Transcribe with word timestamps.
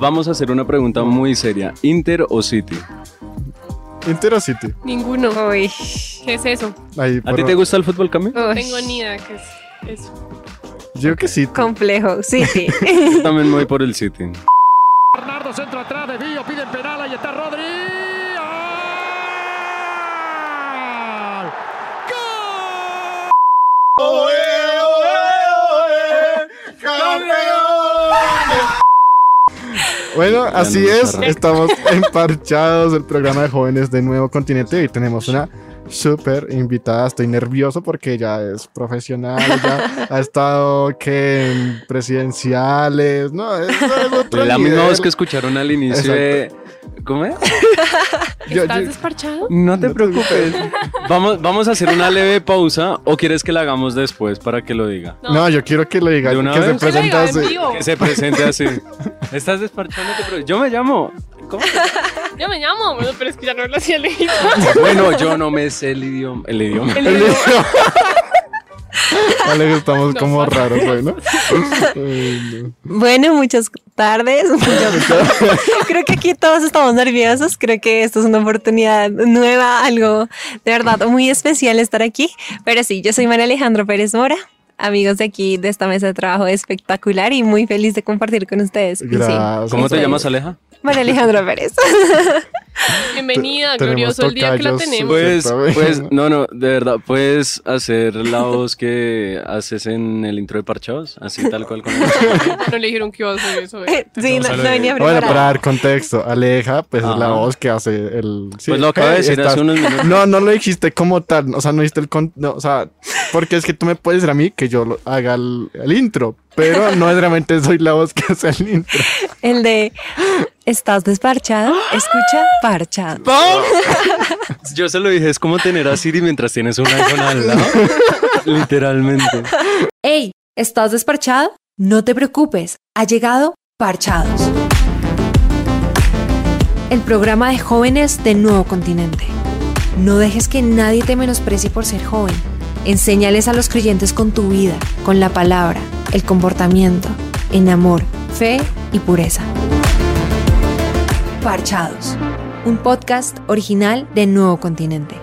vamos 0.00 0.26
a 0.26 0.32
hacer 0.32 0.50
una 0.50 0.66
pregunta 0.66 1.04
muy 1.04 1.34
seria. 1.36 1.74
¿Inter 1.82 2.26
o 2.28 2.42
City? 2.42 2.76
Inter 4.08 4.34
o 4.34 4.40
City. 4.40 4.68
Ninguno. 4.82 5.30
Uy. 5.48 5.70
¿Qué 6.24 6.34
es 6.34 6.44
eso? 6.46 6.74
Ahí, 6.96 7.20
¿A 7.24 7.34
ti 7.34 7.44
te 7.44 7.54
gusta 7.54 7.76
el 7.76 7.84
fútbol, 7.84 8.10
Cami? 8.10 8.30
No 8.32 8.54
tengo 8.54 8.80
ni 8.80 8.98
idea 8.98 9.18
qué 9.18 9.34
es 9.92 10.00
eso. 10.00 10.12
Yo 10.94 11.14
que 11.16 11.28
sí. 11.28 11.46
Complejo, 11.46 12.22
sí, 12.22 12.44
sí. 12.52 12.66
Yo 13.16 13.22
también 13.22 13.48
me 13.48 13.56
voy 13.56 13.66
por 13.66 13.82
el 13.82 13.94
City. 13.94 14.24
Bueno, 30.16 30.44
así 30.44 30.80
no 30.80 30.88
es. 30.88 31.14
Estamos 31.22 31.70
emparchados 31.90 32.94
el 32.94 33.04
programa 33.04 33.42
de 33.42 33.48
jóvenes 33.48 33.90
de 33.90 34.02
Nuevo 34.02 34.28
Continente 34.30 34.82
y 34.82 34.88
tenemos 34.88 35.28
una 35.28 35.48
súper 35.88 36.48
invitada. 36.50 37.06
Estoy 37.06 37.26
nervioso 37.26 37.82
porque 37.82 38.14
ella 38.14 38.42
es 38.42 38.66
profesional, 38.66 39.40
ya 39.62 40.06
ha 40.08 40.20
estado 40.20 40.96
que 40.98 41.52
en 41.52 41.82
presidenciales, 41.86 43.32
no, 43.32 43.56
es, 43.56 43.70
es 43.70 44.12
otro 44.12 44.44
La 44.44 44.58
misma 44.58 44.88
voz 44.88 45.00
que 45.00 45.08
escucharon 45.08 45.56
al 45.56 45.70
inicio 45.70 46.12
de... 46.12 46.52
¿Cómo 47.04 47.24
es? 47.24 47.34
Yo- 48.48 48.62
¿Estás 48.62 48.80
yo- 48.80 48.86
desparchado? 48.86 49.46
No 49.50 49.78
te 49.78 49.88
No 49.88 49.94
preocupes. 49.94 50.54
Vamos, 51.08 51.40
vamos 51.40 51.68
a 51.68 51.72
hacer 51.72 51.88
una 51.88 52.10
leve 52.10 52.40
pausa 52.40 52.98
o 53.04 53.16
quieres 53.16 53.42
que 53.42 53.52
la 53.52 53.60
hagamos 53.60 53.94
después 53.94 54.38
para 54.38 54.62
que 54.62 54.74
lo 54.74 54.86
diga. 54.88 55.16
no, 55.22 55.48
yo 55.48 55.62
quiero 55.64 55.88
que 55.88 56.00
lo 56.00 56.10
diga, 56.10 56.30
¿De 56.30 56.36
una 56.36 56.52
que 56.52 56.60
se 56.60 56.66
vez? 56.72 56.80
Diga 56.80 56.90
presente 56.92 57.16
en 57.16 57.22
así. 57.44 57.58
Que 57.76 57.82
se 57.82 57.96
presente 57.96 58.44
así. 58.44 58.64
Estás 59.32 59.60
desparchando. 59.60 60.12
Yo 60.44 60.58
me 60.58 60.68
llamo. 60.70 61.12
¿Cómo? 61.48 61.64
Yo 62.38 62.48
me 62.48 62.58
llamo, 62.58 62.96
pero 63.18 63.30
es 63.30 63.36
que 63.36 63.46
ya 63.46 63.54
no 63.54 63.66
lo 63.66 63.76
hacía 63.76 63.98
legítimo. 63.98 64.30
Bueno, 64.80 65.16
yo 65.18 65.36
no 65.36 65.50
me 65.50 65.68
sé 65.70 65.92
el 65.92 66.04
idioma. 66.04 66.42
El 66.46 66.62
idioma. 66.62 66.92
El 66.92 67.06
El 67.06 67.16
idioma. 67.18 67.34
Alex, 69.48 69.78
estamos 69.78 70.14
como 70.14 70.44
raros 70.46 70.82
hoy, 70.82 71.02
¿no? 71.02 71.16
Ay, 71.96 72.62
no. 72.62 72.72
Bueno, 72.84 73.34
muchas 73.34 73.70
tardes. 73.94 74.44
Muchas- 74.50 75.06
Creo 75.86 76.04
que 76.04 76.12
aquí 76.14 76.34
todos 76.34 76.62
estamos 76.62 76.94
nerviosos. 76.94 77.56
Creo 77.58 77.80
que 77.80 78.02
esto 78.02 78.20
es 78.20 78.26
una 78.26 78.38
oportunidad 78.38 79.10
nueva, 79.10 79.84
algo 79.84 80.26
de 80.64 80.70
verdad 80.70 81.06
muy 81.06 81.28
especial 81.30 81.78
estar 81.78 82.02
aquí. 82.02 82.30
Pero 82.64 82.82
sí, 82.84 83.02
yo 83.02 83.12
soy 83.12 83.26
María 83.26 83.44
Alejandro 83.44 83.86
Pérez 83.86 84.14
Mora. 84.14 84.36
Amigos 84.78 85.18
de 85.18 85.24
aquí, 85.24 85.58
de 85.58 85.68
esta 85.68 85.86
mesa 85.86 86.06
de 86.06 86.14
trabajo 86.14 86.46
espectacular 86.46 87.34
y 87.34 87.42
muy 87.42 87.66
feliz 87.66 87.92
de 87.94 88.02
compartir 88.02 88.46
con 88.46 88.62
ustedes. 88.62 89.00
Sí. 89.00 89.06
¿Cómo 89.70 89.88
te 89.90 89.98
llamas, 90.00 90.24
Aleja? 90.24 90.56
María 90.82 91.02
Alejandra 91.02 91.44
Pérez. 91.44 91.72
Bienvenida, 93.12 93.76
glorioso 93.76 94.24
el 94.26 94.34
día 94.34 94.56
que 94.56 94.62
la 94.62 94.76
tenemos. 94.76 95.08
Pues, 95.10 95.44
Exactamente. 95.44 95.74
pues, 95.74 96.02
no, 96.12 96.30
no, 96.30 96.46
de 96.50 96.68
verdad, 96.68 96.96
puedes 97.06 97.60
hacer 97.66 98.14
la 98.16 98.42
voz 98.42 98.76
que 98.76 99.38
haces 99.44 99.84
en 99.86 100.24
el 100.24 100.38
intro 100.38 100.58
de 100.58 100.62
Parchados, 100.62 101.18
así 101.20 101.48
tal 101.50 101.66
cual 101.66 101.82
con 101.82 101.92
No 102.72 102.78
le 102.78 102.86
dijeron 102.86 103.12
que 103.12 103.22
iba 103.22 103.32
a 103.32 103.34
hacer 103.34 103.64
eso. 103.64 103.84
eh. 103.84 104.06
sí, 104.18 104.38
no, 104.38 104.56
no 104.56 104.62
venía 104.62 104.92
Bueno, 104.92 105.04
para 105.06 105.18
preparada. 105.20 105.46
dar 105.48 105.60
contexto, 105.60 106.24
Aleja, 106.26 106.82
pues 106.84 107.02
es 107.04 107.16
la 107.16 107.28
voz 107.28 107.56
que 107.58 107.68
hace 107.68 107.96
el... 108.18 108.48
sí, 108.58 108.70
Pues 108.70 108.80
lo 108.80 108.88
acabo 108.88 109.08
de 109.08 109.14
eh, 109.14 109.16
decir 109.18 109.32
estás- 109.32 109.52
hace 109.52 109.60
unos 109.60 109.76
minutos. 109.78 110.04
No, 110.06 110.24
no 110.24 110.40
lo 110.40 110.50
dijiste 110.50 110.92
como 110.92 111.20
tal, 111.22 111.54
o 111.54 111.60
sea, 111.60 111.72
no 111.72 111.82
dijiste 111.82 112.00
el... 112.00 112.08
con- 112.08 112.32
no, 112.36 112.52
o 112.52 112.60
sea, 112.60 112.88
porque 113.32 113.56
es 113.56 113.64
que 113.66 113.74
tú 113.74 113.84
me 113.84 113.96
puedes 113.96 114.22
decir 114.22 114.30
a 114.30 114.34
mí 114.34 114.50
que 114.52 114.70
yo 114.70 114.98
haga 115.04 115.34
el, 115.34 115.68
el 115.74 115.92
intro, 115.92 116.36
pero 116.54 116.94
no 116.96 117.10
es 117.10 117.16
realmente 117.16 117.60
soy 117.62 117.78
la 117.78 117.92
voz 117.92 118.12
que 118.12 118.32
hace 118.32 118.48
el 118.48 118.68
intro. 118.68 118.98
El 119.42 119.62
de 119.62 119.92
¿Estás 120.70 121.02
desparchado? 121.02 121.74
Escucha 121.92 122.44
parchado. 122.62 123.24
Yo 124.74 124.88
se 124.88 125.00
lo 125.00 125.08
dije, 125.08 125.28
es 125.28 125.38
como 125.38 125.58
tener 125.58 125.88
a 125.88 125.96
Siri 125.96 126.20
mientras 126.20 126.52
tienes 126.52 126.78
un 126.78 126.86
iPhone 126.86 127.20
al 127.20 127.46
lado. 127.46 127.60
Literalmente. 128.44 129.42
¡Ey! 130.04 130.32
¿Estás 130.56 130.92
desparchado? 130.92 131.52
No 131.76 132.04
te 132.04 132.14
preocupes, 132.14 132.76
ha 132.94 133.04
llegado 133.04 133.54
Parchados. 133.78 134.42
El 136.90 137.00
programa 137.00 137.50
de 137.50 137.58
jóvenes 137.58 138.22
de 138.22 138.34
Nuevo 138.34 138.64
Continente. 138.64 139.26
No 139.96 140.18
dejes 140.18 140.46
que 140.46 140.60
nadie 140.62 141.02
te 141.02 141.16
menosprecie 141.16 141.70
por 141.70 141.84
ser 141.84 142.04
joven. 142.04 142.36
Enséñales 142.86 143.46
a 143.46 143.52
los 143.52 143.68
creyentes 143.68 144.14
con 144.14 144.32
tu 144.32 144.48
vida, 144.48 144.74
con 145.04 145.20
la 145.20 145.28
palabra, 145.28 145.78
el 146.12 146.24
comportamiento, 146.24 147.08
en 147.52 147.68
amor, 147.68 148.02
fe 148.32 148.58
y 148.90 148.98
pureza. 148.98 149.42
Parchados, 151.42 152.16
un 152.64 152.78
podcast 152.78 153.36
original 153.48 154.08
de 154.14 154.26
Nuevo 154.26 154.58
Continente. 154.60 155.14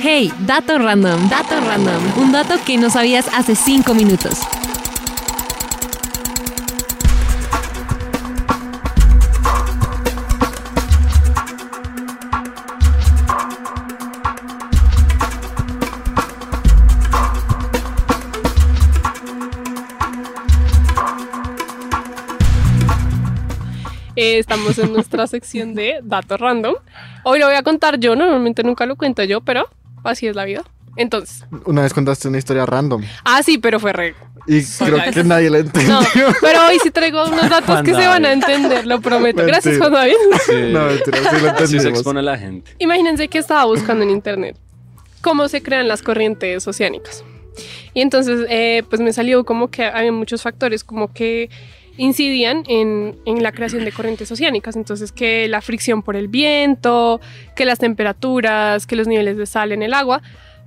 Hey, 0.00 0.32
dato 0.46 0.78
random, 0.78 1.28
dato 1.28 1.60
random, 1.60 2.02
un 2.18 2.30
dato 2.30 2.54
que 2.64 2.76
no 2.76 2.88
sabías 2.88 3.26
hace 3.34 3.56
5 3.56 3.94
minutos. 3.94 4.38
Eh, 24.24 24.38
estamos 24.38 24.78
en 24.78 24.90
nuestra 24.94 25.26
sección 25.34 25.74
de 25.74 26.00
datos 26.02 26.40
random. 26.40 26.74
Hoy 27.24 27.38
lo 27.38 27.46
voy 27.46 27.56
a 27.56 27.62
contar 27.62 27.98
yo, 27.98 28.16
normalmente 28.16 28.62
nunca 28.62 28.86
lo 28.86 28.96
cuento 28.96 29.22
yo, 29.22 29.42
pero 29.42 29.68
así 30.02 30.26
es 30.26 30.34
la 30.34 30.46
vida. 30.46 30.64
Entonces, 30.96 31.44
Una 31.66 31.82
vez 31.82 31.92
contaste 31.92 32.28
una 32.28 32.38
historia 32.38 32.64
random 32.64 33.02
ah, 33.24 33.42
sí, 33.42 33.58
pero 33.58 33.80
fue 33.80 33.92
re. 33.92 34.14
y 34.46 34.62
creo 34.62 34.98
que 35.12 35.24
nadie 35.24 35.50
la 35.50 35.58
entendió. 35.58 36.00
No, 36.00 36.06
pero 36.40 36.66
hoy 36.68 36.78
sí 36.82 36.90
traigo 36.90 37.24
unos 37.26 37.50
datos 37.50 37.66
Juan 37.66 37.84
que 37.84 37.90
se 37.94 38.06
van 38.06 38.24
a 38.24 38.28
David. 38.28 38.42
entender, 38.44 38.86
lo 38.86 39.00
prometo. 39.00 39.44
Gracias, 39.44 39.78
Mentira. 39.78 39.90
Juan 39.90 39.92
David. 39.92 40.14
Sí. 40.46 40.72
No, 40.72 40.86
mentira, 40.86 41.18
sí 41.18 41.44
la 41.44 41.50
Así 41.52 41.80
se 41.80 41.88
expone 41.90 42.22
la 42.22 42.38
gente. 42.38 42.70
Imagínense 42.78 43.28
que 43.28 43.38
estaba 43.38 43.64
buscando 43.66 44.04
en 44.04 44.10
internet 44.10 44.56
cómo 45.20 45.48
se 45.48 45.62
crean 45.62 45.86
las 45.88 46.00
corrientes 46.00 46.66
oceánicas. 46.66 47.24
Y 47.92 48.00
entonces, 48.00 48.46
eh, 48.48 48.84
pues 48.88 49.02
me 49.02 49.12
salió 49.12 49.44
como 49.44 49.68
que 49.70 49.84
había 49.84 50.12
muchos 50.12 50.42
factores 50.42 50.82
como 50.84 51.12
que 51.12 51.50
incidían 51.96 52.64
en, 52.68 53.18
en 53.24 53.42
la 53.42 53.52
creación 53.52 53.84
de 53.84 53.92
corrientes 53.92 54.30
oceánicas. 54.30 54.76
Entonces, 54.76 55.12
que 55.12 55.48
la 55.48 55.60
fricción 55.60 56.02
por 56.02 56.16
el 56.16 56.28
viento, 56.28 57.20
que 57.54 57.64
las 57.64 57.78
temperaturas, 57.78 58.86
que 58.86 58.96
los 58.96 59.06
niveles 59.06 59.36
de 59.36 59.46
sal 59.46 59.72
en 59.72 59.82
el 59.82 59.94
agua. 59.94 60.22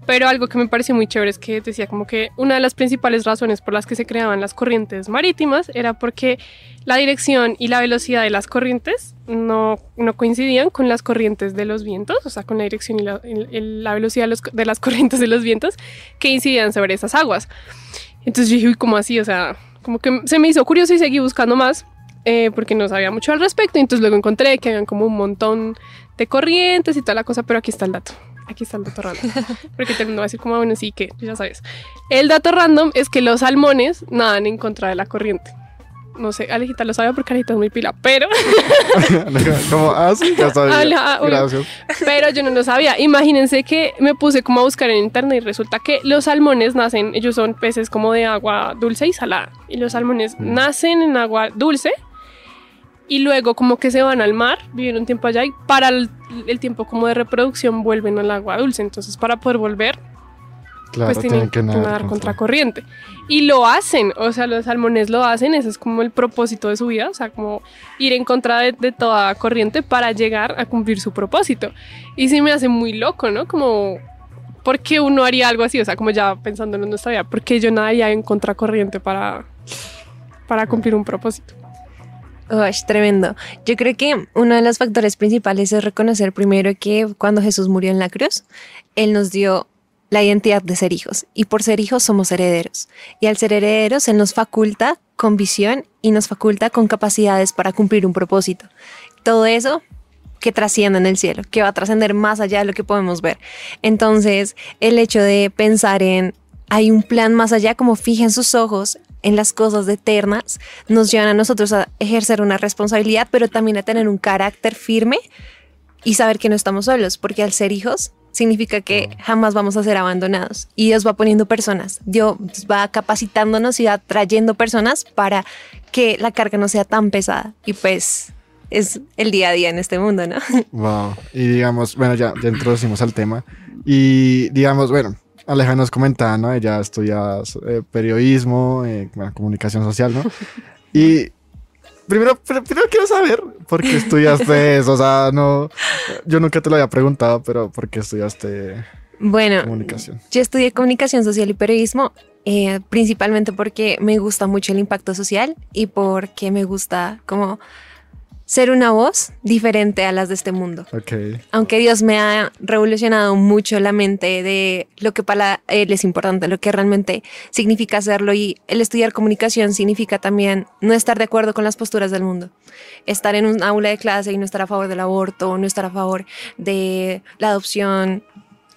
Pero 0.07 0.29
algo 0.29 0.47
que 0.47 0.57
me 0.57 0.69
pareció 0.69 0.95
muy 0.95 1.05
chévere 1.05 1.29
es 1.29 1.37
que 1.37 1.59
decía 1.59 1.85
como 1.85 2.07
que 2.07 2.29
una 2.37 2.55
de 2.55 2.61
las 2.61 2.73
principales 2.73 3.25
razones 3.25 3.59
por 3.59 3.73
las 3.73 3.85
que 3.85 3.95
se 3.95 4.05
creaban 4.05 4.39
las 4.39 4.53
corrientes 4.53 5.09
marítimas 5.09 5.69
era 5.73 5.99
porque 5.99 6.39
la 6.85 6.95
dirección 6.95 7.57
y 7.59 7.67
la 7.67 7.81
velocidad 7.81 8.23
de 8.23 8.29
las 8.29 8.47
corrientes 8.47 9.15
no, 9.27 9.75
no 9.97 10.15
coincidían 10.15 10.69
con 10.69 10.87
las 10.87 11.03
corrientes 11.03 11.55
de 11.55 11.65
los 11.65 11.83
vientos, 11.83 12.25
o 12.25 12.29
sea, 12.29 12.43
con 12.43 12.57
la 12.57 12.63
dirección 12.63 13.01
y 13.01 13.03
la, 13.03 13.19
la 13.51 13.93
velocidad 13.95 14.29
de, 14.29 14.37
de 14.53 14.65
las 14.65 14.79
corrientes 14.79 15.19
de 15.19 15.27
los 15.27 15.43
vientos 15.43 15.75
que 16.19 16.29
incidían 16.29 16.71
sobre 16.71 16.93
esas 16.93 17.13
aguas. 17.13 17.49
Entonces 18.25 18.49
yo 18.49 18.55
dije, 18.55 18.67
uy, 18.69 18.75
¿cómo 18.75 18.95
así? 18.95 19.19
O 19.19 19.25
sea, 19.25 19.57
como 19.87 19.99
que 19.99 20.19
se 20.25 20.37
me 20.37 20.49
hizo 20.49 20.65
curioso 20.65 20.93
y 20.93 20.99
seguí 20.99 21.19
buscando 21.19 21.55
más 21.55 21.85
eh, 22.25 22.51
porque 22.53 22.75
no 22.75 22.89
sabía 22.89 23.09
mucho 23.09 23.31
al 23.31 23.39
respecto. 23.39 23.79
Entonces 23.79 24.01
luego 24.01 24.17
encontré 24.17 24.57
que 24.57 24.67
habían 24.67 24.85
como 24.85 25.05
un 25.05 25.15
montón 25.15 25.77
de 26.17 26.27
corrientes 26.27 26.97
y 26.97 27.01
toda 27.01 27.13
la 27.15 27.23
cosa, 27.23 27.43
pero 27.43 27.59
aquí 27.59 27.71
está 27.71 27.85
el 27.85 27.93
dato. 27.93 28.11
Aquí 28.49 28.65
está 28.65 28.75
el 28.75 28.83
dato 28.83 29.01
random. 29.01 29.31
Porque 29.77 29.93
todo 29.93 30.01
el 30.03 30.07
mundo 30.09 30.19
va 30.19 30.23
a 30.23 30.25
decir 30.25 30.41
como, 30.41 30.55
"Ah, 30.55 30.57
bueno, 30.57 30.75
sí, 30.75 30.91
que 30.91 31.07
ya 31.21 31.37
sabes. 31.37 31.63
El 32.09 32.27
dato 32.27 32.51
random 32.51 32.91
es 32.95 33.07
que 33.07 33.21
los 33.21 33.39
salmones 33.39 34.03
nadan 34.09 34.45
en 34.45 34.57
contra 34.57 34.89
de 34.89 34.95
la 34.95 35.05
corriente. 35.05 35.51
No 36.17 36.31
sé, 36.31 36.47
Alejita 36.51 36.83
lo 36.83 36.93
sabe 36.93 37.13
porque 37.13 37.33
Alejita 37.33 37.53
es 37.53 37.57
muy 37.57 37.69
pila, 37.69 37.93
pero, 38.01 38.27
como, 39.69 39.91
ah, 39.91 40.13
sí, 40.15 40.33
ya 40.37 40.49
sabía. 40.53 40.79
Hola, 40.79 40.97
ah, 40.99 41.19
hola. 41.21 41.39
Gracias. 41.41 41.67
pero 42.05 42.29
yo 42.29 42.43
no 42.43 42.49
lo 42.51 42.63
sabía. 42.63 42.99
Imagínense 42.99 43.63
que 43.63 43.93
me 43.99 44.15
puse 44.15 44.43
como 44.43 44.61
a 44.61 44.63
buscar 44.63 44.89
en 44.89 44.97
internet 45.03 45.41
y 45.41 45.45
resulta 45.45 45.79
que 45.79 45.99
los 46.03 46.25
salmones 46.25 46.75
nacen, 46.75 47.13
ellos 47.15 47.35
son 47.35 47.53
peces 47.53 47.89
como 47.89 48.13
de 48.13 48.25
agua 48.25 48.75
dulce 48.79 49.07
y 49.07 49.13
salada. 49.13 49.51
Y 49.67 49.77
los 49.77 49.91
salmones 49.93 50.35
Mm. 50.39 50.53
nacen 50.53 51.01
en 51.01 51.17
agua 51.17 51.49
dulce 51.53 51.91
y 53.07 53.19
luego 53.19 53.55
como 53.55 53.77
que 53.77 53.89
se 53.91 54.01
van 54.01 54.21
al 54.21 54.33
mar, 54.33 54.57
viven 54.73 54.97
un 54.97 55.05
tiempo 55.05 55.27
allá 55.27 55.45
y 55.45 55.51
para 55.65 55.87
el, 55.89 56.09
el 56.47 56.59
tiempo 56.59 56.85
como 56.85 57.07
de 57.07 57.13
reproducción 57.13 57.83
vuelven 57.83 58.19
al 58.19 58.29
agua 58.31 58.57
dulce. 58.57 58.81
Entonces 58.81 59.15
para 59.17 59.37
poder 59.39 59.57
volver 59.57 59.97
Claro, 60.91 61.13
pues 61.13 61.27
tienen 61.27 61.49
que 61.49 61.61
nadar, 61.61 62.05
contra 62.05 62.35
corriente. 62.35 62.83
Y 63.27 63.41
lo 63.41 63.65
hacen, 63.65 64.13
o 64.17 64.31
sea, 64.31 64.47
los 64.47 64.65
salmones 64.65 65.09
lo 65.09 65.23
hacen, 65.23 65.53
ese 65.53 65.69
es 65.69 65.77
como 65.77 66.01
el 66.01 66.11
propósito 66.11 66.69
de 66.69 66.77
su 66.77 66.87
vida, 66.87 67.09
o 67.09 67.13
sea, 67.13 67.29
como 67.29 67.61
ir 67.99 68.13
en 68.13 68.23
contra 68.23 68.59
de, 68.59 68.71
de 68.71 68.91
toda 68.91 69.35
corriente 69.35 69.83
para 69.83 70.11
llegar 70.11 70.55
a 70.57 70.65
cumplir 70.65 70.99
su 70.99 71.11
propósito. 71.11 71.71
Y 72.15 72.29
sí 72.29 72.41
me 72.41 72.51
hace 72.51 72.67
muy 72.69 72.93
loco, 72.93 73.29
¿no? 73.31 73.47
Como, 73.47 73.97
¿por 74.63 74.79
qué 74.79 74.99
uno 74.99 75.23
haría 75.23 75.49
algo 75.49 75.63
así? 75.63 75.79
O 75.79 75.85
sea, 75.85 75.95
como 75.95 76.09
ya 76.09 76.35
pensándolo 76.35 76.85
en 76.85 76.89
nuestra 76.89 77.11
vida, 77.11 77.23
¿por 77.23 77.41
qué 77.41 77.59
yo 77.59 77.69
nadaría 77.69 78.09
en 78.09 78.23
contracorriente 78.23 78.99
para 78.99 79.45
para 80.47 80.65
cumplir 80.65 80.95
un 80.95 81.03
propósito. 81.03 81.53
Uy, 82.49 82.71
tremendo. 82.87 83.35
Yo 83.65 83.75
creo 83.75 83.95
que 83.95 84.27
uno 84.33 84.55
de 84.55 84.61
los 84.61 84.77
factores 84.77 85.17
principales 85.17 85.73
es 85.73 85.83
reconocer 85.83 86.31
primero 86.31 86.71
que 86.79 87.13
cuando 87.17 87.41
Jesús 87.41 87.67
murió 87.67 87.91
en 87.91 87.99
la 87.99 88.09
cruz, 88.09 88.45
Él 88.95 89.11
nos 89.11 89.31
dio 89.31 89.67
la 90.09 90.23
identidad 90.23 90.61
de 90.61 90.75
ser 90.75 90.93
hijos 90.93 91.25
y 91.33 91.45
por 91.45 91.63
ser 91.63 91.79
hijos 91.79 92.03
somos 92.03 92.31
herederos. 92.31 92.87
Y 93.19 93.27
al 93.27 93.37
ser 93.37 93.53
herederos, 93.53 94.07
Él 94.07 94.17
nos 94.17 94.33
faculta 94.33 94.99
con 95.15 95.37
visión 95.37 95.85
y 96.01 96.11
nos 96.11 96.27
faculta 96.27 96.69
con 96.69 96.87
capacidades 96.87 97.53
para 97.53 97.73
cumplir 97.73 98.05
un 98.05 98.13
propósito. 98.13 98.67
Todo 99.23 99.45
eso 99.45 99.81
que 100.39 100.51
trasciende 100.51 100.99
en 100.99 101.05
el 101.07 101.17
cielo, 101.17 101.43
que 101.49 101.61
va 101.61 101.69
a 101.69 101.73
trascender 101.73 102.13
más 102.13 102.39
allá 102.39 102.59
de 102.59 102.65
lo 102.65 102.73
que 102.73 102.83
podemos 102.83 103.21
ver. 103.21 103.37
Entonces, 103.81 104.55
el 104.79 104.99
hecho 104.99 105.19
de 105.21 105.51
pensar 105.53 106.03
en 106.03 106.33
hay 106.69 106.91
un 106.91 107.01
plan 107.01 107.33
más 107.33 107.53
allá, 107.53 107.75
como 107.75 107.95
fijen 107.95 108.29
sus 108.29 108.53
ojos 108.53 108.99
en 109.23 109.35
las 109.35 109.53
cosas 109.53 109.87
eternas, 109.87 110.59
nos 110.87 111.11
llevan 111.11 111.29
a 111.29 111.33
nosotros 111.33 111.73
a 111.73 111.89
ejercer 111.99 112.41
una 112.41 112.57
responsabilidad, 112.57 113.27
pero 113.31 113.47
también 113.47 113.77
a 113.77 113.83
tener 113.83 114.07
un 114.07 114.17
carácter 114.17 114.75
firme 114.75 115.17
y 116.03 116.15
saber 116.15 116.39
que 116.39 116.49
no 116.49 116.55
estamos 116.55 116.85
solos, 116.85 117.17
porque 117.17 117.43
al 117.43 117.53
ser 117.53 117.71
hijos 117.71 118.11
significa 118.37 118.81
que 118.81 119.09
jamás 119.19 119.55
vamos 119.55 119.77
a 119.77 119.83
ser 119.83 119.97
abandonados. 119.97 120.67
Y 120.75 120.87
Dios 120.87 121.05
va 121.05 121.13
poniendo 121.13 121.47
personas, 121.47 121.99
Dios 122.05 122.37
va 122.69 122.87
capacitándonos 122.87 123.79
y 123.79 123.85
va 123.85 123.97
trayendo 123.97 124.53
personas 124.53 125.05
para 125.05 125.43
que 125.91 126.17
la 126.19 126.31
carga 126.31 126.59
no 126.59 126.67
sea 126.67 126.85
tan 126.85 127.09
pesada. 127.09 127.55
Y 127.65 127.73
pues 127.73 128.31
es 128.69 129.01
el 129.17 129.31
día 129.31 129.49
a 129.49 129.53
día 129.53 129.69
en 129.69 129.79
este 129.79 129.97
mundo, 129.97 130.27
¿no? 130.27 130.35
Wow. 130.71 131.15
Y 131.33 131.47
digamos, 131.47 131.95
bueno, 131.95 132.13
ya, 132.13 132.33
ya 132.41 132.49
introducimos 132.49 133.01
al 133.01 133.13
tema. 133.13 133.43
Y 133.85 134.49
digamos, 134.49 134.91
bueno, 134.91 135.15
Aleja 135.47 135.75
nos 135.75 135.89
comentaba, 135.89 136.37
¿no? 136.37 136.53
Ella 136.53 136.79
estudia 136.79 137.41
eh, 137.67 137.81
periodismo, 137.89 138.83
eh, 138.85 139.09
bueno, 139.15 139.33
comunicación 139.33 139.83
social, 139.83 140.13
¿no? 140.13 140.23
Y 140.93 141.31
primero, 142.07 142.35
pr- 142.43 142.63
primero 142.63 142.87
quiero 142.89 143.07
saber 143.07 143.41
por 143.67 143.81
qué 143.81 143.97
estudiaste 143.97 144.77
eso. 144.77 144.93
O 144.93 144.97
sea, 144.97 145.29
no, 145.33 145.69
yo 146.25 146.39
nunca 146.39 146.61
te 146.61 146.69
lo 146.69 146.75
había 146.75 146.87
preguntado, 146.89 147.41
pero 147.43 147.69
¿por 147.71 147.89
qué 147.89 147.99
estudiaste 147.99 148.83
Bueno, 149.19 149.63
comunicación? 149.63 150.19
Yo 150.31 150.41
estudié 150.41 150.71
comunicación 150.71 151.23
social 151.23 151.49
y 151.49 151.53
periodismo 151.53 152.13
eh, 152.45 152.79
principalmente 152.89 153.51
porque 153.51 153.97
me 153.99 154.17
gusta 154.19 154.47
mucho 154.47 154.71
el 154.71 154.79
impacto 154.79 155.13
social 155.13 155.55
y 155.73 155.87
porque 155.87 156.49
me 156.51 156.63
gusta 156.63 157.19
como 157.25 157.59
ser 158.47 158.71
una 158.71 158.91
voz 158.91 159.33
diferente 159.43 160.05
a 160.05 160.11
las 160.13 160.29
de 160.29 160.33
este 160.33 160.53
mundo. 160.53 160.87
Ok. 160.93 161.11
Aunque 161.51 161.79
Dios 161.79 162.01
me 162.01 162.17
ha 162.17 162.53
revolucionado 162.59 163.35
mucho 163.35 163.79
la 163.81 163.91
mente 163.91 164.41
de 164.41 164.87
lo 164.97 165.13
que 165.13 165.21
para 165.21 165.61
Él 165.67 165.91
es 165.91 166.05
importante, 166.05 166.47
lo 166.47 166.57
que 166.57 166.71
realmente 166.71 167.23
significa 167.49 167.97
hacerlo 167.97 168.33
y 168.33 168.57
el 168.67 168.79
estudiar 168.79 169.11
comunicación 169.11 169.73
significa 169.73 170.17
también 170.17 170.65
no 170.79 170.93
estar 170.93 171.17
de 171.17 171.25
acuerdo 171.25 171.53
con 171.53 171.65
las 171.65 171.75
posturas 171.75 172.09
del 172.09 172.23
mundo. 172.23 172.49
Estar 173.05 173.35
en 173.35 173.45
un 173.45 173.61
aula 173.61 173.89
de 173.89 173.97
clase 173.97 174.31
y 174.31 174.37
no 174.37 174.45
estar 174.45 174.61
a 174.61 174.67
favor 174.67 174.87
del 174.87 175.01
aborto, 175.01 175.57
no 175.57 175.67
estar 175.67 175.83
a 175.83 175.89
favor 175.89 176.25
de 176.57 177.21
la 177.39 177.49
adopción, 177.49 178.23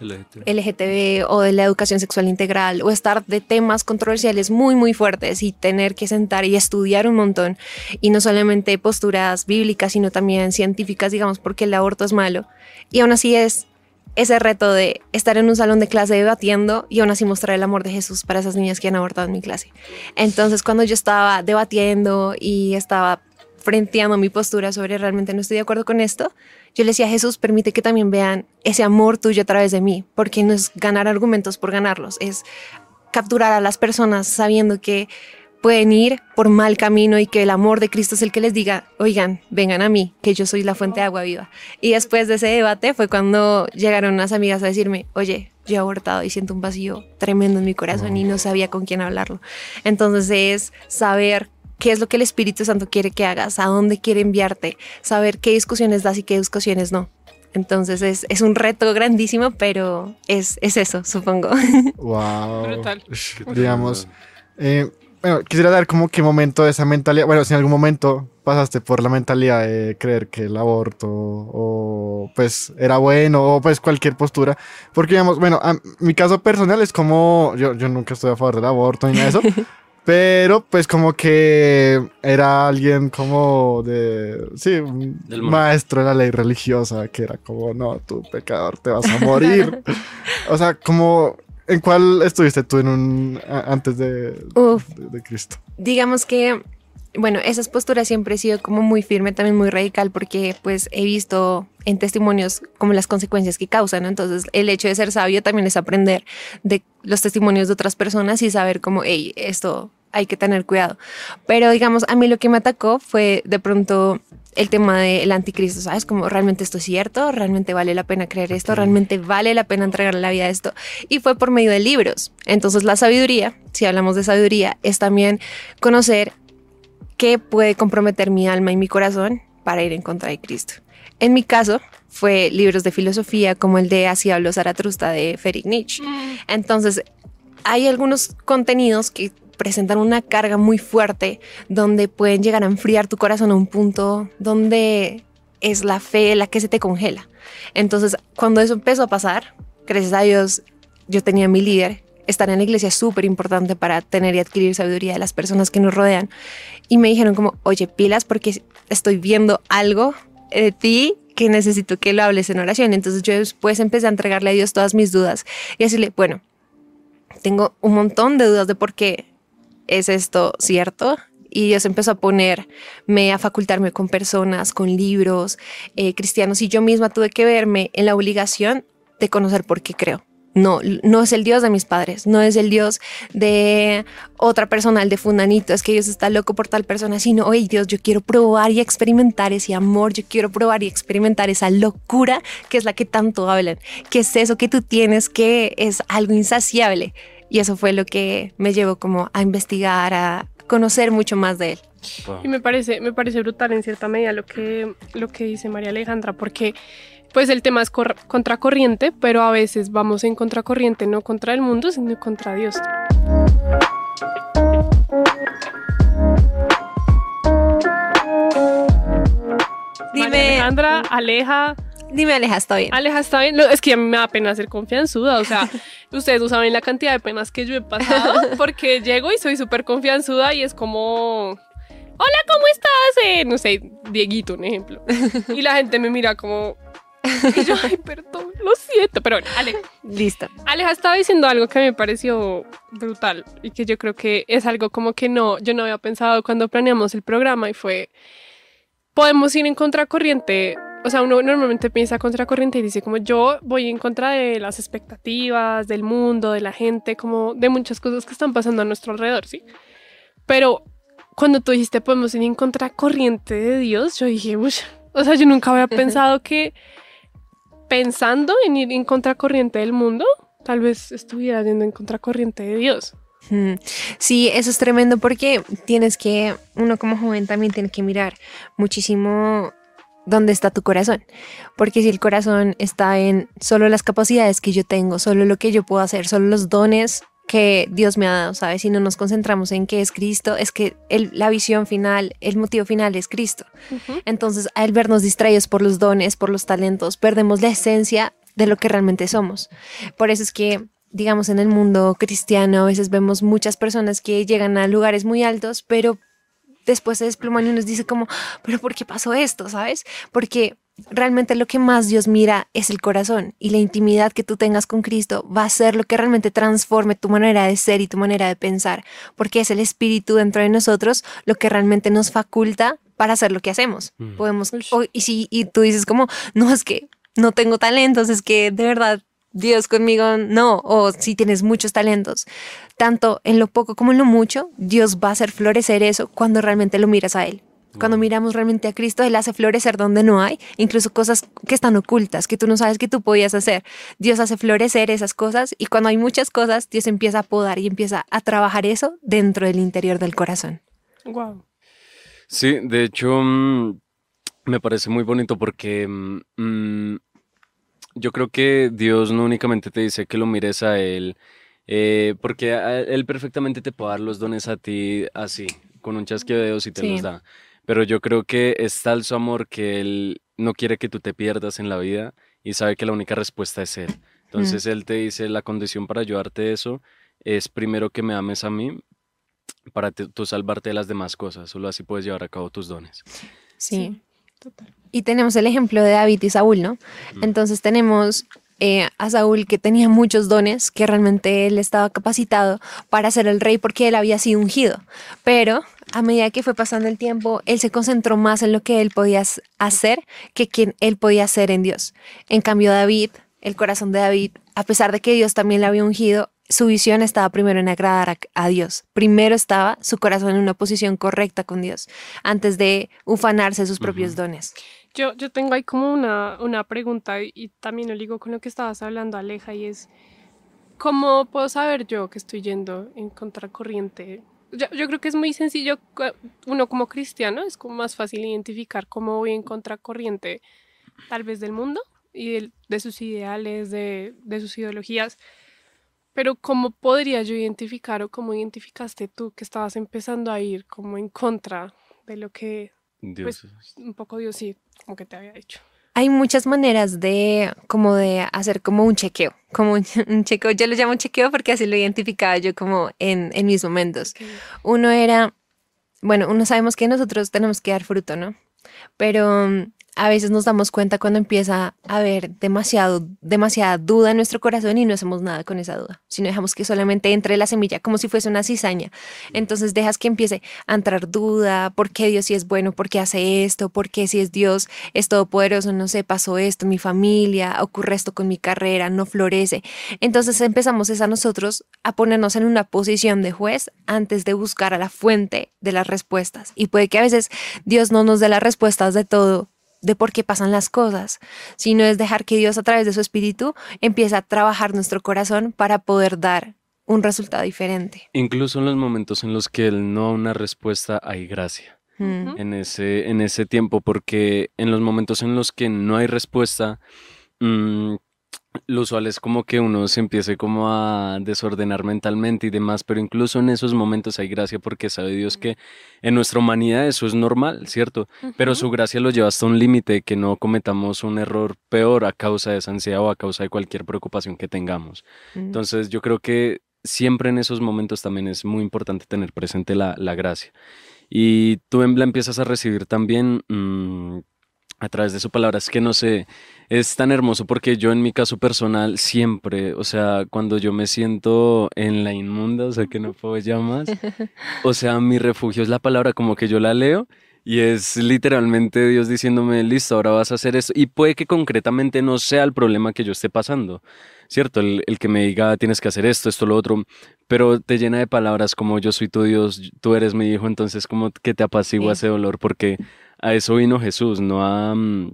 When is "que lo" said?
161.99-162.25, 204.47-205.29, 360.27-360.47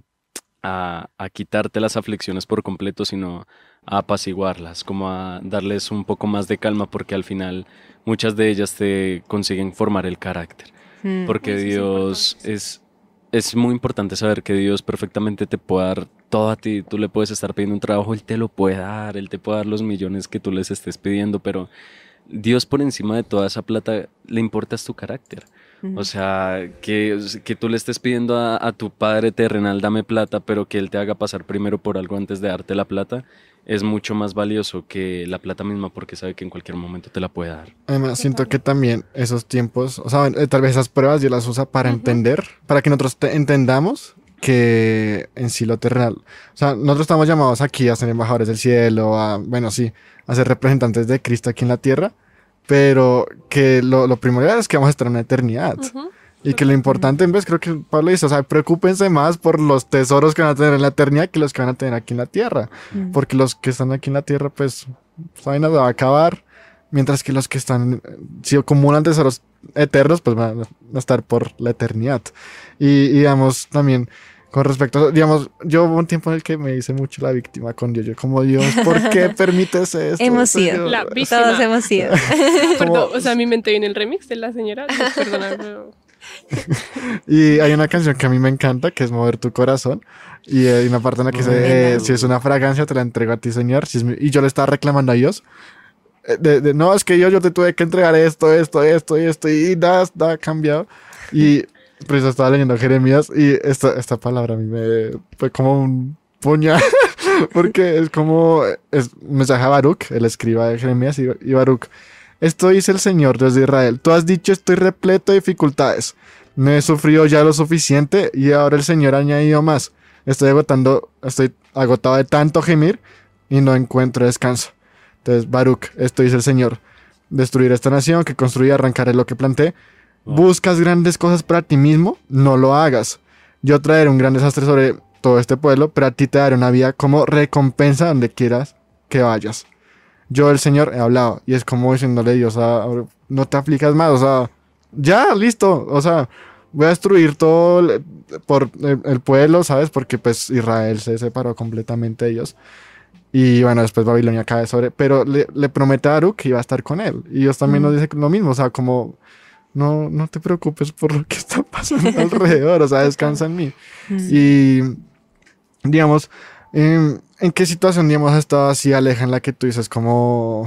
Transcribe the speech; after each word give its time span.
a, 0.67 1.11
a 1.19 1.29
quitarte 1.29 1.81
las 1.81 1.97
aflicciones 1.97 2.47
por 2.47 2.63
completo, 2.63 3.05
sino 3.05 3.47
a 3.87 3.99
apaciguarlas, 3.99 4.85
como 4.85 5.11
a 5.11 5.41
darles 5.43 5.91
un 5.91 6.05
poco 6.05 6.27
más 6.27 6.49
de 6.49 6.59
calma, 6.59 6.91
porque 6.91 7.15
al 7.15 7.25
final 7.25 7.67
muchas 8.05 8.37
de 8.37 8.49
ellas 8.49 8.75
te 8.75 9.23
consiguen 9.29 9.73
formar 9.73 10.07
el 10.07 10.19
carácter. 10.19 10.69
Mm. 11.03 11.27
Porque 11.27 11.57
Dios 11.57 12.37
es, 12.43 12.83
es 13.33 13.55
muy 13.55 13.73
importante 13.73 14.17
saber 14.17 14.43
que 14.43 14.55
Dios 14.55 14.83
perfectamente 14.83 15.47
te 15.47 15.59
puede 15.59 15.87
dar 15.87 16.09
todo 16.29 16.51
a 16.51 16.57
ti. 16.57 16.83
Tú 16.83 16.99
le 16.99 17.09
puedes 17.09 17.31
estar 17.31 17.55
pidiendo 17.55 17.75
un 17.75 17.81
trabajo, 17.81 18.13
Él 18.15 18.25
te 18.25 18.37
lo 18.37 18.49
puede 18.49 18.77
dar, 18.77 19.17
Él 19.17 19.29
te 19.29 19.39
puede 19.39 19.59
dar 19.59 19.67
los 19.67 19.83
millones 19.83 20.27
que 20.27 20.41
tú 20.41 20.51
les 20.51 20.71
estés 20.71 20.99
pidiendo, 20.99 21.39
pero 21.39 21.69
Dios 22.29 22.67
por 22.67 22.83
encima 22.83 23.15
de 23.17 23.23
toda 23.23 23.47
esa 23.47 23.63
plata 23.63 24.09
le 24.27 24.41
importa 24.41 24.77
tu 24.77 24.95
carácter. 24.95 25.45
O 25.95 26.05
sea, 26.05 26.69
que, 26.81 27.19
que 27.45 27.55
tú 27.57 27.69
le 27.69 27.77
estés 27.77 27.99
pidiendo 27.99 28.37
a, 28.37 28.57
a 28.67 28.73
tu 28.73 28.91
Padre 28.91 29.31
terrenal, 29.31 29.81
dame 29.81 30.03
plata, 30.03 30.41
pero 30.41 30.67
que 30.67 30.79
Él 30.79 30.91
te 30.91 30.99
haga 30.99 31.15
pasar 31.15 31.45
primero 31.45 31.79
por 31.79 31.97
algo 31.99 32.17
antes 32.17 32.41
de 32.41 32.49
darte 32.49 32.75
la 32.75 32.87
plata, 32.87 33.25
es 33.67 33.83
mucho 33.83 34.15
más 34.15 34.33
valioso 34.35 34.85
que 34.89 35.27
la 35.27 35.39
plata 35.39 35.65
misma 35.65 35.91
porque 35.93 36.17
sabe 36.17 36.35
que 36.35 36.45
en 36.45 36.51
cualquier 36.51 36.77
momento 36.77 37.11
te 37.11 37.21
la 37.21 37.29
puede 37.29 37.51
dar. 37.51 37.75
Además, 37.87 38.19
siento 38.19 38.49
que 38.49 38.59
también 38.59 39.05
esos 39.15 39.45
tiempos, 39.47 39.99
o 39.99 40.09
sea, 40.09 40.27
eh, 40.29 40.47
tal 40.47 40.61
vez 40.63 40.73
esas 40.73 40.89
pruebas 40.89 41.21
Dios 41.21 41.31
las 41.33 41.47
usa 41.49 41.67
para 41.67 41.91
entender, 41.91 42.45
para 42.67 42.81
que 42.83 42.91
nosotros 42.91 43.17
te- 43.17 43.35
entendamos 43.37 44.15
que 44.41 45.29
en 45.35 45.51
sí 45.51 45.65
lo 45.67 45.79
terrenal, 45.79 46.15
o 46.15 46.23
sea, 46.57 46.75
nosotros 46.75 47.01
estamos 47.03 47.27
llamados 47.27 47.61
aquí 47.61 47.89
a 47.89 47.97
ser 47.97 48.09
embajadores 48.09 48.49
del 48.49 48.57
cielo, 48.59 49.19
a, 49.19 49.39
bueno, 49.39 49.71
sí, 49.71 49.93
a 50.27 50.35
ser 50.35 50.47
representantes 50.49 51.07
de 51.09 51.21
Cristo 51.21 51.51
aquí 51.51 51.65
en 51.65 51.69
la 51.69 51.77
tierra, 51.79 52.13
pero 52.67 53.27
que 53.49 53.83
lo, 53.83 54.07
lo 54.07 54.17
primordial 54.17 54.59
es 54.59 54.69
que 54.69 54.77
vamos 54.77 54.89
a 54.89 54.91
estar 54.91 55.07
en 55.07 55.13
una 55.13 55.21
eternidad. 55.21 55.79
Ujú. 55.79 56.11
Y 56.43 56.55
que 56.55 56.65
lo 56.65 56.73
importante, 56.73 57.25
en 57.25 57.33
vez, 57.33 57.45
creo 57.45 57.59
que 57.59 57.75
Pablo 57.75 58.13
dice, 58.13 58.27
o 58.27 58.29
sea, 58.29 58.45
preocúpense 58.45 59.09
más 59.11 59.37
por 59.37 59.59
los 59.59 59.91
tesoros 59.91 60.33
que 60.33 60.43
van 60.43 60.53
a 60.53 60.55
tener 60.55 60.75
en 60.75 60.83
la 60.83 60.89
eternidad 60.89 61.29
que 61.29 61.41
los 61.41 61.53
que 61.53 61.63
van 61.63 61.71
a 61.71 61.75
tener 61.75 61.93
aquí 61.93 62.15
en 62.15 62.19
la 62.19 62.27
tierra. 62.27 62.71
Mm. 62.93 63.11
Porque 63.11 63.37
los 63.37 63.57
que 63.57 63.71
están 63.71 63.91
aquí 63.91 64.11
en 64.11 64.15
la 64.15 64.23
tierra, 64.23 64.49
pues, 64.51 64.87
vaina 65.45 65.69
se 65.69 65.75
va 65.75 65.87
a 65.87 65.91
acabar. 65.91 66.45
Mientras 66.93 67.25
que 67.25 67.33
los 67.33 67.49
que 67.49 67.59
están, 67.59 68.01
si 68.43 68.57
acumulan 68.57 69.03
tesoros 69.03 69.43
eternos, 69.75 70.21
pues 70.21 70.37
van 70.37 70.63
a 70.95 70.99
estar 70.99 71.25
por 71.25 71.51
la 71.61 71.71
eternidad. 71.71 72.23
Y, 72.79 72.87
y 72.87 73.09
digamos, 73.09 73.67
también, 73.69 74.09
con 74.51 74.65
respecto, 74.65 75.11
digamos, 75.11 75.51
yo 75.65 75.85
hubo 75.85 75.97
un 75.97 76.07
tiempo 76.07 76.31
en 76.31 76.37
el 76.37 76.43
que 76.43 76.57
me 76.57 76.75
hice 76.77 76.93
mucho 76.95 77.21
la 77.23 77.33
víctima 77.33 77.73
con 77.75 77.93
Dios. 77.93 78.07
Yo 78.07 78.15
como, 78.17 78.43
Dios, 78.43 78.65
¿por 78.85 79.11
qué 79.11 79.29
permites 79.37 79.95
esto? 79.95 80.23
Hemos 80.25 80.49
sido. 80.51 80.77
yo". 80.77 80.89
La 80.89 81.05
víctima. 81.05 81.43
Todos 81.43 81.61
hemos 81.61 81.85
sido. 81.87 82.13
Perdón, 82.79 83.11
o 83.15 83.21
sea, 83.21 83.33
a 83.33 83.35
mi 83.35 83.47
mente 83.47 83.71
viene 83.71 83.87
el 83.87 83.95
remix 83.95 84.29
de 84.29 84.37
la 84.37 84.53
señora. 84.53 84.87
Perdona, 85.15 85.55
pero- 85.59 85.91
Y 87.27 87.61
hay 87.61 87.73
una 87.73 87.89
canción 87.89 88.17
que 88.17 88.27
a 88.27 88.29
mí 88.29 88.39
me 88.39 88.49
encanta, 88.49 88.91
que 88.91 89.05
es 89.05 89.11
Mover 89.11 89.37
tu 89.37 89.53
corazón. 89.53 90.03
Y 90.45 90.67
hay 90.67 90.87
una 90.87 91.01
parte 91.01 91.21
en 91.21 91.27
la 91.27 91.33
que 91.33 91.39
dice, 91.39 91.95
eh, 91.95 92.01
si 92.01 92.13
es 92.13 92.23
una 92.23 92.41
fragancia, 92.41 92.87
te 92.87 92.95
la 92.95 93.01
entrego 93.03 93.33
a 93.33 93.37
ti, 93.37 93.53
Señor. 93.53 93.87
Si 93.87 93.99
es 93.99 94.05
mi- 94.05 94.17
Y 94.19 94.31
yo 94.31 94.41
le 94.41 94.47
estaba 94.47 94.67
reclamando 94.67 95.13
a 95.13 95.15
Dios. 95.17 95.43
eh, 96.25 96.37
De, 96.39 96.61
de, 96.61 96.73
no, 96.75 96.95
es 96.95 97.05
que 97.05 97.19
yo, 97.19 97.29
yo 97.29 97.41
te 97.41 97.51
tuve 97.51 97.75
que 97.75 97.83
entregar 97.83 98.15
esto, 98.15 98.53
esto, 98.53 98.83
esto 98.83 99.19
y 99.19 99.25
esto. 99.25 99.49
Y 99.49 99.77
nada, 99.77 100.05
nada 100.15 100.33
ha 100.33 100.39
cambiado. 100.39 100.87
Y 101.33 101.65
pues 102.07 102.23
yo 102.23 102.29
estaba 102.29 102.51
leyendo 102.51 102.77
Jeremías 102.77 103.31
y 103.35 103.59
esta, 103.63 103.99
esta 103.99 104.17
palabra 104.19 104.55
a 104.55 104.57
mí 104.57 104.65
me 104.65 105.19
fue 105.39 105.51
como 105.51 105.83
un 105.83 106.17
puñal. 106.41 106.81
Porque 107.53 107.99
es 107.99 108.11
como, 108.11 108.63
es 108.91 109.11
mensaje 109.23 109.63
a 109.63 109.69
Baruch, 109.69 110.11
el 110.11 110.25
escriba 110.25 110.69
de 110.69 110.79
Jeremías 110.79 111.19
y, 111.19 111.29
y 111.41 111.53
Baruch. 111.53 111.87
Esto 112.41 112.69
dice 112.69 112.93
el 112.93 112.99
Señor, 112.99 113.39
Dios 113.39 113.55
de 113.55 113.63
Israel. 113.63 114.01
Tú 114.01 114.11
has 114.11 114.27
dicho, 114.27 114.53
estoy 114.53 114.77
repleto 114.77 115.33
de 115.33 115.39
dificultades. 115.39 116.15
No 116.55 116.71
he 116.71 116.81
sufrido 116.83 117.27
ya 117.27 117.45
lo 117.45 117.53
suficiente 117.53 118.31
y 118.33 118.53
ahora 118.53 118.77
el 118.77 118.85
Señor 118.85 119.15
ha 119.15 119.19
añadido 119.19 119.63
más. 119.63 119.93
Estoy 120.25 120.51
agotando, 120.51 121.11
estoy 121.23 121.53
agotado 121.75 122.17
de 122.17 122.25
tanto 122.25 122.63
gemir 122.63 122.99
y 123.49 123.61
no 123.61 123.75
encuentro 123.75 124.27
descanso. 124.27 124.71
Entonces, 125.19 125.51
Baruch, 125.51 125.91
esto 125.97 126.23
dice 126.23 126.37
el 126.37 126.43
Señor. 126.43 126.79
Destruir 127.29 127.73
esta 127.73 127.91
nación 127.91 128.25
que 128.25 128.35
construí, 128.35 128.71
arrancaré 128.71 129.13
lo 129.13 129.27
que 129.27 129.37
planté. 129.37 129.75
Buscas 130.27 130.81
grandes 130.81 131.19
cosas 131.19 131.43
para 131.43 131.63
ti 131.63 131.77
mismo, 131.77 132.19
no 132.29 132.57
lo 132.57 132.75
hagas. 132.75 133.21
Yo 133.63 133.81
traeré 133.81 134.11
un 134.11 134.19
gran 134.19 134.35
desastre 134.35 134.67
sobre 134.67 134.97
todo 135.21 135.39
este 135.39 135.57
pueblo, 135.57 135.91
pero 135.91 136.09
a 136.09 136.11
ti 136.11 136.27
te 136.27 136.39
daré 136.39 136.57
una 136.57 136.71
vida 136.71 136.93
como 136.93 137.25
recompensa 137.27 138.09
donde 138.09 138.29
quieras 138.31 138.75
que 139.09 139.23
vayas. 139.23 139.67
Yo, 140.29 140.51
el 140.51 140.59
Señor, 140.59 140.93
he 140.95 140.99
hablado 140.99 141.43
y 141.47 141.55
es 141.55 141.65
como 141.65 141.93
diciéndole 141.93 142.33
a 142.33 142.35
Dios, 142.35 142.57
"Ah, 142.59 142.87
no 143.29 143.47
te 143.47 143.57
aplicas 143.57 143.95
más, 143.95 144.11
o 144.11 144.19
sea, 144.19 144.51
ya, 144.93 145.35
listo, 145.35 145.87
o 145.89 146.01
sea, 146.03 146.29
voy 146.73 146.87
a 146.87 146.89
destruir 146.91 147.37
todo 147.37 147.79
el- 147.81 148.03
por 148.47 148.69
el, 148.83 149.01
el 149.05 149.21
pueblo, 149.21 149.63
¿sabes? 149.63 149.91
Porque 149.91 150.19
pues 150.19 150.51
Israel 150.51 150.99
se 151.01 151.17
separó 151.19 151.55
completamente 151.55 152.25
de 152.25 152.33
ellos. 152.33 152.57
Y 153.33 153.63
bueno, 153.63 153.83
después 153.83 154.05
Babilonia 154.07 154.45
cae 154.45 154.67
sobre, 154.67 154.91
pero 154.91 155.25
le, 155.25 155.47
le 155.55 155.69
promete 155.69 156.09
a 156.09 156.13
Baruch 156.13 156.37
que 156.37 156.49
iba 156.49 156.59
a 156.59 156.61
estar 156.61 156.83
con 156.83 157.01
él. 157.01 157.23
Y 157.31 157.41
Dios 157.41 157.59
también 157.59 157.83
nos 157.83 157.93
dice 157.95 158.09
lo 158.17 158.29
mismo, 158.31 158.51
o 158.51 158.55
sea, 158.55 158.71
como, 158.71 159.15
no, 159.77 160.09
no 160.09 160.27
te 160.27 160.41
preocupes 160.41 160.91
por 160.91 161.13
lo 161.13 161.25
que 161.27 161.37
está 161.37 161.63
pasando 161.63 162.09
alrededor, 162.19 162.81
o 162.81 162.89
sea, 162.89 163.01
descansa 163.01 163.45
en 163.45 163.57
mí. 163.57 163.73
Y, 164.09 164.81
digamos, 165.85 166.31
em, 166.73 167.21
¿en 167.41 167.53
qué 167.53 167.67
situación, 167.67 168.09
digamos, 168.09 168.33
has 168.33 168.39
estado 168.39 168.71
así, 168.71 168.95
Aleja, 168.95 169.25
en 169.25 169.31
la 169.31 169.41
que 169.41 169.53
tú 169.53 169.67
dices 169.67 169.89
como... 169.91 170.67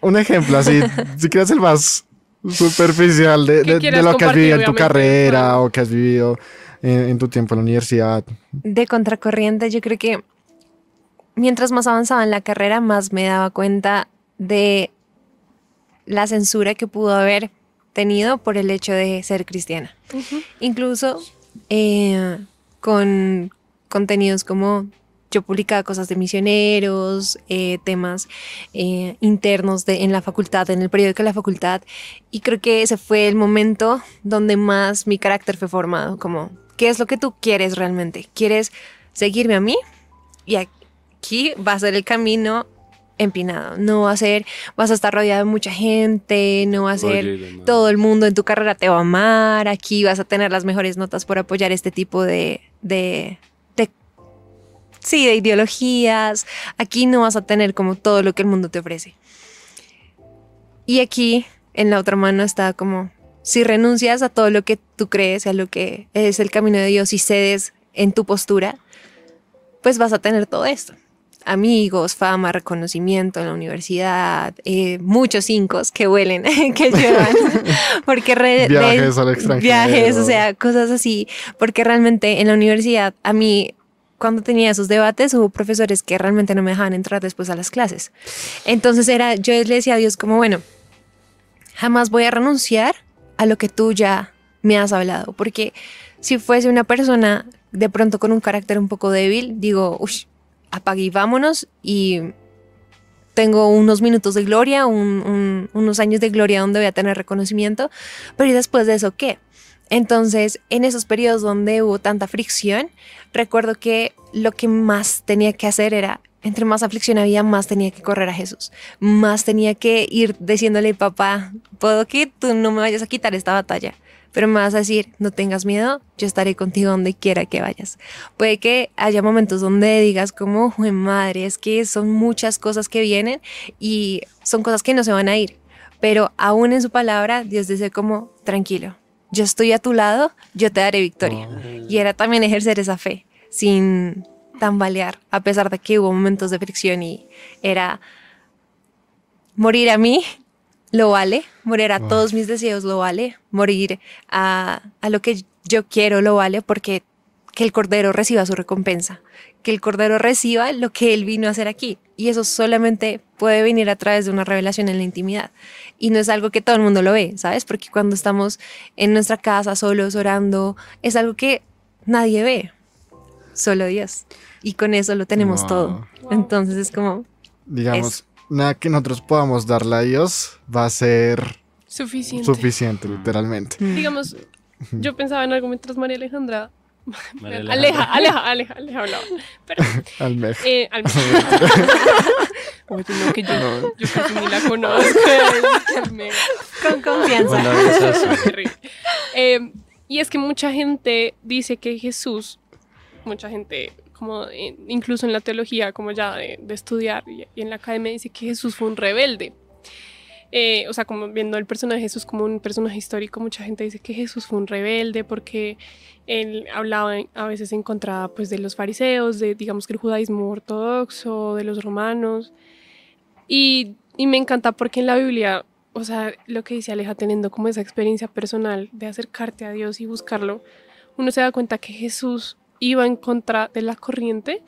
Un 0.00 0.16
ejemplo 0.16 0.56
así, 0.56 0.80
si 1.16 1.28
quieres 1.28 1.50
el 1.50 1.60
más 1.60 2.04
superficial 2.48 3.44
de, 3.44 3.64
lo 4.02 4.16
que 4.16 4.24
has 4.24 4.34
vivido 4.34 4.60
en 4.60 4.64
tu 4.64 4.74
carrera 4.74 5.58
o 5.58 5.70
que 5.70 5.80
has 5.80 5.90
vivido 5.90 6.38
en, 6.80 7.08
en 7.08 7.18
tu 7.18 7.26
tiempo 7.26 7.54
en 7.54 7.58
la 7.58 7.62
universidad. 7.62 8.24
de 8.52 8.86
contracorriente, 8.86 9.68
yo 9.70 9.80
creo 9.80 9.98
que 9.98 10.22
mientras 11.34 11.72
más 11.72 11.88
avanzaba 11.88 12.22
en 12.22 12.30
la 12.30 12.40
carrera, 12.40 12.80
más 12.80 13.12
me 13.12 13.24
daba 13.24 13.50
cuenta 13.50 14.08
de 14.38 14.92
la 16.08 16.26
censura 16.26 16.74
que 16.74 16.86
pudo 16.86 17.14
haber 17.14 17.50
tenido 17.92 18.38
por 18.38 18.56
el 18.56 18.70
hecho 18.70 18.92
de 18.92 19.22
ser 19.22 19.44
cristiana. 19.44 19.94
Incluso 20.60 21.20
eh, 21.68 22.38
con 22.80 23.50
contenidos 23.88 24.44
como 24.44 24.86
yo 25.30 25.42
publicaba 25.42 25.82
cosas 25.82 26.08
de 26.08 26.16
misioneros, 26.16 27.38
eh, 27.50 27.78
temas 27.84 28.28
eh, 28.72 29.16
internos 29.20 29.84
de, 29.84 30.04
en 30.04 30.12
la 30.12 30.22
facultad, 30.22 30.70
en 30.70 30.80
el 30.80 30.88
periódico 30.88 31.18
de 31.18 31.24
la 31.24 31.34
facultad, 31.34 31.82
y 32.30 32.40
creo 32.40 32.60
que 32.60 32.80
ese 32.80 32.96
fue 32.96 33.28
el 33.28 33.34
momento 33.34 34.00
donde 34.22 34.56
más 34.56 35.06
mi 35.06 35.18
carácter 35.18 35.58
fue 35.58 35.68
formado, 35.68 36.18
como, 36.18 36.50
¿qué 36.78 36.88
es 36.88 36.98
lo 36.98 37.06
que 37.06 37.18
tú 37.18 37.34
quieres 37.40 37.76
realmente? 37.76 38.26
¿Quieres 38.32 38.72
seguirme 39.12 39.54
a 39.54 39.60
mí? 39.60 39.76
Y 40.46 40.56
aquí 40.56 41.52
va 41.56 41.72
a 41.72 41.78
ser 41.78 41.94
el 41.94 42.04
camino 42.04 42.66
empinado, 43.18 43.76
no 43.76 44.02
va 44.02 44.12
a 44.12 44.16
ser, 44.16 44.46
vas 44.76 44.90
a 44.90 44.94
estar 44.94 45.12
rodeado 45.12 45.44
de 45.44 45.50
mucha 45.50 45.70
gente, 45.72 46.64
no 46.68 46.84
va 46.84 46.92
a 46.92 46.98
ser 46.98 47.24
Oye, 47.24 47.62
todo 47.66 47.88
el 47.88 47.98
mundo 47.98 48.26
en 48.26 48.34
tu 48.34 48.44
carrera 48.44 48.74
te 48.74 48.88
va 48.88 48.96
a 48.96 49.00
amar, 49.00 49.68
aquí 49.68 50.04
vas 50.04 50.18
a 50.20 50.24
tener 50.24 50.50
las 50.52 50.64
mejores 50.64 50.96
notas 50.96 51.24
por 51.24 51.38
apoyar 51.38 51.72
este 51.72 51.90
tipo 51.90 52.22
de, 52.22 52.60
de, 52.82 53.38
de- 53.76 53.90
sí, 55.00 55.26
de 55.26 55.34
ideologías, 55.34 56.46
aquí 56.76 57.06
no 57.06 57.20
vas 57.22 57.36
a 57.36 57.42
tener 57.42 57.74
como 57.74 57.94
todo 57.96 58.22
lo 58.22 58.32
que 58.34 58.42
el 58.42 58.48
mundo 58.48 58.68
te 58.70 58.78
ofrece. 58.78 59.14
Y 60.86 61.00
aquí, 61.00 61.44
en 61.74 61.90
la 61.90 61.98
otra 61.98 62.16
mano, 62.16 62.42
está 62.42 62.72
como, 62.72 63.10
si 63.42 63.62
renuncias 63.64 64.22
a 64.22 64.28
todo 64.28 64.50
lo 64.50 64.62
que 64.62 64.78
tú 64.96 65.08
crees, 65.08 65.46
a 65.46 65.52
lo 65.52 65.66
que 65.66 66.08
es 66.14 66.40
el 66.40 66.50
camino 66.50 66.78
de 66.78 66.86
Dios 66.86 67.12
y 67.12 67.18
cedes 67.18 67.74
en 67.92 68.12
tu 68.12 68.24
postura, 68.24 68.76
pues 69.82 69.98
vas 69.98 70.12
a 70.12 70.18
tener 70.18 70.46
todo 70.46 70.64
esto. 70.64 70.94
Amigos, 71.52 72.14
fama, 72.14 72.52
reconocimiento 72.52 73.40
en 73.40 73.46
la 73.46 73.54
universidad, 73.54 74.54
eh, 74.64 74.98
muchos 75.00 75.44
cinco 75.46 75.80
que 75.92 76.06
huelen, 76.06 76.42
que 76.74 76.90
llevan, 76.90 77.34
porque 78.04 78.34
re- 78.34 78.68
Viajes 78.68 79.16
de- 79.16 79.22
al 79.22 79.28
extranjero. 79.30 79.60
viajes, 79.62 80.16
o 80.16 80.24
sea, 80.24 80.54
cosas 80.54 80.90
así, 80.90 81.26
porque 81.58 81.84
realmente 81.84 82.40
en 82.40 82.48
la 82.48 82.54
universidad 82.54 83.14
a 83.22 83.32
mí 83.32 83.74
cuando 84.18 84.42
tenía 84.42 84.70
esos 84.70 84.88
debates 84.88 85.32
hubo 85.34 85.48
profesores 85.48 86.02
que 86.02 86.18
realmente 86.18 86.54
no 86.54 86.62
me 86.62 86.72
dejaban 86.72 86.92
entrar 86.92 87.20
después 87.22 87.50
a 87.50 87.54
las 87.56 87.70
clases. 87.70 88.10
Entonces 88.64 89.06
era, 89.08 89.36
yo 89.36 89.52
le 89.54 89.74
decía 89.74 89.94
a 89.94 89.96
Dios 89.98 90.16
como, 90.16 90.36
bueno, 90.36 90.60
jamás 91.74 92.10
voy 92.10 92.24
a 92.24 92.30
renunciar 92.30 92.94
a 93.36 93.46
lo 93.46 93.56
que 93.56 93.68
tú 93.68 93.92
ya 93.92 94.32
me 94.62 94.76
has 94.76 94.92
hablado, 94.92 95.32
porque 95.34 95.72
si 96.20 96.38
fuese 96.38 96.68
una 96.68 96.82
persona 96.84 97.46
de 97.70 97.88
pronto 97.88 98.18
con 98.18 98.32
un 98.32 98.40
carácter 98.40 98.78
un 98.78 98.88
poco 98.88 99.10
débil, 99.10 99.54
digo, 99.60 99.96
uff, 100.00 100.24
apague 100.70 101.02
y 101.02 101.10
vámonos 101.10 101.68
y 101.82 102.20
tengo 103.34 103.68
unos 103.68 104.02
minutos 104.02 104.34
de 104.34 104.44
gloria, 104.44 104.86
un- 104.86 105.22
un- 105.24 105.70
unos 105.72 106.00
años 106.00 106.20
de 106.20 106.30
gloria 106.30 106.60
donde 106.60 106.80
voy 106.80 106.86
a 106.86 106.92
tener 106.92 107.16
reconocimiento, 107.16 107.90
pero 108.36 108.50
¿y 108.50 108.52
después 108.52 108.86
de 108.86 108.94
eso 108.94 109.14
qué? 109.16 109.38
Entonces, 109.90 110.60
en 110.70 110.84
esos 110.84 111.04
periodos 111.04 111.40
donde 111.42 111.82
hubo 111.82 111.98
tanta 111.98 112.26
fricción, 112.26 112.90
recuerdo 113.32 113.74
que 113.76 114.12
lo 114.32 114.52
que 114.52 114.68
más 114.68 115.22
tenía 115.24 115.52
que 115.52 115.66
hacer 115.66 115.94
era, 115.94 116.20
entre 116.42 116.64
más 116.64 116.82
aflicción 116.82 117.18
había, 117.18 117.42
más 117.42 117.66
tenía 117.66 117.90
que 117.90 118.02
correr 118.02 118.28
a 118.28 118.34
Jesús, 118.34 118.72
más 119.00 119.44
tenía 119.44 119.74
que 119.74 120.06
ir 120.10 120.36
diciéndole, 120.38 120.94
papá, 120.94 121.52
puedo 121.78 122.06
que 122.06 122.26
tú 122.26 122.54
no 122.54 122.70
me 122.70 122.80
vayas 122.80 123.02
a 123.02 123.06
quitar 123.06 123.34
esta 123.34 123.52
batalla, 123.52 123.94
pero 124.32 124.46
me 124.46 124.60
vas 124.60 124.74
a 124.74 124.78
decir, 124.78 125.12
no 125.18 125.30
tengas 125.30 125.64
miedo, 125.64 126.00
yo 126.16 126.26
estaré 126.26 126.54
contigo 126.54 126.90
donde 126.90 127.14
quiera 127.14 127.46
que 127.46 127.60
vayas. 127.60 127.98
Puede 128.36 128.58
que 128.58 128.90
haya 128.96 129.22
momentos 129.22 129.60
donde 129.60 130.00
digas 130.00 130.32
como, 130.32 130.70
"Jue 130.70 130.92
madre, 130.92 131.44
es 131.44 131.58
que 131.58 131.84
son 131.84 132.10
muchas 132.10 132.58
cosas 132.58 132.88
que 132.88 133.00
vienen 133.00 133.40
y 133.80 134.22
son 134.42 134.62
cosas 134.62 134.82
que 134.82 134.94
no 134.94 135.02
se 135.02 135.12
van 135.12 135.28
a 135.28 135.36
ir, 135.36 135.56
pero 136.00 136.32
aún 136.36 136.72
en 136.72 136.82
su 136.82 136.90
palabra, 136.90 137.42
Dios 137.42 137.66
dice 137.66 137.90
como, 137.90 138.30
tranquilo, 138.44 138.96
yo 139.30 139.44
estoy 139.44 139.72
a 139.72 139.78
tu 139.78 139.92
lado, 139.92 140.32
yo 140.54 140.72
te 140.72 140.80
daré 140.80 141.00
victoria. 141.00 141.48
Y 141.88 141.98
era 141.98 142.14
también 142.14 142.44
ejercer 142.44 142.78
esa 142.78 142.96
fe 142.96 143.26
sin 143.50 144.24
tambalear, 144.58 145.18
a 145.30 145.40
pesar 145.42 145.70
de 145.70 145.78
que 145.78 145.98
hubo 145.98 146.12
momentos 146.12 146.50
de 146.50 146.58
fricción 146.58 147.02
y 147.02 147.28
era 147.62 148.00
morir 149.56 149.90
a 149.90 149.98
mí 149.98 150.24
lo 150.90 151.10
vale, 151.10 151.44
morir 151.64 151.92
a 151.92 151.98
Wow. 151.98 152.08
todos 152.08 152.32
mis 152.32 152.46
deseos 152.46 152.84
lo 152.84 152.98
vale, 152.98 153.36
morir 153.50 154.00
a, 154.28 154.82
a 155.00 155.10
lo 155.10 155.20
que 155.20 155.44
yo 155.64 155.86
quiero 155.86 156.22
lo 156.22 156.36
vale 156.36 156.62
porque 156.62 157.02
que 157.58 157.64
el 157.64 157.72
Cordero 157.72 158.12
reciba 158.12 158.46
su 158.46 158.54
recompensa, 158.54 159.20
que 159.64 159.72
el 159.72 159.80
Cordero 159.80 160.16
reciba 160.18 160.70
lo 160.72 160.90
que 160.90 161.12
Él 161.12 161.24
vino 161.24 161.48
a 161.48 161.50
hacer 161.50 161.66
aquí. 161.66 161.98
Y 162.16 162.28
eso 162.28 162.44
solamente 162.44 163.20
puede 163.36 163.62
venir 163.62 163.90
a 163.90 163.96
través 163.96 164.26
de 164.26 164.30
una 164.30 164.44
revelación 164.44 164.88
en 164.88 164.96
la 164.98 165.02
intimidad. 165.02 165.50
Y 165.98 166.10
no 166.10 166.20
es 166.20 166.28
algo 166.28 166.50
que 166.50 166.60
todo 166.62 166.76
el 166.76 166.82
mundo 166.82 167.02
lo 167.02 167.12
ve, 167.12 167.34
¿sabes? 167.36 167.64
Porque 167.64 167.88
cuando 167.90 168.14
estamos 168.14 168.60
en 168.96 169.12
nuestra 169.12 169.38
casa 169.38 169.74
solos 169.74 170.14
orando, 170.14 170.76
es 171.02 171.16
algo 171.16 171.34
que 171.34 171.62
nadie 172.06 172.44
ve, 172.44 172.72
solo 173.54 173.86
Dios. 173.86 174.24
Y 174.62 174.74
con 174.74 174.94
eso 174.94 175.14
lo 175.14 175.26
tenemos 175.26 175.60
Wow. 175.62 175.68
todo. 175.68 176.06
Entonces 176.30 176.76
es 176.76 176.90
como, 176.90 177.24
Digamos, 177.66 178.24
nada 178.48 178.74
que 178.74 178.88
nosotros 178.90 179.20
podamos 179.20 179.66
darle 179.66 179.96
a 179.96 180.00
Dios 180.00 180.58
va 180.74 180.84
a 180.86 180.90
ser 180.90 181.58
Suficiente. 181.86 182.44
suficiente, 182.44 183.08
literalmente. 183.08 183.76
mm, 183.78 183.94
Digamos, 183.94 184.36
yo 184.92 185.14
pensaba 185.16 185.44
en 185.44 185.52
algo 185.52 185.68
mientras 185.68 185.96
María 185.96 186.16
Alejandra. 186.16 186.70
María 187.40 187.58
Aleja, 187.60 187.72
Alejandra. 187.72 188.12
aleja, 188.12 188.38
aleja, 188.50 188.74
aleja 188.74 189.00
hablaba. 189.00 189.24
Pero, 189.66 189.82
Almeja. 190.18 190.60
eh, 190.68 190.88
al- 190.92 191.04
Oye, 192.90 193.04
no, 193.26 193.32
que 193.32 193.42
yo, 193.42 193.94
yo 193.98 194.06
casi 194.14 194.34
ni 194.34 194.46
la 194.48 194.60
conozco. 194.68 195.18
Almeja. 196.04 196.36
con 196.82 197.02
confianza. 197.02 197.46
Bueno. 197.62 198.70
Eh, 199.34 199.72
y 200.08 200.20
es 200.20 200.30
que 200.30 200.38
mucha 200.38 200.72
gente 200.72 201.34
dice 201.42 201.76
que 201.76 201.98
Jesús, 201.98 202.58
mucha 203.24 203.48
gente, 203.50 203.92
como 204.18 204.44
eh, 204.48 204.76
incluso 204.88 205.26
en 205.26 205.32
la 205.32 205.40
teología, 205.40 205.92
como 205.92 206.10
ya 206.10 206.36
de, 206.36 206.58
estudiar 206.70 207.24
y, 207.28 207.46
en 207.60 207.70
la 207.70 207.76
academia, 207.76 208.12
dice 208.12 208.30
que 208.30 208.46
Jesús 208.46 208.74
fue 208.74 208.88
un 208.88 208.96
rebelde. 208.96 209.52
Eh, 210.50 210.86
o 210.88 210.92
sea, 210.92 211.04
como 211.04 211.28
viendo 211.28 211.58
el 211.58 211.66
personaje 211.66 211.98
de 211.98 212.04
Jesús 212.04 212.24
como 212.24 212.44
un 212.44 212.60
personaje 212.60 212.96
histórico, 212.96 213.38
mucha 213.40 213.64
gente 213.64 213.84
dice 213.84 213.98
que 213.98 214.14
Jesús 214.14 214.46
fue 214.46 214.58
un 214.58 214.66
rebelde 214.66 215.22
porque 215.22 215.76
él 216.26 216.66
hablaba 216.74 217.16
a 217.34 217.46
veces 217.46 217.72
en 217.72 217.82
contra 217.82 218.28
pues, 218.28 218.50
de 218.50 218.58
los 218.58 218.74
fariseos, 218.74 219.38
de 219.38 219.54
digamos 219.54 219.86
que 219.86 219.92
el 219.92 219.98
judaísmo 219.98 220.50
ortodoxo, 220.50 221.54
de 221.54 221.64
los 221.64 221.84
romanos. 221.84 222.52
Y, 223.46 223.96
y 224.16 224.26
me 224.26 224.36
encanta 224.36 224.72
porque 224.72 225.00
en 225.00 225.06
la 225.06 225.16
Biblia, 225.16 225.64
o 225.92 226.04
sea, 226.04 226.32
lo 226.46 226.64
que 226.64 226.74
dice 226.74 226.92
Aleja, 226.92 227.14
teniendo 227.14 227.50
como 227.50 227.68
esa 227.68 227.80
experiencia 227.80 228.28
personal 228.28 228.88
de 228.92 229.06
acercarte 229.06 229.64
a 229.64 229.72
Dios 229.72 230.00
y 230.00 230.06
buscarlo, 230.06 230.62
uno 231.18 231.30
se 231.30 231.40
da 231.40 231.52
cuenta 231.52 231.78
que 231.78 231.92
Jesús 231.92 232.56
iba 232.80 233.06
en 233.06 233.16
contra 233.16 233.70
de 233.72 233.82
la 233.82 233.94
corriente, 233.96 234.62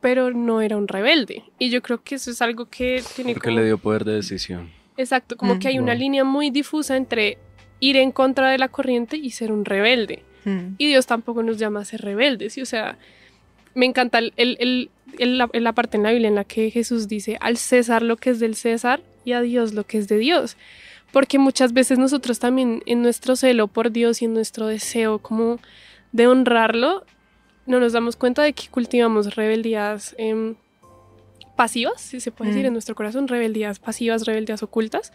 pero 0.00 0.30
no 0.32 0.60
era 0.60 0.76
un 0.76 0.86
rebelde. 0.88 1.42
Y 1.58 1.70
yo 1.70 1.82
creo 1.82 2.02
que 2.02 2.16
eso 2.16 2.30
es 2.30 2.40
algo 2.42 2.66
que 2.66 3.02
tiene 3.16 3.32
Porque 3.34 3.48
como... 3.48 3.60
le 3.60 3.66
dio 3.66 3.78
poder 3.78 4.04
de 4.04 4.14
decisión. 4.14 4.70
Exacto, 4.96 5.36
como 5.36 5.54
Mm. 5.54 5.58
que 5.58 5.68
hay 5.68 5.78
una 5.78 5.92
Wow. 5.92 6.00
línea 6.00 6.24
muy 6.24 6.50
difusa 6.50 6.96
entre 6.96 7.38
ir 7.80 7.96
en 7.96 8.10
contra 8.12 8.50
de 8.50 8.58
la 8.58 8.68
corriente 8.68 9.16
y 9.16 9.30
ser 9.30 9.50
un 9.52 9.64
rebelde. 9.64 10.22
Mm. 10.44 10.74
Y 10.78 10.86
Dios 10.86 11.06
tampoco 11.06 11.42
nos 11.42 11.58
llama 11.58 11.80
a 11.80 11.84
ser 11.84 12.00
rebeldes. 12.02 12.58
O 12.58 12.64
sea, 12.66 12.98
me 13.74 13.86
encanta 13.86 14.18
el, 14.18 14.32
el- 14.36 14.56
el- 14.60 14.90
el- 15.18 15.38
la, 15.38 15.48
la 15.52 15.72
parte 15.72 15.96
en 15.96 16.02
la 16.02 16.10
Biblia 16.10 16.28
en 16.28 16.34
la 16.34 16.44
que 16.44 16.70
Jesús 16.70 17.06
dice 17.08 17.36
al 17.40 17.56
César 17.56 18.02
lo 18.02 18.16
que 18.16 18.30
es 18.30 18.40
del 18.40 18.54
César 18.56 19.00
y 19.24 19.32
a 19.32 19.40
Dios 19.40 19.72
lo 19.74 19.84
que 19.84 19.98
es 19.98 20.08
de 20.08 20.18
Dios. 20.18 20.56
Porque 21.12 21.38
muchas 21.38 21.72
veces 21.72 21.98
nosotros 21.98 22.38
también 22.38 22.82
en 22.86 23.02
nuestro 23.02 23.34
celo 23.36 23.66
por 23.68 23.90
Dios 23.92 24.20
y 24.20 24.26
en 24.26 24.34
nuestro 24.34 24.66
deseo 24.66 25.18
como 25.20 25.58
de 26.12 26.26
honrarlo, 26.26 27.04
no 27.68 27.78
nos 27.80 27.92
damos 27.92 28.16
cuenta 28.16 28.42
de 28.42 28.52
que 28.52 28.68
cultivamos 28.68 29.36
rebeldías 29.36 30.14
em, 30.18 30.56
pasivas, 31.56 32.00
si 32.00 32.20
se 32.20 32.30
puede 32.30 32.50
decir, 32.50 32.64
Mm. 32.64 32.68
en 32.68 32.72
nuestro 32.74 32.94
corazón, 32.94 33.28
rebeldías 33.28 33.78
pasivas, 33.78 34.26
rebeldías 34.26 34.62
ocultas. 34.62 35.12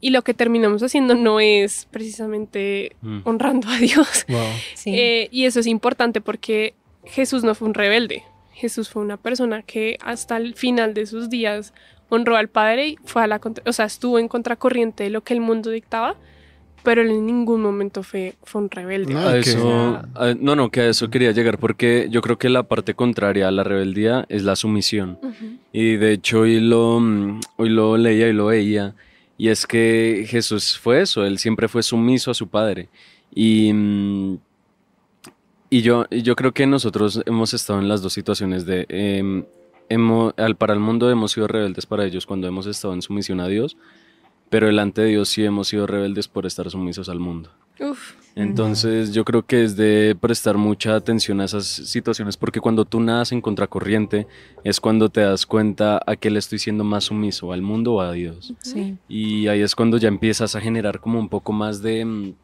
Y 0.00 0.10
lo 0.10 0.22
que 0.22 0.34
terminamos 0.34 0.82
haciendo 0.82 1.14
no 1.14 1.40
es 1.40 1.86
precisamente 1.90 2.96
Mm. 3.00 3.20
honrando 3.24 3.68
a 3.68 3.76
Dios. 3.78 4.26
Wow. 4.28 4.46
Sí. 4.74 4.94
Eh, 4.94 5.28
y 5.30 5.46
eso 5.46 5.60
es 5.60 5.66
importante 5.66 6.20
porque 6.20 6.74
Jesús 7.04 7.44
no 7.44 7.54
fue 7.54 7.68
un 7.68 7.74
rebelde. 7.74 8.24
Jesús 8.52 8.88
fue 8.90 9.02
una 9.02 9.16
persona 9.16 9.62
que 9.62 9.96
hasta 10.02 10.36
el 10.36 10.54
final 10.54 10.92
de 10.94 11.06
sus 11.06 11.30
días 11.30 11.72
honró 12.10 12.36
al 12.36 12.48
Padre 12.48 12.88
y 12.88 12.96
fue 13.04 13.22
a 13.22 13.26
la 13.28 13.38
contra- 13.38 13.62
o 13.66 13.72
sea, 13.72 13.84
estuvo 13.86 14.18
en 14.18 14.26
contracorriente 14.28 15.04
de 15.04 15.10
lo 15.10 15.22
que 15.22 15.32
el 15.34 15.40
mundo 15.40 15.70
dictaba, 15.70 16.16
pero 16.82 17.02
él 17.02 17.10
en 17.10 17.26
ningún 17.26 17.60
momento 17.62 18.02
fue, 18.02 18.34
fue 18.44 18.62
un 18.62 18.70
rebelde. 18.70 19.12
No, 19.14 19.20
A 19.20 19.36
eso, 19.36 20.00
a- 20.14 20.34
no, 20.38 20.56
no, 20.56 20.70
que 20.70 20.80
a 20.82 20.88
eso 20.88 21.10
quería 21.10 21.32
llegar 21.32 21.58
porque 21.58 22.08
yo 22.10 22.20
creo 22.22 22.38
que 22.38 22.48
la 22.48 22.62
parte 22.62 22.94
contraria 22.94 23.48
a 23.48 23.50
la 23.50 23.64
rebeldía 23.64 24.24
es 24.28 24.42
la 24.44 24.56
sumisión. 24.56 25.18
Ujú. 25.22 25.56
Y 25.72 25.96
de 25.96 26.12
hecho 26.12 26.40
hoy 26.40 26.60
lo, 26.60 27.00
mm, 27.00 27.40
hoy 27.56 27.68
lo 27.70 27.96
leía 27.96 28.28
y 28.28 28.32
lo 28.32 28.46
veía. 28.46 28.94
Y 29.36 29.48
es 29.48 29.66
que 29.66 30.24
Jesús 30.28 30.78
fue 30.78 31.02
eso, 31.02 31.24
él 31.24 31.38
siempre 31.38 31.68
fue 31.68 31.82
sumiso 31.82 32.30
a 32.30 32.34
su 32.34 32.48
padre. 32.48 32.88
Y, 33.34 33.72
mm, 33.72 34.38
y 35.70 35.82
yo, 35.82 36.06
yo 36.10 36.34
creo 36.34 36.52
que 36.52 36.66
nosotros 36.66 37.22
hemos 37.26 37.52
estado 37.54 37.78
en 37.80 37.88
las 37.88 38.00
dos 38.02 38.12
situaciones 38.12 38.64
de... 38.66 38.86
em, 38.88 39.44
hemo- 39.90 40.34
al, 40.36 40.56
para 40.56 40.74
el 40.74 40.80
mundo 40.80 41.10
hemos 41.10 41.32
sido 41.32 41.46
rebeldes 41.46 41.86
para 41.86 42.04
ellos 42.04 42.26
cuando 42.26 42.46
hemos 42.48 42.66
estado 42.66 42.92
en 42.94 43.00
sumisión 43.02 43.40
a 43.40 43.48
Dios, 43.48 43.76
pero 44.50 44.66
delante 44.66 45.02
de 45.02 45.08
Dios 45.08 45.28
sí 45.28 45.44
hemos 45.44 45.68
sido 45.68 45.86
rebeldes 45.86 46.28
por 46.28 46.46
estar 46.46 46.70
sumisos 46.70 47.08
al 47.08 47.20
mundo. 47.20 47.50
Uf, 47.80 48.14
Entonces 48.34 49.12
yo 49.12 49.24
creo 49.24 49.46
que 49.46 49.62
es 49.62 49.76
de 49.76 50.16
prestar 50.20 50.56
mucha 50.56 50.96
atención 50.96 51.40
a 51.40 51.44
esas 51.44 51.64
situaciones 51.66 52.36
porque 52.36 52.60
cuando 52.60 52.84
tú 52.84 52.98
nadas 53.00 53.30
en 53.30 53.40
contracorriente 53.40 54.26
es 54.64 54.80
cuando 54.80 55.08
te 55.10 55.20
das 55.20 55.46
cuenta 55.46 56.00
a 56.04 56.16
qué 56.16 56.28
le 56.30 56.40
estoy 56.40 56.58
siendo 56.58 56.82
más 56.82 57.04
sumiso, 57.04 57.52
al 57.52 57.62
mundo 57.62 57.94
o 57.94 58.00
a 58.00 58.12
Dios. 58.12 58.54
sí. 58.62 58.96
Y 59.08 59.46
ahí 59.48 59.60
es 59.60 59.76
cuando 59.76 59.96
ya 59.96 60.08
empiezas 60.08 60.56
a 60.56 60.60
generar 60.60 60.98
como 61.00 61.20
un 61.20 61.28
poco 61.28 61.52
más 61.52 61.82
de, 61.82 62.04
mm, 62.04 62.34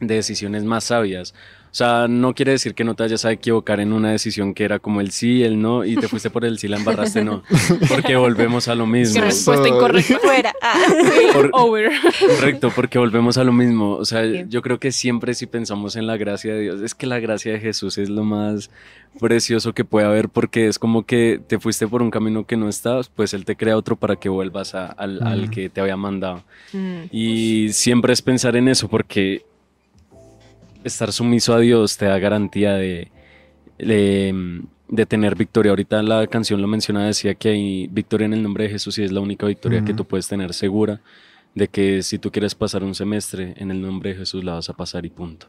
de 0.00 0.14
decisiones 0.14 0.64
más 0.64 0.84
sabias. 0.84 1.34
O 1.70 1.74
sea, 1.74 2.08
no 2.08 2.34
quiere 2.34 2.52
decir 2.52 2.74
que 2.74 2.82
no 2.82 2.94
te 2.96 3.04
vayas 3.04 3.24
a 3.24 3.30
equivocar 3.32 3.78
en 3.78 3.92
una 3.92 4.10
decisión 4.10 4.54
que 4.54 4.64
era 4.64 4.80
como 4.80 5.00
el 5.00 5.12
sí, 5.12 5.44
el 5.44 5.60
no, 5.62 5.84
y 5.84 5.94
te 5.96 6.08
fuiste 6.08 6.28
por 6.28 6.44
el 6.44 6.58
sí, 6.58 6.66
la 6.66 6.78
embarraste 6.78 7.22
no. 7.24 7.44
Porque 7.88 8.16
volvemos 8.16 8.66
a 8.68 8.74
lo 8.74 8.86
mismo. 8.86 9.20
Respuesta 9.22 9.68
incorrecta. 9.68 10.18
Fuera. 10.18 10.52
Ah. 10.62 10.74
Por- 11.32 11.50
Over. 11.52 11.92
Correcto, 12.36 12.72
porque 12.74 12.98
volvemos 12.98 13.38
a 13.38 13.44
lo 13.44 13.52
mismo. 13.52 13.92
O 13.94 14.04
sea, 14.04 14.24
yo 14.48 14.62
creo 14.62 14.78
que 14.80 14.90
siempre 14.90 15.34
si 15.34 15.46
pensamos 15.46 15.94
en 15.96 16.06
la 16.08 16.16
gracia 16.16 16.52
de 16.54 16.60
Dios, 16.60 16.80
es 16.80 16.94
que 16.94 17.06
la 17.06 17.20
gracia 17.20 17.52
de 17.52 17.60
Jesús 17.60 17.98
es 17.98 18.08
lo 18.10 18.24
más 18.24 18.70
precioso 19.20 19.72
que 19.72 19.84
puede 19.84 20.06
haber 20.06 20.28
porque 20.28 20.66
es 20.68 20.78
como 20.78 21.04
que 21.04 21.40
te 21.46 21.58
fuiste 21.58 21.86
por 21.86 22.02
un 22.02 22.10
camino 22.10 22.46
que 22.46 22.56
no 22.56 22.68
estabas, 22.68 23.08
pues 23.08 23.34
Él 23.34 23.44
te 23.44 23.56
crea 23.56 23.76
otro 23.76 23.96
para 23.96 24.16
que 24.16 24.28
vuelvas 24.28 24.74
a- 24.74 24.86
al, 24.86 25.22
al 25.22 25.46
Mm. 25.46 25.50
que 25.50 25.68
te 25.68 25.80
había 25.80 25.96
mandado. 25.96 26.42
Mm. 26.72 27.02
Y 27.12 27.68
siempre 27.72 28.12
es 28.12 28.22
pensar 28.22 28.56
en 28.56 28.68
eso 28.68 28.88
porque 28.88 29.42
estar 30.84 31.12
sumiso 31.12 31.54
a 31.54 31.60
Dios 31.60 31.96
te 31.96 32.06
da 32.06 32.18
garantía 32.18 32.74
de, 32.74 33.10
de, 33.78 34.62
de 34.88 35.06
tener 35.06 35.36
victoria. 35.36 35.70
Ahorita 35.70 36.02
la 36.02 36.26
canción 36.26 36.60
lo 36.60 36.68
mencionaba, 36.68 37.06
decía 37.06 37.34
que 37.34 37.50
hay 37.50 37.86
victoria 37.88 38.26
en 38.26 38.34
el 38.34 38.42
nombre 38.42 38.64
de 38.64 38.70
Jesús 38.70 38.98
y 38.98 39.02
es 39.02 39.12
la 39.12 39.20
única 39.20 39.46
victoria 39.46 39.84
que 39.84 39.94
tú 39.94 40.04
puedes 40.04 40.28
tener 40.28 40.54
segura 40.54 41.00
de 41.54 41.68
que 41.68 42.02
si 42.02 42.18
tú 42.18 42.30
quieres 42.30 42.54
pasar 42.54 42.84
un 42.84 42.94
semestre 42.94 43.54
en 43.56 43.70
el 43.70 43.80
nombre 43.80 44.10
de 44.10 44.16
Jesús 44.16 44.44
la 44.44 44.54
vas 44.54 44.68
a 44.68 44.74
pasar 44.74 45.04
y 45.04 45.10
punto. 45.10 45.48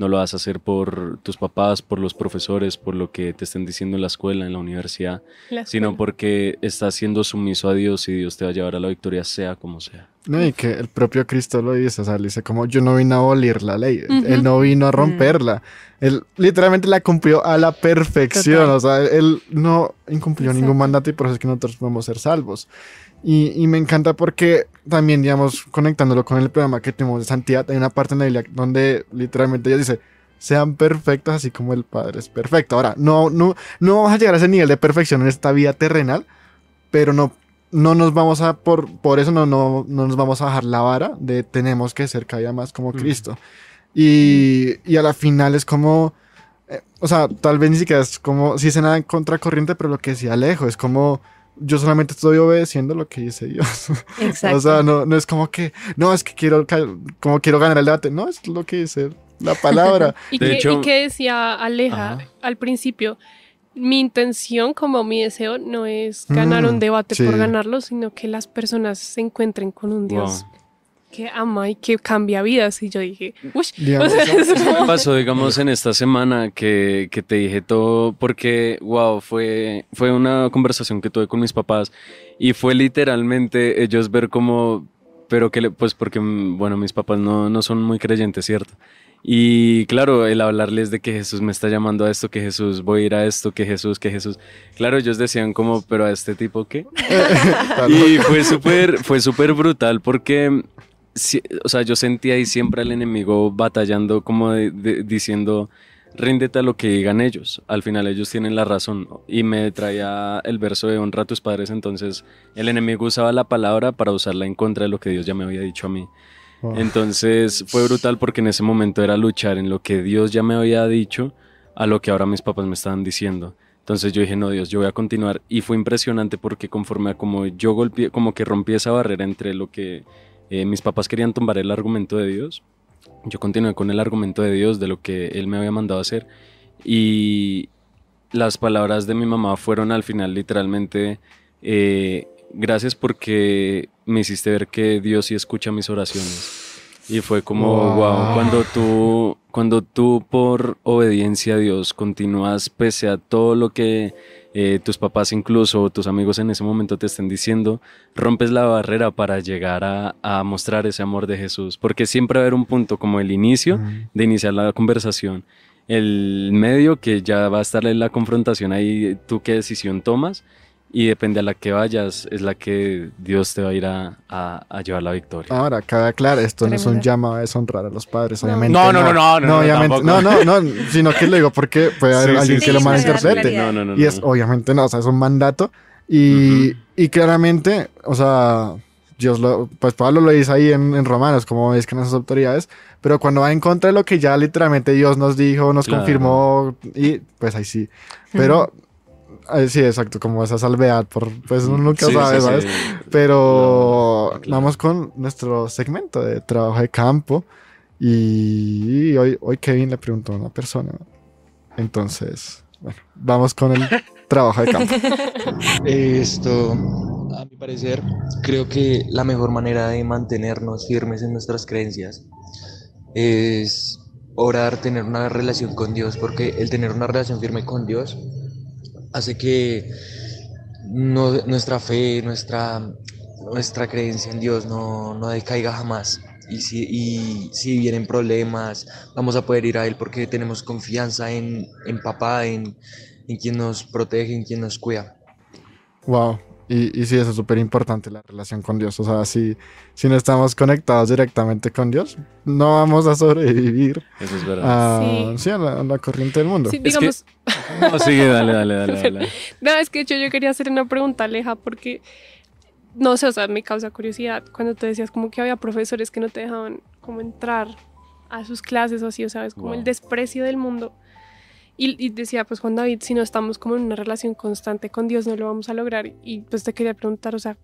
No 0.00 0.08
lo 0.08 0.16
vas 0.16 0.32
a 0.32 0.38
hacer 0.38 0.60
por 0.60 1.18
tus 1.22 1.36
papás, 1.36 1.82
por 1.82 1.98
los 1.98 2.14
profesores, 2.14 2.78
por 2.78 2.94
lo 2.94 3.12
que 3.12 3.34
te 3.34 3.44
estén 3.44 3.66
diciendo 3.66 3.98
en 3.98 4.00
la 4.00 4.06
escuela, 4.06 4.46
en 4.46 4.54
la 4.54 4.58
universidad, 4.58 5.22
La 5.50 5.66
sino 5.66 5.94
porque 5.94 6.58
estás 6.62 6.94
siendo 6.94 7.22
sumiso 7.22 7.68
a 7.68 7.74
Dios 7.74 8.08
y 8.08 8.14
Dios 8.14 8.38
te 8.38 8.46
va 8.46 8.50
a 8.50 8.54
llevar 8.54 8.76
a 8.76 8.80
la 8.80 8.88
victoria 8.88 9.24
sea 9.24 9.56
como 9.56 9.78
sea. 9.78 10.08
No, 10.26 10.42
y 10.42 10.54
que 10.54 10.72
el 10.72 10.88
propio 10.88 11.26
Cristo 11.26 11.60
lo 11.60 11.74
dice, 11.74 12.00
o 12.00 12.04
sea, 12.06 12.16
dice 12.16 12.42
como 12.42 12.64
yo 12.64 12.80
no 12.80 12.96
vine 12.96 13.14
a 13.14 13.18
abolir 13.18 13.62
la 13.62 13.76
ley, 13.76 14.02
él 14.08 14.42
no 14.42 14.60
vino 14.60 14.86
a 14.86 14.90
romperla, 14.90 15.62
él 16.00 16.22
literalmente 16.36 16.88
la 16.88 17.00
cumplió 17.02 17.44
a 17.44 17.58
la 17.58 17.72
perfección, 17.72 18.66
Total. 18.66 18.76
o 18.76 18.80
sea, 18.80 19.04
él 19.04 19.42
no 19.50 19.94
incumplió 20.08 20.52
ningún 20.54 20.78
mandato 20.78 21.10
y 21.10 21.12
por 21.12 21.26
eso 21.26 21.34
es 21.34 21.38
que 21.38 21.46
nosotros 21.46 21.76
podemos 21.76 22.06
ser 22.06 22.18
salvos. 22.18 22.68
Y, 23.22 23.52
y 23.62 23.66
me 23.66 23.78
encanta 23.78 24.14
porque 24.14 24.66
también, 24.88 25.22
digamos, 25.22 25.64
conectándolo 25.70 26.24
con 26.24 26.38
el 26.38 26.50
programa 26.50 26.80
que 26.80 26.92
tenemos 26.92 27.20
de 27.20 27.26
santidad, 27.26 27.70
hay 27.70 27.76
una 27.76 27.90
parte 27.90 28.14
en 28.14 28.18
la 28.20 28.24
Biblia 28.26 28.44
donde 28.50 29.06
literalmente 29.12 29.68
Dios 29.68 29.80
dice, 29.80 30.00
sean 30.38 30.74
perfectos 30.74 31.34
así 31.34 31.50
como 31.50 31.72
el 31.74 31.84
Padre 31.84 32.18
es 32.18 32.28
perfecto. 32.28 32.76
Ahora, 32.76 32.94
no, 32.96 33.30
no, 33.30 33.54
no 33.78 33.96
vamos 33.96 34.12
a 34.12 34.16
llegar 34.16 34.34
a 34.34 34.38
ese 34.38 34.48
nivel 34.48 34.68
de 34.68 34.76
perfección 34.76 35.20
en 35.20 35.28
esta 35.28 35.52
vida 35.52 35.74
terrenal, 35.74 36.26
pero 36.90 37.12
no, 37.12 37.32
no 37.70 37.94
nos 37.94 38.14
vamos 38.14 38.40
a, 38.40 38.54
por, 38.56 38.90
por 38.98 39.20
eso 39.20 39.30
no, 39.30 39.46
no, 39.46 39.84
no 39.86 40.06
nos 40.06 40.16
vamos 40.16 40.40
a 40.40 40.46
bajar 40.46 40.64
la 40.64 40.80
vara 40.80 41.12
de 41.20 41.42
tenemos 41.42 41.94
que 41.94 42.08
ser 42.08 42.26
cada 42.26 42.40
día 42.40 42.52
más 42.52 42.72
como 42.72 42.92
Cristo. 42.92 43.38
Y, 43.94 44.76
y 44.90 44.96
a 44.96 45.02
la 45.02 45.12
final 45.14 45.54
es 45.54 45.64
como, 45.64 46.14
eh, 46.68 46.80
o 47.00 47.06
sea, 47.08 47.28
tal 47.28 47.58
vez 47.58 47.70
ni 47.70 47.76
siquiera 47.76 48.02
es 48.02 48.18
como, 48.18 48.56
si 48.56 48.70
se 48.70 48.80
nada 48.80 48.96
en 48.96 49.02
contracorriente, 49.02 49.74
pero 49.74 49.90
lo 49.90 49.98
que 49.98 50.12
decía 50.12 50.32
Alejo, 50.32 50.66
es 50.66 50.76
como, 50.76 51.20
yo 51.60 51.78
solamente 51.78 52.14
estoy 52.14 52.38
obedeciendo 52.38 52.94
lo 52.94 53.08
que 53.08 53.20
dice 53.20 53.46
Dios. 53.46 53.90
Exacto. 54.20 54.56
O 54.56 54.60
sea, 54.60 54.82
no, 54.82 55.06
no 55.06 55.16
es 55.16 55.26
como 55.26 55.50
que, 55.50 55.72
no, 55.96 56.12
es 56.12 56.24
que 56.24 56.34
quiero, 56.34 56.66
como 57.20 57.40
quiero 57.40 57.58
ganar 57.58 57.78
el 57.78 57.84
debate, 57.84 58.10
no, 58.10 58.28
es 58.28 58.46
lo 58.48 58.64
que 58.64 58.76
dice 58.76 59.10
la 59.38 59.54
palabra. 59.54 60.14
¿Y, 60.30 60.38
De 60.38 60.46
qué, 60.48 60.52
hecho- 60.56 60.72
y 60.72 60.80
qué 60.80 61.02
decía 61.02 61.54
Aleja 61.54 62.12
Ajá. 62.14 62.24
al 62.42 62.56
principio? 62.56 63.18
Mi 63.74 64.00
intención, 64.00 64.74
como 64.74 65.04
mi 65.04 65.22
deseo, 65.22 65.56
no 65.58 65.86
es 65.86 66.26
ganar 66.28 66.64
Mm, 66.64 66.68
un 66.68 66.78
debate 66.80 67.14
sí. 67.14 67.24
por 67.24 67.36
ganarlo, 67.38 67.80
sino 67.80 68.12
que 68.12 68.26
las 68.26 68.48
personas 68.48 68.98
se 68.98 69.20
encuentren 69.20 69.70
con 69.70 69.92
un 69.92 70.08
Dios 70.08 70.44
que 71.12 71.28
ama 71.28 71.68
y 71.70 71.74
que 71.74 71.96
cambia 71.98 72.42
vidas. 72.42 72.82
Y 72.82 72.88
yo 72.88 73.00
dije, 73.00 73.34
uy, 73.54 73.64
Digamos, 73.76 74.12
Eso 74.14 74.54
me 74.80 74.86
pasó, 74.86 75.14
digamos, 75.14 75.58
en 75.58 75.68
esta 75.68 75.92
semana 75.92 76.50
que, 76.50 77.08
que 77.10 77.22
te 77.22 77.34
dije 77.36 77.62
todo, 77.62 78.12
porque, 78.12 78.78
wow, 78.80 79.20
fue, 79.20 79.86
fue 79.92 80.12
una 80.12 80.48
conversación 80.50 81.00
que 81.00 81.10
tuve 81.10 81.26
con 81.26 81.40
mis 81.40 81.52
papás 81.52 81.92
y 82.38 82.52
fue 82.52 82.74
literalmente 82.74 83.82
ellos 83.82 84.10
ver 84.10 84.28
como, 84.28 84.86
pero 85.28 85.50
que, 85.50 85.60
le- 85.60 85.70
pues 85.70 85.94
porque, 85.94 86.20
mm, 86.20 86.56
bueno, 86.58 86.76
mis 86.76 86.92
papás 86.92 87.18
no, 87.18 87.50
no 87.50 87.62
son 87.62 87.82
muy 87.82 87.98
creyentes, 87.98 88.44
¿cierto? 88.46 88.72
Y 89.22 89.84
claro, 89.84 90.26
el 90.26 90.40
hablarles 90.40 90.90
de 90.90 91.00
que 91.00 91.12
Jesús 91.12 91.42
me 91.42 91.52
está 91.52 91.68
llamando 91.68 92.06
a 92.06 92.10
esto, 92.10 92.30
que 92.30 92.40
Jesús 92.40 92.80
voy 92.80 93.02
a 93.02 93.06
ir 93.06 93.14
a 93.14 93.26
esto, 93.26 93.52
que 93.52 93.66
Jesús, 93.66 93.98
que 93.98 94.10
Jesús. 94.10 94.38
Claro, 94.76 94.96
ellos 94.96 95.18
decían 95.18 95.52
como, 95.52 95.82
pero 95.82 96.06
a 96.06 96.10
este 96.10 96.34
tipo 96.34 96.64
qué. 96.66 96.86
Y 97.90 98.16
fue 98.18 98.44
súper, 98.44 98.96
fue 99.04 99.20
súper 99.20 99.52
brutal 99.52 100.00
porque, 100.00 100.62
sí, 101.14 101.42
o 101.64 101.68
sea, 101.68 101.82
yo 101.82 101.96
sentía 101.96 102.34
ahí 102.34 102.46
siempre 102.46 102.82
al 102.82 102.92
enemigo 102.92 103.50
batallando 103.50 104.22
como 104.22 104.52
de- 104.52 104.70
de- 104.70 105.02
diciendo, 105.02 105.68
ríndete 106.14 106.58
a 106.58 106.62
lo 106.62 106.76
que 106.76 106.88
digan 106.88 107.20
ellos. 107.20 107.62
Al 107.68 107.82
final 107.82 108.06
ellos 108.06 108.30
tienen 108.30 108.54
la 108.56 108.64
razón. 108.64 109.08
Y 109.28 109.42
me 109.42 109.70
traía 109.72 110.40
el 110.44 110.58
verso 110.58 110.88
de 110.88 110.98
honra 110.98 111.22
a 111.22 111.26
tus 111.26 111.40
padres, 111.40 111.70
entonces 111.70 112.24
el 112.54 112.68
enemigo 112.68 113.06
usaba 113.06 113.32
la 113.32 113.44
palabra 113.44 113.92
para 113.92 114.12
usarla 114.12 114.46
en 114.46 114.54
contra 114.54 114.84
de 114.84 114.88
lo 114.88 114.98
que 115.00 115.10
Dios 115.10 115.26
ya 115.26 115.34
me 115.34 115.44
había 115.44 115.60
dicho 115.60 115.86
a 115.86 115.90
mí. 115.90 116.06
Entonces 116.76 117.64
fue 117.68 117.84
brutal 117.84 118.18
porque 118.18 118.40
en 118.42 118.48
ese 118.48 118.62
momento 118.62 119.02
era 119.02 119.16
luchar 119.16 119.56
en 119.56 119.70
lo 119.70 119.80
que 119.82 120.02
Dios 120.02 120.30
ya 120.30 120.42
me 120.42 120.54
había 120.54 120.86
dicho 120.86 121.32
a 121.74 121.86
lo 121.86 122.02
que 122.02 122.10
ahora 122.10 122.26
mis 122.26 122.42
papás 122.42 122.66
me 122.66 122.74
estaban 122.74 123.02
diciendo. 123.02 123.54
Entonces 123.78 124.12
yo 124.12 124.20
dije, 124.20 124.36
no, 124.36 124.50
Dios, 124.50 124.68
yo 124.68 124.80
voy 124.80 124.88
a 124.88 124.92
continuar. 124.92 125.40
Y 125.48 125.62
fue 125.62 125.76
impresionante 125.76 126.36
porque 126.38 126.68
conforme 126.68 127.10
a 127.10 127.14
como 127.14 127.46
yo 127.46 127.72
golpeé, 127.72 128.10
como 128.10 128.34
que 128.34 128.44
rompí 128.44 128.74
esa 128.74 128.90
barrera 128.90 129.24
entre 129.24 129.54
lo 129.54 129.70
que 129.70 130.04
eh, 130.50 130.64
mis 130.66 130.82
papás 130.82 131.08
querían 131.08 131.32
tumbar 131.32 131.58
el 131.58 131.70
argumento 131.70 132.16
de 132.16 132.26
Dios, 132.26 132.62
yo 133.24 133.38
continué 133.38 133.74
con 133.74 133.90
el 133.90 134.00
argumento 134.00 134.42
de 134.42 134.52
Dios, 134.52 134.80
de 134.80 134.88
lo 134.88 135.00
que 135.00 135.28
Él 135.28 135.46
me 135.46 135.56
había 135.58 135.70
mandado 135.72 135.98
a 135.98 136.02
hacer. 136.02 136.26
Y 136.84 137.68
las 138.32 138.58
palabras 138.58 139.06
de 139.06 139.14
mi 139.14 139.26
mamá 139.26 139.56
fueron 139.56 139.92
al 139.92 140.02
final 140.02 140.34
literalmente, 140.34 141.18
eh, 141.62 142.26
gracias 142.52 142.94
porque 142.94 143.88
me 144.06 144.20
hiciste 144.20 144.50
ver 144.50 144.68
que 144.68 145.00
Dios 145.00 145.26
sí 145.26 145.34
escucha 145.34 145.72
mis 145.72 145.90
oraciones. 145.90 146.68
Y 147.08 147.20
fue 147.20 147.42
como, 147.42 147.96
Wow. 147.96 147.96
wow, 147.96 148.34
cuando 148.34 148.64
tú, 148.72 149.36
cuando 149.50 149.82
tú 149.82 150.24
por 150.30 150.78
obediencia 150.84 151.54
a 151.54 151.58
Dios 151.58 151.92
continúas 151.92 152.70
pese 152.70 153.08
a 153.08 153.18
todo 153.18 153.54
lo 153.56 153.70
que 153.70 154.14
eh, 154.52 154.80
tus 154.82 154.98
papás 154.98 155.32
incluso 155.32 155.90
tus 155.90 156.06
amigos 156.06 156.38
en 156.38 156.50
ese 156.50 156.64
momento 156.64 156.98
te 156.98 157.06
estén 157.06 157.28
diciendo, 157.28 157.80
rompes 158.14 158.50
la 158.50 158.64
barrera 158.64 159.10
para 159.10 159.38
llegar 159.40 159.84
a, 159.84 160.16
a 160.22 160.42
mostrar 160.42 160.86
ese 160.86 161.02
amor 161.02 161.26
de 161.26 161.36
Jesús. 161.36 161.78
Porque 161.78 162.06
siempre 162.06 162.38
va 162.38 162.42
a 162.42 162.44
haber 162.44 162.54
un 162.54 162.66
punto 162.66 162.98
como 162.98 163.20
el 163.20 163.30
inicio 163.30 163.80
de 164.12 164.24
iniciar 164.24 164.54
la 164.54 164.72
conversación, 164.72 165.44
el 165.88 166.50
medio 166.52 166.96
que 167.00 167.22
ya 167.22 167.48
va 167.48 167.58
a 167.58 167.62
estar 167.62 167.84
en 167.86 167.98
la 167.98 168.10
confrontación 168.10 168.72
ahí, 168.72 169.18
tú 169.26 169.40
qué 169.42 169.54
decisión 169.54 170.02
tomas 170.02 170.44
y 170.92 171.06
depende 171.06 171.38
a 171.40 171.42
la 171.44 171.54
que 171.54 171.70
vayas, 171.72 172.26
es 172.32 172.40
la 172.40 172.54
que 172.56 173.10
Dios 173.18 173.54
te 173.54 173.62
va 173.62 173.70
a 173.70 173.72
ir 173.74 173.86
a, 173.86 174.18
a- 174.28 174.66
a 174.68 174.82
llevar 174.82 175.02
la 175.04 175.12
victoria. 175.12 175.56
Ahora, 175.56 175.82
cada 175.82 176.12
claro, 176.12 176.40
esto 176.40 176.68
no 176.68 176.74
es 176.74 176.84
un 176.86 177.00
llamado 177.00 177.34
a 177.34 177.40
deshonrar 177.40 177.86
a 177.86 177.90
los 177.90 178.06
padres, 178.06 178.42
No. 178.42 178.48
obviamente. 178.48 178.72
No, 178.72 178.92
no, 178.92 179.02
no, 179.04 179.12
no, 179.12 179.40
no, 179.40 179.46
no, 179.46 179.58
obviamente, 179.60 180.02
no, 180.02 180.20
no, 180.20 180.44
no, 180.44 180.60
sino 180.90 181.12
que 181.12 181.26
lo 181.28 181.36
digo 181.36 181.50
porque 181.50 181.90
puede 182.00 182.14
haber 182.16 182.30
Sí, 182.30 182.36
alguien 182.36 182.60
sí, 182.60 182.66
que 182.66 182.72
lo 182.72 182.80
sí, 182.80 182.84
malinterprete. 182.86 183.50
sí, 183.50 183.56
No, 183.56 183.72
no, 183.72 183.84
no. 183.84 183.96
Y 183.96 184.04
es 184.04 184.20
no. 184.20 184.26
obviamente 184.26 184.74
no, 184.74 184.84
o 184.84 184.88
sea, 184.88 184.98
es 184.98 185.06
un 185.06 185.18
mandato. 185.18 185.70
Y, 186.08 186.70
Ujú. 186.72 186.78
y 186.96 187.08
claramente, 187.08 187.88
o 188.02 188.16
sea, 188.16 188.74
Dios 189.16 189.38
lo, 189.38 189.68
pues 189.78 189.94
Pablo 189.94 190.20
lo 190.20 190.32
dice 190.32 190.50
ahí 190.50 190.72
en, 190.72 190.94
en 190.96 191.04
Romanos, 191.04 191.46
como 191.46 191.72
es 191.74 191.86
que 191.86 191.94
en 191.94 192.00
esas 192.00 192.14
autoridades, 192.14 192.68
pero 193.00 193.20
cuando 193.20 193.42
va 193.42 193.52
en 193.52 193.60
contra 193.60 193.88
de 193.88 193.92
lo 193.94 194.04
que 194.04 194.18
ya 194.18 194.36
literalmente 194.36 194.92
Dios 194.92 195.16
nos 195.18 195.36
dijo, 195.36 195.72
nos 195.72 195.86
Claro. 195.86 196.00
confirmó, 196.02 196.74
y 196.96 197.18
pues 197.38 197.54
ahí 197.54 197.64
sí. 197.64 197.88
Pero, 198.32 198.72
ahí 198.72 198.80
sí, 199.68 199.80
exacto, 199.80 200.20
como 200.20 200.42
esa 200.44 200.58
salvedad, 200.58 201.06
por, 201.08 201.28
pues 201.42 201.64
uno 201.64 201.78
nunca 201.78 202.06
Sí, 202.06 202.12
sabe, 202.12 202.40
sí, 202.40 202.40
¿sabes? 202.40 202.64
sí. 202.64 202.68
Pero 203.10 204.30
No, 204.34 204.40
claro. 204.40 204.62
vamos 204.62 204.76
con 204.76 205.12
nuestro 205.16 205.68
segmento 205.68 206.22
de 206.22 206.40
trabajo 206.40 206.80
de 206.80 206.88
campo. 206.90 207.44
Y 207.98 209.16
hoy, 209.16 209.36
hoy 209.40 209.58
Kevin 209.58 209.90
le 209.90 209.98
preguntó 209.98 210.32
a 210.32 210.36
una 210.36 210.50
persona. 210.50 210.92
Entonces, 211.76 212.64
bueno, 212.80 212.98
vamos 213.14 213.54
con 213.54 213.72
el 213.72 213.88
trabajo 214.28 214.62
de 214.62 214.68
campo. 214.68 214.96
Esto, 215.84 216.72
a 217.36 217.44
mi 217.44 217.56
parecer, 217.56 218.02
creo 218.42 218.68
que 218.68 219.04
la 219.10 219.24
mejor 219.24 219.50
manera 219.50 219.88
de 219.88 220.04
mantenernos 220.04 220.86
firmes 220.88 221.22
en 221.22 221.32
nuestras 221.32 221.66
creencias 221.66 222.26
es 223.14 223.98
orar, 224.34 224.76
tener 224.80 225.04
una 225.04 225.28
relación 225.28 225.74
con 225.74 225.94
Dios, 225.94 226.16
porque 226.16 226.56
el 226.58 226.70
tener 226.70 226.92
una 226.92 227.06
relación 227.06 227.40
firme 227.40 227.64
con 227.64 227.86
Dios 227.86 228.18
hace 229.12 229.36
que 229.36 229.90
no- 230.84 231.42
nuestra 231.46 231.78
fe, 231.80 232.22
nuestra, 232.22 232.80
nuestra 233.52 233.88
creencia 233.88 234.32
en 234.32 234.40
Dios 234.40 234.66
no, 234.66 235.14
no 235.14 235.28
decaiga 235.28 235.72
jamás. 235.72 236.20
Y 236.48 236.62
si, 236.62 236.84
y 236.88 237.50
si 237.54 237.78
vienen 237.78 238.06
problemas, 238.06 238.86
vamos 239.14 239.36
a 239.36 239.46
poder 239.46 239.64
ir 239.66 239.78
a 239.78 239.86
Él 239.86 239.96
porque 239.96 240.26
tenemos 240.26 240.62
confianza 240.62 241.30
en, 241.30 241.66
en 241.84 242.00
papá, 242.00 242.46
en, 242.46 242.76
en 243.28 243.36
quien 243.36 243.56
nos 243.56 243.84
protege, 243.84 244.34
en 244.34 244.44
quien 244.44 244.60
nos 244.60 244.78
cuida. 244.78 245.16
Wow. 246.06 246.49
Y, 246.72 247.00
y 247.00 247.04
sí, 247.06 247.16
eso 247.16 247.30
es 247.30 247.36
súper 247.36 247.58
importante, 247.58 248.12
la 248.12 248.22
relación 248.22 248.62
con 248.62 248.78
Dios. 248.78 249.00
O 249.00 249.04
sea, 249.04 249.24
si, 249.24 249.56
si 249.94 250.08
no 250.08 250.14
estamos 250.14 250.54
conectados 250.54 251.08
directamente 251.08 251.72
con 251.72 251.90
Dios, 251.90 252.16
no 252.44 252.76
vamos 252.76 253.08
a 253.08 253.16
sobrevivir 253.16 254.04
Eso 254.20 254.36
es 254.36 254.46
verdad. 254.46 254.98
a, 254.98 255.32
Sí. 255.36 255.38
sí, 255.38 255.50
a 255.50 255.58
la, 255.58 255.80
a 255.80 255.82
la 255.82 255.98
corriente 255.98 256.38
del 256.38 256.48
mundo. 256.48 256.70
Sí, 256.70 256.76
Es 256.76 256.82
que- 256.82 256.88
digamos, 256.88 257.24
No, 257.80 257.98
sigue, 257.98 258.26
dale, 258.28 258.52
dale, 258.52 258.74
dale, 258.74 258.92
dale. 259.02 259.28
No, 259.60 259.72
es 259.72 259.90
que 259.90 260.04
yo, 260.04 260.14
yo 260.16 260.30
quería 260.30 260.50
hacer 260.50 260.70
una 260.70 260.86
pregunta, 260.86 261.24
Aleja, 261.24 261.56
porque 261.56 262.02
no 262.94 263.16
sé, 263.16 263.26
o 263.26 263.32
sea, 263.32 263.48
me 263.48 263.64
causa 263.64 263.90
curiosidad 263.90 264.44
cuando 264.52 264.76
te 264.76 264.86
decías 264.86 265.10
como 265.10 265.30
que 265.30 265.40
había 265.40 265.56
profesores 265.56 266.12
que 266.12 266.20
no 266.20 266.28
te 266.28 266.40
dejaban 266.40 266.82
como 267.00 267.20
entrar 267.20 267.66
a 268.28 268.44
sus 268.44 268.62
clases 268.62 269.02
o 269.02 269.08
así, 269.08 269.24
o 269.24 269.28
sabes, 269.28 269.54
como 269.54 269.66
Wow. 269.70 269.74
el 269.78 269.82
desprecio 269.84 270.44
del 270.44 270.56
mundo. 270.56 270.92
Y, 271.82 271.96
y 271.98 272.10
decía, 272.10 272.44
pues 272.44 272.60
Juan 272.60 272.74
David, 272.74 272.98
si 273.00 273.14
no 273.14 273.22
estamos 273.22 273.56
como 273.56 273.74
en 273.74 273.84
una 273.84 273.96
relación 273.96 274.34
constante 274.34 274.90
con 274.90 275.08
Dios, 275.08 275.26
no 275.26 275.34
lo 275.34 275.46
vamos 275.46 275.70
a 275.70 275.72
lograr. 275.72 276.12
Y 276.22 276.40
pues 276.42 276.62
te 276.62 276.74
quería 276.74 276.92
preguntar, 276.92 277.34
o 277.34 277.38
sea, 277.38 277.56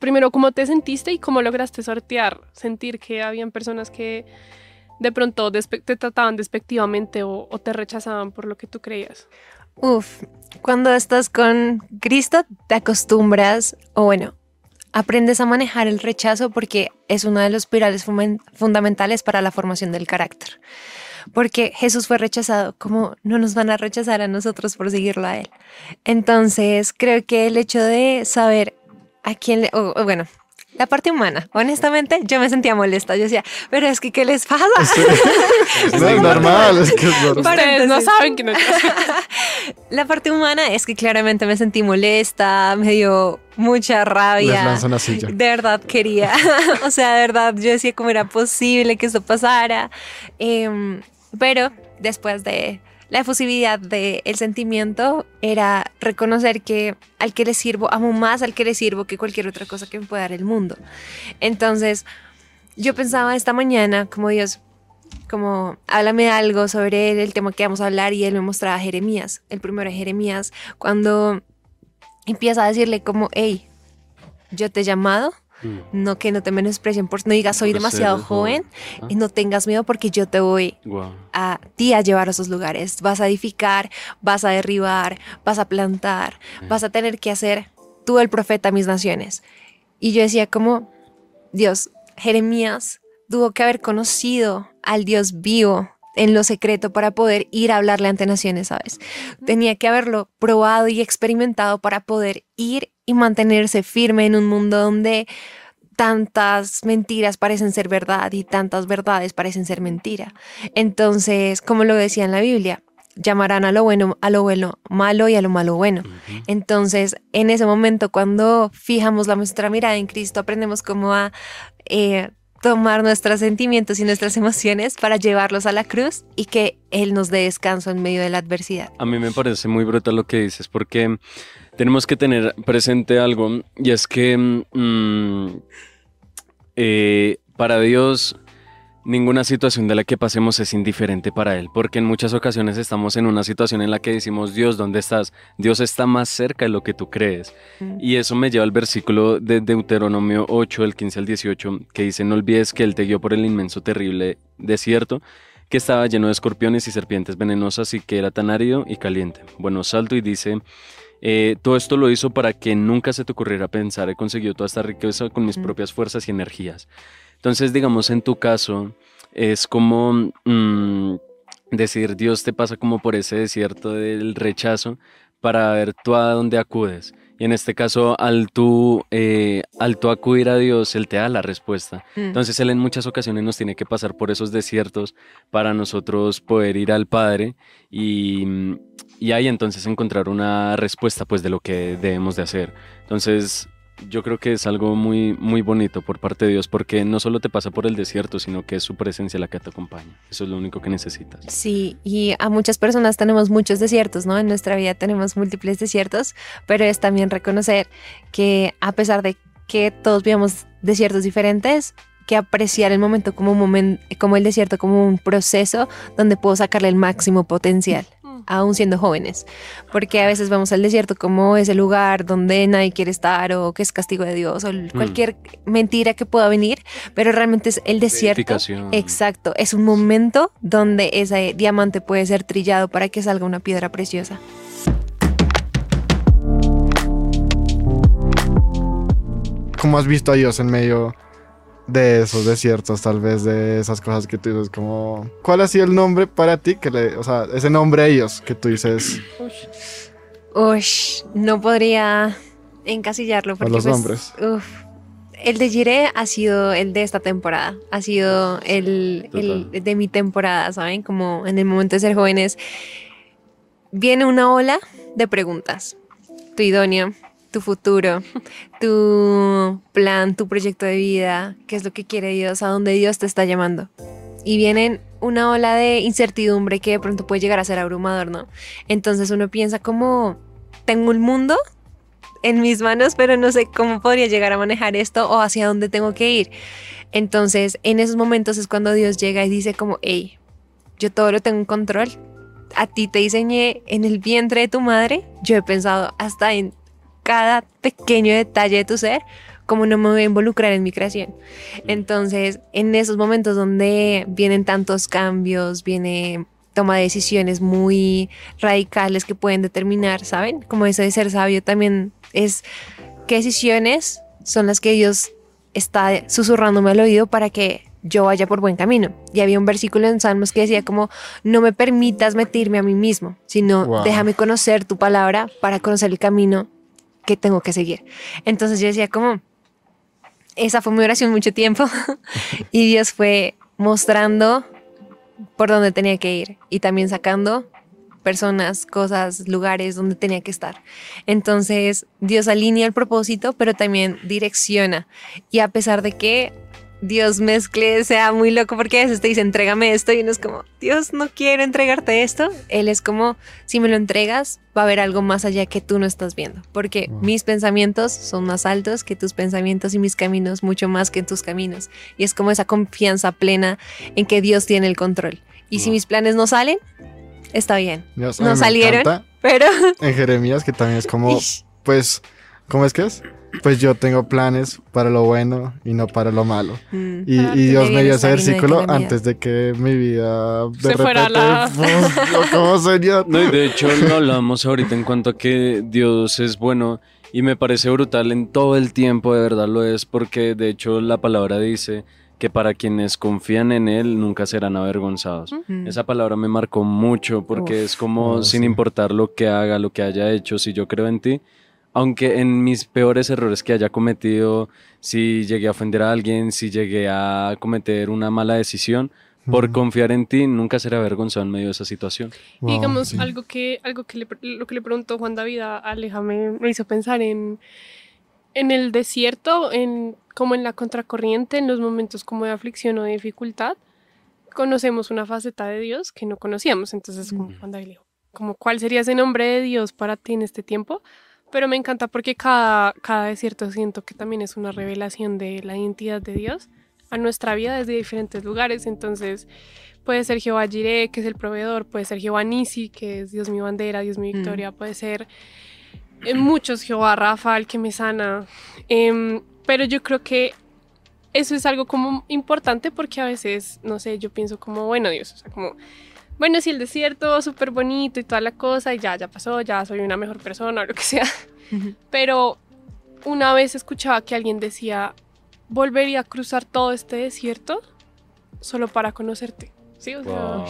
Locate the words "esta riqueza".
164.66-165.30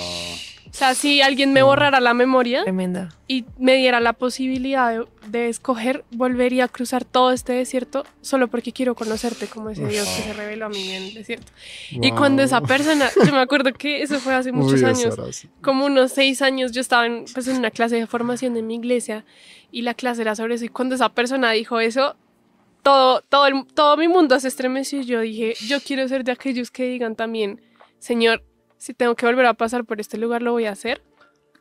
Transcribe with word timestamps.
O 0.75 0.77
sea, 0.77 0.95
si 0.97 1.21
alguien 1.23 1.53
me 1.53 1.63
borrara 1.63 2.01
la 2.01 2.15
memoria 2.15 2.65
Tremendo. 2.65 3.09
y 3.29 3.45
me 3.59 3.75
diera 3.77 4.01
la 4.01 4.13
posibilidad 4.13 4.91
de, 4.93 5.07
de 5.29 5.49
escoger, 5.49 6.05
volvería 6.11 6.65
a 6.65 6.69
cruzar 6.69 7.05
todo 7.05 7.31
este 7.31 7.53
desierto 7.53 8.05
solo 8.23 8.49
porque 8.49 8.73
quiero 8.73 8.97
conocerte 8.97 9.47
como 9.47 9.71
ese 9.71 9.87
Dios 9.87 10.09
que 10.09 10.23
se 10.23 10.33
reveló 10.33 10.67
a 10.67 10.69
mí 10.69 10.91
en 10.91 11.03
el 11.05 11.15
desierto. 11.15 11.53
Y 11.93 12.11
cuando 12.11 12.43
esa 12.43 12.59
Wow. 12.59 12.67
persona, 12.69 13.09
yo 13.25 13.33
me 13.33 13.39
acuerdo 13.39 13.73
que 13.73 14.03
eso 14.03 14.19
fue 14.19 14.35
hace 14.35 14.51
muchos 14.51 14.83
años, 14.83 15.17
como 15.63 15.87
unos 15.87 16.11
seis 16.11 16.43
años, 16.43 16.73
yo 16.73 16.81
estaba 16.81 17.07
en, 17.07 17.25
pues, 17.33 17.47
en 17.47 17.57
una 17.57 17.71
clase 17.71 17.95
de 17.95 18.07
formación 18.09 18.57
en 18.57 18.67
mi 18.67 18.75
iglesia 18.75 19.25
y 19.71 19.83
la 19.83 19.95
clase 19.95 20.23
era 20.23 20.35
sobre 20.35 20.57
eso. 20.57 20.65
Y 20.65 20.69
cuando 20.71 20.97
esa 20.97 21.09
persona 21.09 21.53
dijo 21.53 21.79
eso, 21.79 22.17
todo, 22.83 23.23
todo, 23.23 23.47
el- 23.47 23.65
todo 23.75 23.97
mi 23.97 24.09
mundo 24.09 24.39
se 24.41 24.49
estremeció 24.49 25.01
y 25.01 25.05
yo 25.05 25.21
dije, 25.21 25.55
yo 25.69 25.81
quiero 25.81 26.07
ser 26.09 26.25
de 26.25 26.33
aquellos 26.33 26.71
que 26.73 26.85
digan 26.85 27.15
también, 27.15 27.61
Señor, 28.01 28.43
si 28.85 28.93
tengo 28.93 29.15
que 29.15 29.25
volver 29.25 29.47
a 29.47 29.55
pasar 29.55 29.85
por 29.87 29.99
este 29.99 30.19
lugar, 30.19 30.43
lo 30.43 30.53
voy 30.53 30.67
a 30.67 30.73
hacer 30.73 31.01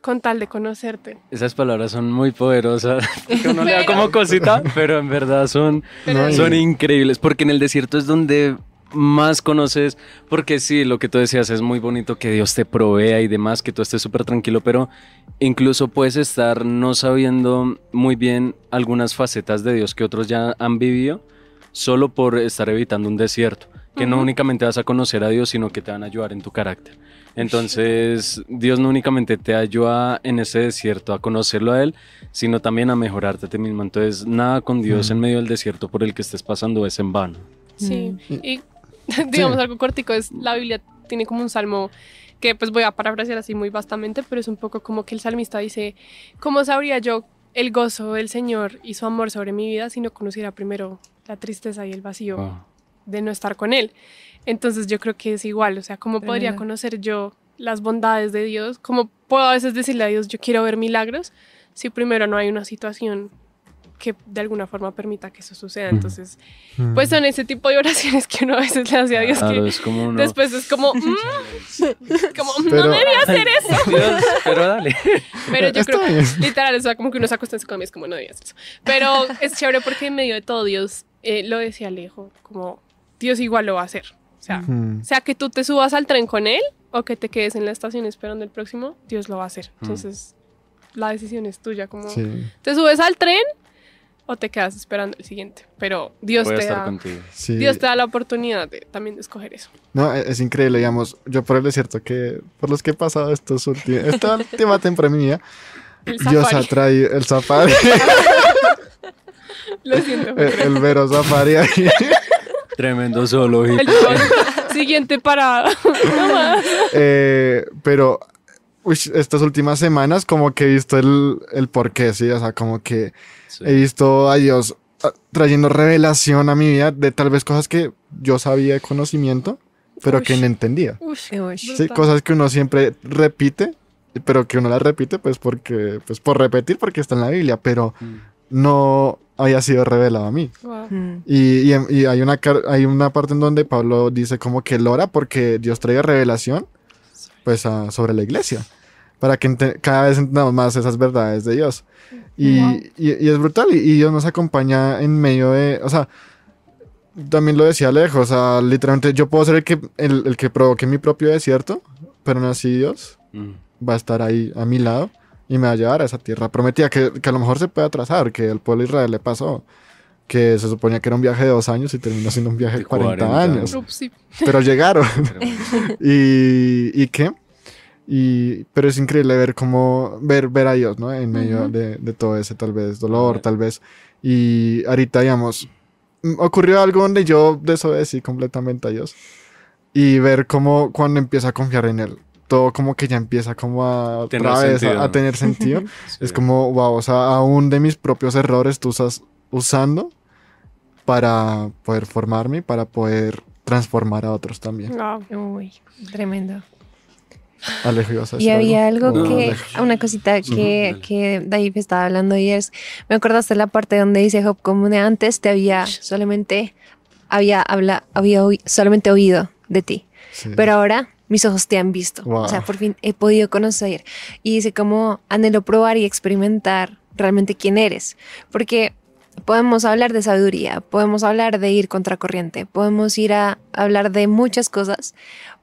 con 0.02 0.20
tal 0.20 0.38
de 0.38 0.46
conocerte. 0.46 1.16
Esas 1.30 1.54
palabras 1.54 1.92
son 1.92 2.12
muy 2.12 2.32
poderosas. 2.32 3.02
que 3.42 3.48
uno 3.48 3.64
le 3.64 3.72
da 3.72 3.78
Pero- 3.78 3.92
como 3.94 4.10
cosita, 4.10 4.62
pero 4.74 4.98
en 4.98 5.08
verdad 5.08 5.46
son, 5.46 5.82
Pero- 6.04 6.30
son 6.34 6.52
increíbles. 6.52 7.18
Porque 7.18 7.44
en 7.44 7.50
el 7.50 7.58
desierto 7.58 7.96
es 7.96 8.04
donde 8.06 8.58
más 8.92 9.40
conoces. 9.40 9.96
Porque 10.28 10.60
sí, 10.60 10.84
lo 10.84 10.98
que 10.98 11.08
tú 11.08 11.16
decías 11.16 11.48
es 11.48 11.62
muy 11.62 11.78
bonito 11.78 12.18
que 12.18 12.30
Dios 12.30 12.54
te 12.54 12.66
provea 12.66 13.22
y 13.22 13.28
demás, 13.28 13.62
que 13.62 13.72
tú 13.72 13.80
estés 13.80 14.02
súper 14.02 14.26
tranquilo, 14.26 14.60
pero 14.60 14.90
incluso 15.38 15.88
puedes 15.88 16.16
estar 16.16 16.66
no 16.66 16.94
sabiendo 16.94 17.78
muy 17.90 18.16
bien 18.16 18.54
algunas 18.70 19.14
facetas 19.14 19.64
de 19.64 19.72
Dios 19.72 19.94
que 19.94 20.04
otros 20.04 20.28
ya 20.28 20.54
han 20.58 20.78
vivido 20.78 21.22
solo 21.72 22.10
por 22.10 22.36
estar 22.38 22.68
evitando 22.68 23.08
un 23.08 23.16
desierto. 23.16 23.68
Que 23.96 24.06
no 24.06 24.20
únicamente 24.20 24.64
vas 24.64 24.76
a 24.78 24.82
conocer 24.84 25.22
a 25.24 25.28
Dios, 25.28 25.50
sino 25.50 25.70
que 25.70 25.80
te 25.80 25.90
van 25.92 26.02
a 26.02 26.06
ayudar 26.06 26.32
en 26.32 26.40
tu 26.42 26.50
carácter. 26.50 26.96
Entonces, 27.36 28.42
Dios 28.48 28.78
no 28.80 28.88
únicamente 28.88 29.36
te 29.36 29.54
ayuda 29.54 30.20
en 30.24 30.38
ese 30.38 30.60
desierto 30.60 31.12
a 31.12 31.20
conocerlo 31.20 31.72
a 31.72 31.82
Él, 31.82 31.94
sino 32.32 32.60
también 32.60 32.90
a 32.90 32.96
mejorarte 32.96 33.46
a 33.46 33.48
ti 33.48 33.58
mismo. 33.58 33.82
Entonces, 33.82 34.26
nada 34.26 34.60
con 34.60 34.82
Dios 34.82 35.08
Mm. 35.08 35.12
en 35.12 35.20
medio 35.20 35.36
del 35.36 35.46
desierto 35.46 35.88
por 35.88 36.02
el 36.02 36.14
que 36.14 36.22
estés 36.22 36.42
pasando 36.42 36.86
es 36.86 36.98
en 36.98 37.12
vano. 37.12 37.38
Sí, 37.76 38.16
Mm. 38.28 38.34
y 38.42 38.60
digamos 39.30 39.58
algo 39.58 39.76
cortico, 39.78 40.12
es 40.12 40.32
la 40.32 40.54
Biblia 40.54 40.80
tiene 41.08 41.26
como 41.26 41.42
un 41.42 41.50
salmo 41.50 41.90
que 42.40 42.54
pues 42.54 42.70
voy 42.70 42.82
a 42.82 42.90
parafrasear 42.90 43.38
así 43.38 43.54
muy 43.54 43.70
vastamente, 43.70 44.22
pero 44.28 44.40
es 44.40 44.48
un 44.48 44.56
poco 44.56 44.80
como 44.80 45.04
que 45.04 45.14
el 45.14 45.20
salmista 45.20 45.58
dice, 45.58 45.94
¿cómo 46.40 46.64
sabría 46.64 46.98
yo 46.98 47.24
el 47.54 47.70
gozo 47.70 48.14
del 48.14 48.28
Señor 48.28 48.80
y 48.82 48.94
su 48.94 49.06
amor 49.06 49.30
sobre 49.30 49.52
mi 49.52 49.68
vida 49.68 49.88
si 49.90 50.00
no 50.00 50.10
conociera 50.12 50.50
primero 50.50 50.98
la 51.28 51.36
tristeza 51.36 51.86
y 51.86 51.92
el 51.92 52.00
vacío. 52.02 52.64
De 53.06 53.22
no 53.22 53.30
estar 53.30 53.56
con 53.56 53.72
Él? 53.72 53.92
Entonces 54.46 54.86
yo 54.86 54.98
creo 55.00 55.16
que 55.16 55.34
es 55.34 55.44
igual, 55.44 55.78
o 55.78 55.82
sea, 55.82 55.96
¿cómo 55.96 56.20
podría 56.20 56.54
conocer 56.56 57.00
yo 57.00 57.32
las 57.56 57.80
bondades 57.80 58.32
de 58.32 58.44
Dios? 58.44 58.78
¿Cómo 58.78 59.08
puedo 59.28 59.44
a 59.44 59.52
veces 59.52 59.72
decirle 59.74 60.04
a 60.04 60.08
Dios, 60.08 60.28
yo 60.28 60.38
quiero 60.38 60.62
ver 60.62 60.76
milagros, 60.76 61.32
si 61.72 61.88
primero 61.90 62.26
no 62.26 62.36
hay 62.36 62.48
una 62.48 62.64
situación 62.64 63.30
que 63.98 64.14
de 64.26 64.40
alguna 64.42 64.66
forma 64.66 64.90
permita 64.90 65.30
que 65.30 65.40
eso 65.40 65.54
suceda. 65.54 65.88
Entonces, 65.88 66.36
pues 66.94 67.08
son 67.08 67.24
ese 67.24 67.44
tipo 67.44 67.68
de 67.70 67.78
oraciones 67.78 68.26
que 68.26 68.44
uno 68.44 68.54
a 68.56 68.60
veces 68.60 68.90
le 68.90 68.98
hace 68.98 69.16
a 69.16 69.20
Dios 69.22 69.38
Claro, 69.38 69.62
que 69.62 69.68
es 69.68 69.80
como 69.80 70.04
uno. 70.08 70.20
después 70.20 70.52
es 70.52 70.68
como, 70.68 70.92
mm, 70.94 71.00
como 72.36 72.52
Pero- 72.64 72.84
no 72.86 72.90
debía 72.90 73.18
hacer 73.22 73.46
eso. 73.48 73.90
Dios, 73.90 74.22
pero 74.44 74.66
dale. 74.68 74.94
Pero 75.50 75.68
yo 75.70 75.80
Está 75.80 75.92
creo 75.98 76.06
bien. 76.06 76.24
literal, 76.40 76.74
o 76.74 76.80
sea, 76.80 76.96
como 76.96 77.10
que 77.10 77.18
uno 77.18 77.26
se 77.28 77.34
acuesta 77.34 77.56
en 77.56 77.60
su 77.60 77.66
cama 77.66 77.82
y 77.82 77.86
es 77.86 77.92
como 77.92 78.06
no 78.06 78.16
debía 78.16 78.32
hacer 78.32 78.44
eso. 78.46 78.54
Pero 78.82 79.26
es 79.40 79.54
chévere 79.56 79.80
porque 79.80 80.06
en 80.08 80.14
medio 80.16 80.34
de 80.34 80.42
todo 80.42 80.64
Dios, 80.64 81.04
eh, 81.22 81.44
lo 81.44 81.58
decía 81.58 81.88
Alejo, 81.88 82.30
como 82.42 82.82
Dios 83.24 83.40
igual 83.40 83.66
lo 83.66 83.74
va 83.74 83.80
a 83.82 83.84
hacer. 83.84 84.04
O 84.38 84.42
sea, 84.42 84.58
Mm. 84.60 85.02
sea 85.04 85.20
que 85.22 85.34
tú 85.34 85.48
te 85.50 85.64
subas 85.64 85.94
al 85.94 86.06
tren 86.06 86.26
con 86.26 86.46
él 86.46 86.60
o 86.90 87.02
que 87.02 87.16
te 87.16 87.28
quedes 87.30 87.54
en 87.56 87.64
la 87.64 87.70
estación 87.72 88.04
esperando 88.06 88.44
el 88.44 88.50
próximo, 88.50 88.96
Dios 89.08 89.28
lo 89.28 89.38
va 89.38 89.44
a 89.44 89.46
hacer. 89.46 89.70
Entonces, 89.82 90.34
la 90.94 91.08
decisión 91.08 91.46
es 91.46 91.58
tuya, 91.58 91.86
como 91.88 92.08
Sí. 92.10 92.46
te 92.62 92.74
subes 92.74 93.00
al 93.00 93.16
tren 93.16 93.40
o 94.26 94.36
te 94.36 94.48
quedas 94.50 94.76
esperando 94.76 95.16
el 95.18 95.24
siguiente. 95.24 95.66
Pero 95.78 96.14
Dios 96.20 96.44
Voy 96.46 96.56
te 96.58 96.66
da. 96.66 96.90
Sí. 97.32 97.56
Dios 97.56 97.78
te 97.78 97.86
da 97.86 97.96
la 97.96 98.04
oportunidad 98.04 98.68
de, 98.68 98.86
también 98.90 99.16
de 99.16 99.22
escoger 99.22 99.52
eso. 99.54 99.70
No, 99.94 100.14
e- 100.14 100.30
es 100.30 100.40
increíble, 100.40 100.78
digamos, 100.78 101.16
yo 101.26 101.42
por 101.42 101.56
el 101.56 101.62
desierto 101.62 102.02
que, 102.02 102.40
por 102.60 102.68
los 102.70 102.82
que 102.82 102.90
he 102.90 102.94
pasado 102.94 103.32
estos 103.32 103.66
últimos, 103.66 104.04
esta 104.04 104.36
última 104.36 104.78
temporada 104.78 105.40
El 106.06 106.18
Dios 106.18 106.52
ha 106.52 106.62
traído 106.62 107.10
el 107.12 107.24
safari, 107.24 107.72
Lo 109.84 109.98
siento. 110.00 110.30
el, 110.36 110.60
el 110.60 110.78
vero 110.80 111.08
safari 111.08 111.56
ahí. 111.56 111.68
Tremendo 112.76 113.26
zoológico. 113.26 113.80
El 113.80 114.18
siguiente 114.72 115.18
parada. 115.20 115.70
no 116.16 116.32
más. 116.34 116.64
Eh, 116.92 117.64
pero 117.82 118.20
uy, 118.82 118.98
estas 119.14 119.42
últimas 119.42 119.78
semanas 119.78 120.24
como 120.24 120.52
que 120.54 120.64
he 120.64 120.68
visto 120.68 120.98
el, 120.98 121.38
el 121.52 121.68
porqué, 121.68 122.12
sí, 122.14 122.30
o 122.30 122.38
sea, 122.38 122.52
como 122.52 122.82
que 122.82 123.12
Sí. 123.46 123.62
he 123.66 123.72
visto 123.74 124.28
a 124.30 124.34
Dios 124.34 124.74
ah, 125.04 125.12
trayendo 125.30 125.68
revelación 125.68 126.48
a 126.48 126.56
mi 126.56 126.72
vida 126.72 126.90
de 126.90 127.12
tal 127.12 127.30
vez 127.30 127.44
cosas 127.44 127.68
que 127.68 127.92
yo 128.20 128.38
sabía 128.40 128.74
de 128.74 128.80
conocimiento, 128.80 129.58
pero 130.02 130.22
que 130.22 130.32
Ush. 130.34 130.40
no 130.40 130.46
entendía. 130.46 130.96
Uy. 131.00 131.16
Sí, 131.56 131.86
cosas 131.94 132.20
que 132.22 132.32
uno 132.32 132.48
siempre 132.48 132.94
repite, 133.04 133.74
pero 134.24 134.48
que 134.48 134.58
uno 134.58 134.68
las 134.68 134.82
repite 134.82 135.20
pues 135.20 135.38
porque, 135.38 136.00
pues 136.04 136.18
por 136.18 136.38
repetir 136.38 136.78
porque 136.78 137.00
está 137.00 137.14
en 137.14 137.20
la 137.20 137.30
Biblia, 137.30 137.56
pero 137.58 137.94
Mm. 138.00 138.14
No 138.54 139.18
había 139.36 139.60
sido 139.62 139.84
revelado 139.84 140.26
a 140.26 140.30
mí. 140.30 140.50
Wow. 140.62 140.86
Mm. 140.90 141.22
Y, 141.26 141.72
y- 141.72 141.86
y 141.90 142.06
hay, 142.06 142.22
una, 142.22 142.38
hay 142.68 142.86
una 142.86 143.10
parte 143.10 143.32
en 143.32 143.40
donde 143.40 143.64
Pablo 143.64 144.10
dice 144.10 144.38
como 144.38 144.62
que 144.62 144.76
él 144.76 144.86
ora 144.86 145.08
porque 145.08 145.58
Dios 145.58 145.80
traiga 145.80 146.02
revelación 146.02 146.66
pues 147.42 147.66
a- 147.66 147.90
sobre 147.90 148.14
la 148.14 148.22
iglesia, 148.22 148.64
para 149.18 149.36
que 149.36 149.48
ente- 149.48 149.78
cada 149.80 150.08
vez 150.08 150.18
entendamos 150.18 150.52
más 150.54 150.76
esas 150.76 150.96
verdades 150.98 151.44
de 151.44 151.56
Dios. 151.56 151.84
Y, 152.36 152.60
Wow. 152.60 152.80
y- 152.96 153.24
y 153.26 153.28
es 153.28 153.38
brutal 153.38 153.68
y, 153.72 153.78
y 153.78 153.94
Dios 153.96 154.12
nos 154.12 154.24
acompaña 154.24 155.02
en 155.02 155.20
medio 155.20 155.50
de, 155.50 155.80
o 155.82 155.88
sea, 155.88 156.08
también 157.28 157.56
lo 157.56 157.64
decía 157.64 157.92
lejos, 157.92 158.30
o 158.30 158.34
sea, 158.34 158.60
literalmente 158.62 159.12
yo 159.12 159.28
puedo 159.28 159.44
ser 159.44 159.56
el 159.56 159.64
que, 159.64 159.80
el, 159.98 160.26
el 160.26 160.36
que 160.36 160.50
provoque 160.50 160.86
mi 160.86 160.98
propio 160.98 161.28
desierto, 161.30 161.82
pero 162.22 162.40
no 162.40 162.48
así 162.48 162.76
Dios 162.78 163.18
Mm. 163.32 163.50
va 163.88 163.94
a 163.94 163.96
estar 163.96 164.22
ahí 164.22 164.52
a 164.54 164.64
mi 164.64 164.78
lado 164.78 165.10
y 165.48 165.58
me 165.58 165.66
va 165.66 165.72
a 165.72 165.76
llevar 165.76 166.02
a 166.02 166.04
esa 166.04 166.18
tierra 166.18 166.50
prometida, 166.50 166.88
que, 166.88 167.12
que 167.12 167.28
a 167.28 167.32
lo 167.32 167.38
mejor 167.38 167.58
se 167.58 167.68
puede 167.68 167.86
atrasar, 167.86 168.32
que 168.32 168.48
al 168.50 168.60
pueblo 168.60 168.82
de 168.82 168.88
Israel 168.88 169.10
le 169.10 169.18
pasó, 169.18 169.64
que 170.26 170.58
se 170.58 170.68
suponía 170.68 171.00
que 171.00 171.08
era 171.08 171.16
un 171.16 171.22
viaje 171.22 171.44
de 171.44 171.50
dos 171.50 171.68
años 171.68 171.92
y 171.94 171.98
terminó 171.98 172.30
siendo 172.30 172.50
un 172.50 172.56
viaje 172.56 172.78
de 172.78 172.82
De 172.84 172.86
40, 172.86 173.26
40 173.26 173.40
años, 173.42 173.56
años. 173.56 173.74
Ups, 173.74 173.94
sí. 173.94 174.10
pero 174.44 174.60
llegaron. 174.60 175.06
¿Y, 176.00 176.90
¿Y 177.02 177.08
qué? 177.08 177.32
Y, 178.06 178.64
pero 178.72 178.88
es 178.88 178.98
increíble 178.98 179.36
ver 179.36 179.54
cómo, 179.54 180.18
ver, 180.20 180.48
ver 180.48 180.66
a 180.66 180.72
Dios, 180.74 180.98
¿no? 180.98 181.12
En 181.12 181.30
medio 181.30 181.62
Ujú. 181.62 181.70
de, 181.70 181.96
de 181.96 182.12
todo 182.12 182.36
ese 182.36 182.54
tal 182.54 182.72
vez 182.72 183.00
dolor, 183.00 183.40
tal 183.40 183.56
vez. 183.56 183.80
Y 184.22 184.84
ahorita, 184.86 185.20
digamos, 185.20 185.68
mm, 186.22 186.34
ocurrió 186.38 186.80
algo 186.82 187.02
donde 187.02 187.24
yo 187.24 187.58
desobedecí 187.62 188.20
completamente 188.20 188.88
a 188.88 188.90
Dios. 188.90 189.14
Y 189.94 190.18
ver 190.18 190.46
cómo 190.46 190.90
cuando 190.92 191.20
empieza 191.20 191.48
a 191.48 191.52
confiar 191.52 191.86
en 191.86 192.00
Él, 192.00 192.18
todo 192.48 192.72
como 192.72 192.94
que 192.94 193.08
ya 193.08 193.16
empieza 193.16 193.54
como 193.54 193.84
a, 193.84 194.28
Tener 194.28 194.46
otra 194.46 194.62
vez 194.62 194.76
a- 194.76 194.78
sentido. 194.78 195.02
a, 195.02 195.12
tener 195.12 195.36
sentido. 195.36 195.80
Sí. 196.08 196.18
Es 196.20 196.32
como, 196.32 196.72
wow, 196.72 196.94
o 196.94 197.02
sea, 197.02 197.14
aún 197.34 197.70
de 197.70 197.80
mis 197.80 197.96
propios 197.96 198.34
errores 198.34 198.78
tú 198.78 198.90
estás 198.90 199.22
usando 199.50 200.10
para 201.04 201.70
poder 201.84 202.06
formarme, 202.06 202.58
y 202.58 202.60
para 202.62 202.84
poder 202.86 203.42
transformar 203.64 204.24
a 204.24 204.32
otros 204.32 204.60
también. 204.60 204.92
Wow. 204.96 205.54
Uy, 205.56 205.72
tremendo. 206.12 206.62
Alejo, 207.82 208.12
ibas 208.12 208.34
a 208.34 208.42
Y 208.42 208.50
había 208.50 208.86
algo 208.86 209.10
No, 209.10 209.24
que, 209.24 209.44
Alejo. 209.46 209.82
una 209.82 209.98
cosita 209.98 210.42
que, 210.42 210.90
dale. 210.92 211.00
que 211.00 211.42
David 211.46 211.78
estaba 211.78 212.04
hablando 212.04 212.36
y 212.36 212.50
es, 212.50 212.72
me 213.08 213.16
acordaste 213.16 213.54
la 213.54 213.66
parte 213.68 213.98
donde 213.98 214.20
dice 214.20 214.42
Job, 214.42 214.58
como 214.60 214.90
de 214.90 214.98
antes 214.98 215.40
te 215.40 215.48
había 215.48 215.86
solamente, 215.86 216.74
había, 217.30 217.62
habla, 217.62 218.04
había 218.12 218.44
oí- 218.44 218.60
solamente 218.66 219.10
oído 219.10 219.48
de 219.68 219.80
ti, 219.80 220.06
Sí. 220.32 220.50
pero 220.54 220.74
ahora 220.74 221.08
mis 221.28 221.44
ojos 221.44 221.68
te 221.68 221.78
han 221.78 221.92
visto. 221.92 222.22
Wow. 222.24 222.42
O 222.42 222.48
sea, 222.48 222.64
por 222.64 222.76
fin 222.76 222.96
he 223.02 223.14
podido 223.14 223.50
conocer. 223.50 224.04
Y 224.42 224.56
dice 224.56 224.72
como 224.72 225.20
anhelo 225.28 225.62
probar 225.62 225.96
y 225.96 226.04
experimentar 226.04 226.98
realmente 227.16 227.54
quién 227.54 227.78
eres. 227.78 228.16
Porque 228.50 228.92
podemos 229.44 229.84
hablar 229.84 230.12
de 230.12 230.22
sabiduría, 230.22 230.80
podemos 230.80 231.22
hablar 231.22 231.58
de 231.58 231.70
ir 231.70 231.88
contracorriente, 231.88 232.66
podemos 232.66 233.18
ir 233.18 233.32
a 233.32 233.58
hablar 233.72 234.12
de 234.12 234.26
muchas 234.26 234.68
cosas, 234.68 235.14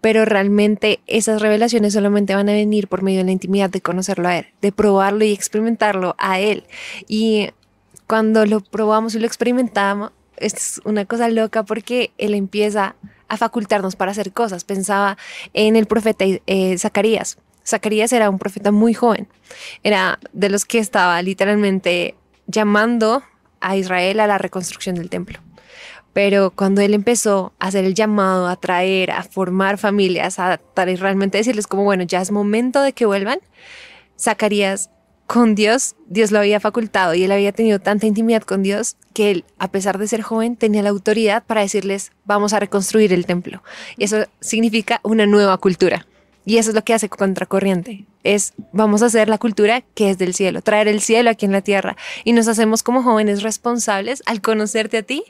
pero 0.02 0.26
realmente 0.26 1.00
esas 1.08 1.42
revelaciones 1.42 1.94
solamente 1.94 2.36
van 2.36 2.50
a 2.50 2.54
venir 2.54 2.88
por 2.88 3.02
medio 3.02 3.20
de 3.20 3.26
la 3.26 3.32
intimidad 3.32 3.70
de 3.70 3.82
conocerlo 3.82 4.28
a 4.28 4.38
él, 4.38 4.48
de 4.62 4.72
probarlo 4.72 5.24
y 5.24 5.32
experimentarlo 5.32 6.16
a 6.18 6.40
él. 6.40 6.66
Y 7.08 7.50
cuando 8.08 8.46
lo 8.46 8.62
probamos 8.62 9.16
y 9.16 9.20
lo 9.20 9.26
experimentamos, 9.26 10.12
es 10.38 10.82
una 10.86 11.06
cosa 11.06 11.30
loca 11.30 11.64
porque 11.64 12.12
él 12.18 12.34
empieza 12.34 12.88
a 12.88 12.96
facultarnos 13.38 13.96
para 13.96 14.12
hacer 14.12 14.32
cosas. 14.34 14.64
Pensaba 14.64 15.18
en 15.54 15.76
el 15.76 15.86
profeta 15.86 16.26
eh, 16.26 16.78
Zacarías. 16.78 17.38
Zacarías 17.66 18.12
era 18.14 18.30
un 18.30 18.40
profeta 18.40 18.72
muy 18.72 18.94
joven. 18.94 19.28
Era 19.84 20.20
de 20.34 20.50
los 20.50 20.66
que 20.66 20.80
estaba 20.80 21.22
literalmente 21.22 22.16
llamando 22.48 23.24
a 23.60 23.78
Israel 23.78 24.20
a 24.20 24.28
la 24.28 24.38
reconstrucción 24.38 24.96
del 24.96 25.10
templo. 25.10 25.40
Pero 26.14 26.52
cuando 26.52 26.82
él 26.82 26.94
empezó 26.94 27.54
a 27.60 27.68
hacer 27.68 27.86
el 27.86 27.94
llamado, 27.94 28.48
a 28.48 28.56
traer, 28.58 29.12
a 29.12 29.24
formar 29.24 29.78
familias, 29.78 30.40
a 30.40 30.58
tal- 30.58 30.98
realmente 30.98 31.38
decirles 31.38 31.68
como, 31.68 31.84
bueno, 31.84 32.04
ya 32.04 32.20
es 32.20 32.32
momento 32.32 32.82
de 32.82 32.92
que 32.92 33.06
vuelvan, 33.06 33.40
Zacarías 34.20 34.90
con 35.32 35.56
Dios, 35.56 35.96
Dios 36.10 36.32
lo 36.32 36.40
había 36.40 36.60
facultado 36.60 37.14
y 37.14 37.24
él 37.24 37.32
había 37.32 37.54
tenido 37.54 37.80
tanta 37.80 38.06
intimidad 38.06 38.42
con 38.42 38.64
Dios 38.64 38.98
que 39.14 39.32
él, 39.32 39.46
a 39.60 39.70
pesar 39.72 39.98
de 39.98 40.06
ser 40.06 40.22
joven, 40.22 40.58
tenía 40.58 40.84
la 40.84 40.90
autoridad 40.90 41.46
para 41.46 41.62
decirles, 41.62 42.12
vamos 42.26 42.52
a 42.52 42.60
reconstruir 42.60 43.14
el 43.14 43.26
templo. 43.26 43.64
Y 43.96 44.04
eso 44.04 44.26
significa 44.42 45.00
una 45.04 45.26
nueva 45.26 45.58
cultura. 45.58 46.06
Y 46.44 46.58
eso 46.58 46.72
es 46.72 46.76
lo 46.76 46.84
que 46.84 46.94
hace 46.94 47.08
Contracorriente. 47.08 48.04
Es, 48.26 48.52
vamos 48.74 49.04
a 49.04 49.06
hacer 49.06 49.30
la 49.30 49.38
cultura 49.38 49.80
que 49.96 50.10
es 50.10 50.18
del 50.18 50.34
cielo, 50.34 50.62
traer 50.62 50.90
el 50.90 51.00
cielo 51.00 51.30
aquí 51.30 51.46
en 51.46 51.54
la 51.54 51.62
tierra. 51.62 51.96
Y 52.26 52.34
nos 52.34 52.50
hacemos 52.50 52.84
como 52.84 53.02
jóvenes 53.02 53.42
responsables 53.42 54.24
al 54.26 54.42
conocerte 54.42 54.98
a 54.98 55.04
ti 55.04 55.24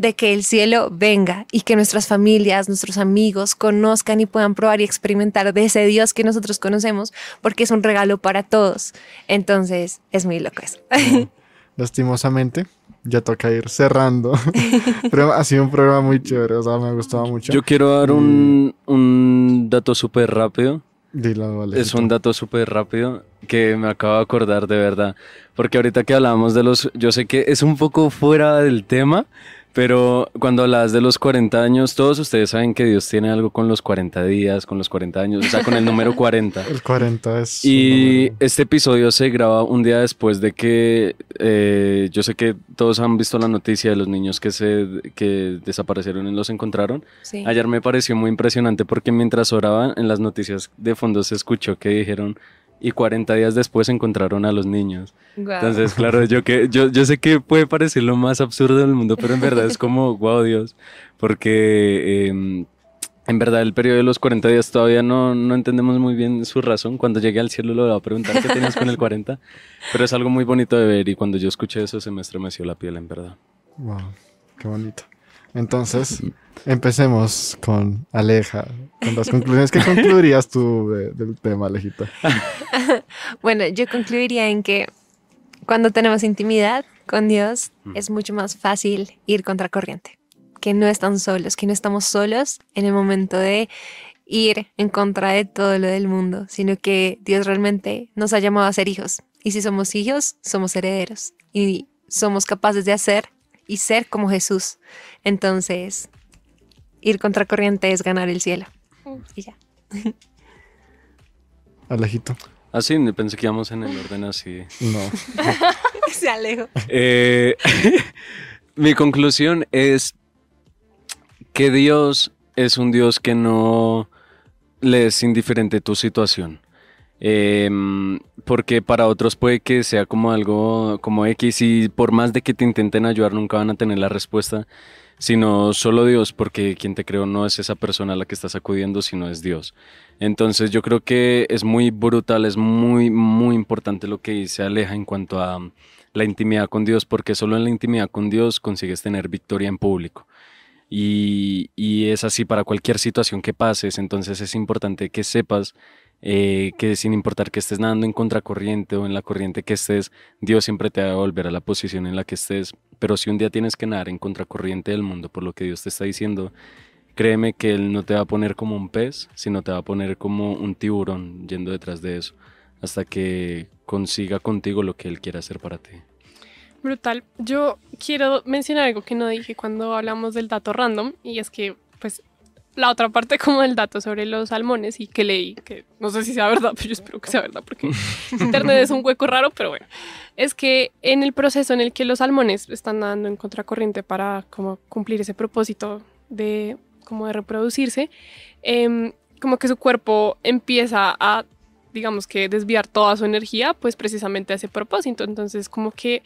de 0.00 0.14
que 0.14 0.32
el 0.32 0.44
cielo 0.44 0.88
venga 0.90 1.46
y 1.52 1.60
que 1.60 1.76
nuestras 1.76 2.06
familias, 2.06 2.68
nuestros 2.68 2.96
amigos 2.96 3.54
conozcan 3.54 4.18
y 4.20 4.26
puedan 4.26 4.54
probar 4.54 4.80
y 4.80 4.84
experimentar 4.84 5.52
de 5.52 5.64
ese 5.64 5.84
Dios 5.84 6.14
que 6.14 6.24
nosotros 6.24 6.58
conocemos, 6.58 7.12
porque 7.42 7.64
es 7.64 7.70
un 7.70 7.82
regalo 7.82 8.16
para 8.16 8.42
todos. 8.42 8.94
Entonces, 9.28 10.00
es 10.10 10.24
muy 10.24 10.40
loco 10.40 10.62
eso. 10.62 10.78
Lastimosamente, 11.76 12.66
ya 13.04 13.20
toca 13.20 13.50
ir 13.50 13.68
cerrando. 13.68 14.32
Pero 15.10 15.34
ha 15.34 15.44
sido 15.44 15.64
un 15.64 15.70
programa 15.70 16.00
muy 16.00 16.22
chévere, 16.22 16.54
o 16.54 16.62
sea, 16.62 16.78
me 16.78 16.88
ha 16.88 16.92
gustado 16.92 17.26
mucho. 17.26 17.52
Yo 17.52 17.62
quiero 17.62 17.98
dar 17.98 18.10
un, 18.10 18.74
un 18.86 19.68
dato 19.68 19.94
súper 19.94 20.30
rápido. 20.30 20.80
Dilo, 21.12 21.58
vale. 21.58 21.78
Es 21.78 21.92
un 21.92 22.08
dato 22.08 22.32
súper 22.32 22.70
rápido 22.70 23.24
que 23.48 23.76
me 23.76 23.88
acabo 23.88 24.14
de 24.14 24.22
acordar 24.22 24.66
de 24.66 24.76
verdad. 24.76 25.16
Porque 25.54 25.76
ahorita 25.76 26.04
que 26.04 26.14
hablábamos 26.14 26.54
de 26.54 26.62
los... 26.62 26.90
Yo 26.94 27.12
sé 27.12 27.26
que 27.26 27.44
es 27.48 27.62
un 27.62 27.76
poco 27.76 28.10
fuera 28.10 28.58
del 28.58 28.84
tema, 28.84 29.26
pero 29.72 30.30
cuando 30.38 30.62
hablas 30.62 30.92
de 30.92 31.00
los 31.00 31.18
40 31.18 31.62
años, 31.62 31.94
todos 31.94 32.18
ustedes 32.18 32.50
saben 32.50 32.74
que 32.74 32.84
Dios 32.84 33.08
tiene 33.08 33.30
algo 33.30 33.50
con 33.50 33.68
los 33.68 33.82
40 33.82 34.24
días, 34.24 34.66
con 34.66 34.78
los 34.78 34.88
40 34.88 35.20
años, 35.20 35.46
o 35.46 35.48
sea, 35.48 35.62
con 35.62 35.74
el 35.74 35.84
número 35.84 36.16
40. 36.16 36.66
El 36.66 36.82
40 36.82 37.40
es... 37.40 37.64
Y 37.64 38.32
este 38.40 38.62
episodio 38.62 39.10
se 39.10 39.30
graba 39.30 39.62
un 39.62 39.82
día 39.82 40.00
después 40.00 40.40
de 40.40 40.52
que 40.52 41.14
eh, 41.38 42.08
yo 42.10 42.22
sé 42.22 42.34
que 42.34 42.56
todos 42.76 42.98
han 43.00 43.16
visto 43.16 43.38
la 43.38 43.48
noticia 43.48 43.90
de 43.90 43.96
los 43.96 44.08
niños 44.08 44.40
que 44.40 44.50
se 44.50 44.86
que 45.14 45.60
desaparecieron 45.64 46.26
y 46.26 46.32
los 46.32 46.50
encontraron. 46.50 47.04
Sí. 47.22 47.44
Ayer 47.46 47.66
me 47.68 47.80
pareció 47.80 48.16
muy 48.16 48.30
impresionante 48.30 48.84
porque 48.84 49.12
mientras 49.12 49.52
oraban 49.52 49.94
en 49.96 50.08
las 50.08 50.20
noticias 50.20 50.70
de 50.76 50.94
fondo 50.94 51.22
se 51.22 51.34
escuchó 51.34 51.78
que 51.78 51.90
dijeron 51.90 52.38
y 52.80 52.92
40 52.92 53.34
días 53.34 53.54
después 53.54 53.88
encontraron 53.88 54.44
a 54.44 54.52
los 54.52 54.66
niños. 54.66 55.14
Guau. 55.36 55.56
Entonces, 55.56 55.94
claro, 55.94 56.24
yo 56.24 56.42
que 56.42 56.68
yo, 56.70 56.88
yo 56.88 57.04
sé 57.04 57.18
que 57.18 57.40
puede 57.40 57.66
parecer 57.66 58.02
lo 58.02 58.16
más 58.16 58.40
absurdo 58.40 58.78
del 58.78 58.94
mundo, 58.94 59.16
pero 59.16 59.34
en 59.34 59.40
verdad 59.40 59.66
es 59.66 59.78
como, 59.78 60.16
wow, 60.18 60.42
Dios, 60.42 60.76
porque 61.18 62.28
eh, 62.28 62.64
En 63.26 63.38
verdad, 63.38 63.62
el 63.62 63.74
periodo 63.74 63.98
de 63.98 64.02
los 64.02 64.18
40 64.18 64.48
días 64.48 64.70
todavía 64.72 65.02
no, 65.04 65.34
no 65.36 65.54
entendemos 65.54 65.98
muy 66.00 66.14
bien 66.16 66.44
su 66.44 66.60
razón. 66.62 66.98
Cuando 66.98 67.20
llegue 67.20 67.38
al 67.38 67.50
cielo 67.50 67.74
lo 67.74 67.86
voy 67.86 67.96
a 67.96 68.00
preguntar 68.00 68.42
qué 68.42 68.48
tienes 68.48 68.74
con 68.74 68.88
el 68.88 68.96
40. 68.98 69.38
Pero 69.92 70.04
es 70.04 70.12
algo 70.12 70.30
muy 70.30 70.42
bonito 70.44 70.76
de 70.76 70.86
ver 70.86 71.08
y 71.08 71.14
cuando 71.14 71.38
yo 71.38 71.48
escuché 71.48 71.82
eso 71.84 72.00
se 72.00 72.10
me 72.10 72.22
estremeció 72.22 72.64
la 72.64 72.74
piel, 72.74 72.96
en 72.96 73.06
verdad. 73.06 73.36
Wow, 73.76 74.12
qué 74.58 74.66
bonito. 74.66 75.04
Entonces, 75.54 76.22
empecemos 76.66 77.56
con 77.60 78.06
Aleja, 78.12 78.66
con 79.00 79.14
las 79.14 79.28
conclusiones. 79.28 79.70
¿Qué 79.70 79.80
concluirías 79.80 80.48
tú 80.48 80.90
de- 80.90 81.10
del 81.12 81.38
tema, 81.40 81.66
Alejita? 81.66 82.10
Bueno, 83.42 83.66
yo 83.68 83.86
concluiría 83.88 84.48
en 84.48 84.62
que 84.62 84.86
cuando 85.66 85.90
tenemos 85.90 86.22
intimidad 86.22 86.84
con 87.06 87.28
Dios 87.28 87.72
Mm. 87.84 87.96
es 87.96 88.10
mucho 88.10 88.32
más 88.34 88.56
fácil 88.56 89.18
ir 89.26 89.42
contracorriente, 89.42 90.18
que 90.60 90.74
no 90.74 90.86
están 90.86 91.18
solos, 91.18 91.56
que 91.56 91.66
no 91.66 91.72
estamos 91.72 92.04
solos 92.04 92.58
en 92.74 92.84
el 92.84 92.92
momento 92.92 93.36
de 93.38 93.68
ir 94.26 94.68
en 94.76 94.88
contra 94.88 95.32
de 95.32 95.44
todo 95.44 95.78
lo 95.78 95.86
del 95.88 96.06
mundo, 96.08 96.46
sino 96.48 96.76
que 96.76 97.18
Dios 97.22 97.46
realmente 97.46 98.10
nos 98.14 98.32
ha 98.32 98.38
llamado 98.38 98.66
a 98.66 98.72
ser 98.72 98.88
hijos. 98.88 99.22
Y 99.42 99.50
si 99.52 99.62
somos 99.62 99.94
hijos, 99.94 100.36
somos 100.42 100.76
herederos 100.76 101.32
y 101.52 101.88
somos 102.08 102.44
capaces 102.44 102.84
de 102.84 102.92
hacer 102.92 103.24
y 103.66 103.78
ser 103.78 104.06
como 104.08 104.28
Jesús. 104.30 104.78
Entonces, 105.24 106.10
ir 107.00 107.18
contracorriente 107.18 107.92
es 107.92 108.02
ganar 108.02 108.28
el 108.28 108.40
cielo. 108.40 108.66
Y 109.34 109.42
ya. 109.42 109.56
Alejito. 111.88 112.36
Así, 112.72 112.96
pensé 113.12 113.36
que 113.36 113.46
íbamos 113.46 113.72
en 113.72 113.82
el 113.82 113.98
orden 113.98 114.24
así. 114.24 114.62
No. 114.80 115.00
Se 116.12 116.28
alejo. 116.28 116.68
Eh, 116.88 117.56
mi 118.76 118.94
conclusión 118.94 119.66
es 119.72 120.14
que 121.52 121.70
Dios 121.70 122.32
es 122.54 122.78
un 122.78 122.92
Dios 122.92 123.18
que 123.18 123.34
no 123.34 124.08
le 124.80 125.06
es 125.06 125.22
indiferente 125.22 125.80
tu 125.80 125.96
situación. 125.96 126.60
Em, 127.18 128.18
porque 128.44 128.80
para 128.80 129.06
otros 129.06 129.36
puede 129.36 129.60
que 129.60 129.84
sea 129.84 130.06
como 130.06 130.32
algo 130.32 130.98
como 131.02 131.26
X 131.26 131.60
y 131.60 131.88
por 131.90 132.12
más 132.12 132.32
de 132.32 132.40
que 132.40 132.54
te 132.54 132.64
intenten 132.64 133.04
ayudar 133.04 133.34
nunca 133.34 133.58
van 133.58 133.68
a 133.68 133.74
tener 133.74 133.98
la 133.98 134.08
respuesta, 134.08 134.66
sino 135.20 135.74
solo 135.74 136.06
Dios, 136.06 136.32
porque 136.32 136.74
quien 136.74 136.94
te 136.94 137.04
creó 137.04 137.26
no 137.26 137.44
es 137.44 137.58
esa 137.58 137.74
persona 137.74 138.14
a 138.14 138.16
la 138.16 138.24
que 138.24 138.34
estás 138.34 138.54
acudiendo, 138.54 139.02
sino 139.02 139.28
es 139.28 139.42
Dios. 139.42 139.74
Entonces 140.18 140.70
yo 140.70 140.80
creo 140.80 141.00
que 141.00 141.46
es 141.50 141.62
muy 141.62 141.90
brutal, 141.90 142.46
es 142.46 142.56
muy, 142.56 143.10
muy 143.10 143.54
importante 143.54 144.08
lo 144.08 144.22
que 144.22 144.32
dice 144.32 144.62
Aleja 144.62 144.94
en 144.94 145.04
cuanto 145.04 145.42
a 145.42 145.58
um, 145.58 145.72
la 146.14 146.24
intimidad 146.24 146.70
con 146.70 146.86
Dios, 146.86 147.04
porque 147.04 147.34
solo 147.34 147.58
en 147.58 147.64
la 147.64 147.70
intimidad 147.70 148.10
con 148.10 148.30
Dios 148.30 148.60
consigues 148.60 149.02
tener 149.02 149.28
victoria 149.28 149.68
en 149.68 149.76
público. 149.76 150.26
Y, 150.88 151.70
y 151.76 152.06
es 152.06 152.24
así 152.24 152.46
para 152.46 152.64
cualquier 152.64 152.98
situación 152.98 153.42
que 153.42 153.52
pases, 153.52 153.98
entonces 153.98 154.40
es 154.40 154.54
importante 154.54 155.10
que 155.10 155.22
sepas 155.22 155.74
eh, 156.22 156.72
que 156.76 156.96
sin 156.96 157.14
importar 157.14 157.50
que 157.50 157.60
estés 157.60 157.78
nadando 157.78 158.06
en 158.06 158.12
contracorriente 158.12 158.96
o 158.96 159.06
en 159.06 159.14
la 159.14 159.22
corriente 159.22 159.62
que 159.62 159.74
estés, 159.74 160.12
Dios 160.40 160.64
siempre 160.64 160.90
te 160.90 161.02
va 161.02 161.12
a 161.12 161.14
volver 161.14 161.46
a 161.46 161.50
la 161.50 161.60
posición 161.60 162.06
en 162.06 162.16
la 162.16 162.24
que 162.24 162.34
estés. 162.34 162.74
Pero 162.98 163.16
si 163.16 163.30
un 163.30 163.38
día 163.38 163.50
tienes 163.50 163.76
que 163.76 163.86
nadar 163.86 164.08
en 164.08 164.18
contracorriente 164.18 164.90
del 164.90 165.02
mundo 165.02 165.28
por 165.28 165.42
lo 165.42 165.52
que 165.52 165.64
Dios 165.64 165.82
te 165.82 165.88
está 165.88 166.04
diciendo, 166.04 166.52
créeme 167.14 167.52
que 167.54 167.70
Él 167.70 167.92
no 167.92 168.02
te 168.02 168.14
va 168.14 168.20
a 168.20 168.24
poner 168.24 168.54
como 168.56 168.76
un 168.76 168.88
pez, 168.88 169.28
sino 169.34 169.62
te 169.62 169.72
va 169.72 169.78
a 169.78 169.82
poner 169.82 170.16
como 170.16 170.52
un 170.52 170.74
tiburón 170.74 171.48
yendo 171.48 171.70
detrás 171.70 172.02
de 172.02 172.18
eso, 172.18 172.34
hasta 172.80 173.04
que 173.04 173.68
consiga 173.86 174.38
contigo 174.38 174.82
lo 174.82 174.96
que 174.96 175.08
Él 175.08 175.20
quiera 175.20 175.38
hacer 175.38 175.58
para 175.58 175.78
ti. 175.78 175.92
Brutal. 176.82 177.24
Yo 177.38 177.78
quiero 177.98 178.42
mencionar 178.46 178.84
algo 178.84 179.02
que 179.02 179.14
no 179.14 179.28
dije 179.28 179.54
cuando 179.54 179.94
hablamos 179.94 180.34
del 180.34 180.48
dato 180.48 180.72
random 180.72 181.12
y 181.22 181.38
es 181.38 181.50
que, 181.50 181.76
pues, 181.98 182.22
la 182.76 182.90
otra 182.90 183.08
parte 183.08 183.38
como 183.38 183.62
del 183.62 183.74
dato 183.74 184.00
sobre 184.00 184.26
los 184.26 184.50
salmones 184.50 185.00
y 185.00 185.06
que 185.06 185.24
leí, 185.24 185.54
que 185.56 185.84
no 185.98 186.10
sé 186.10 186.24
si 186.24 186.34
sea 186.34 186.48
verdad, 186.48 186.72
pero 186.76 186.86
yo 186.86 186.92
espero 186.92 187.20
que 187.20 187.30
sea 187.30 187.40
verdad 187.40 187.62
porque 187.64 187.90
Internet 188.40 188.78
es 188.82 188.90
un 188.90 189.04
hueco 189.04 189.26
raro, 189.26 189.50
pero 189.50 189.70
bueno, 189.70 189.86
es 190.36 190.54
que 190.54 190.92
en 191.02 191.22
el 191.22 191.32
proceso 191.32 191.72
en 191.72 191.80
el 191.80 191.92
que 191.92 192.04
los 192.04 192.18
salmones 192.18 192.68
están 192.70 193.00
nadando 193.00 193.28
en 193.28 193.36
contracorriente 193.36 194.02
para 194.02 194.44
como 194.50 194.78
cumplir 194.88 195.20
ese 195.20 195.34
propósito 195.34 196.02
de 196.28 196.76
como 197.04 197.26
de 197.26 197.32
reproducirse, 197.32 198.08
em, 198.62 199.12
como 199.40 199.56
que 199.56 199.66
su 199.66 199.76
cuerpo 199.76 200.38
empieza 200.42 201.16
a 201.18 201.44
digamos 201.92 202.28
que 202.28 202.48
desviar 202.48 202.86
toda 202.86 203.16
su 203.16 203.24
energía 203.24 203.74
pues 203.74 203.96
precisamente 203.96 204.52
a 204.52 204.56
ese 204.56 204.68
propósito, 204.68 205.24
entonces 205.24 205.68
como 205.68 205.90
que 205.90 206.22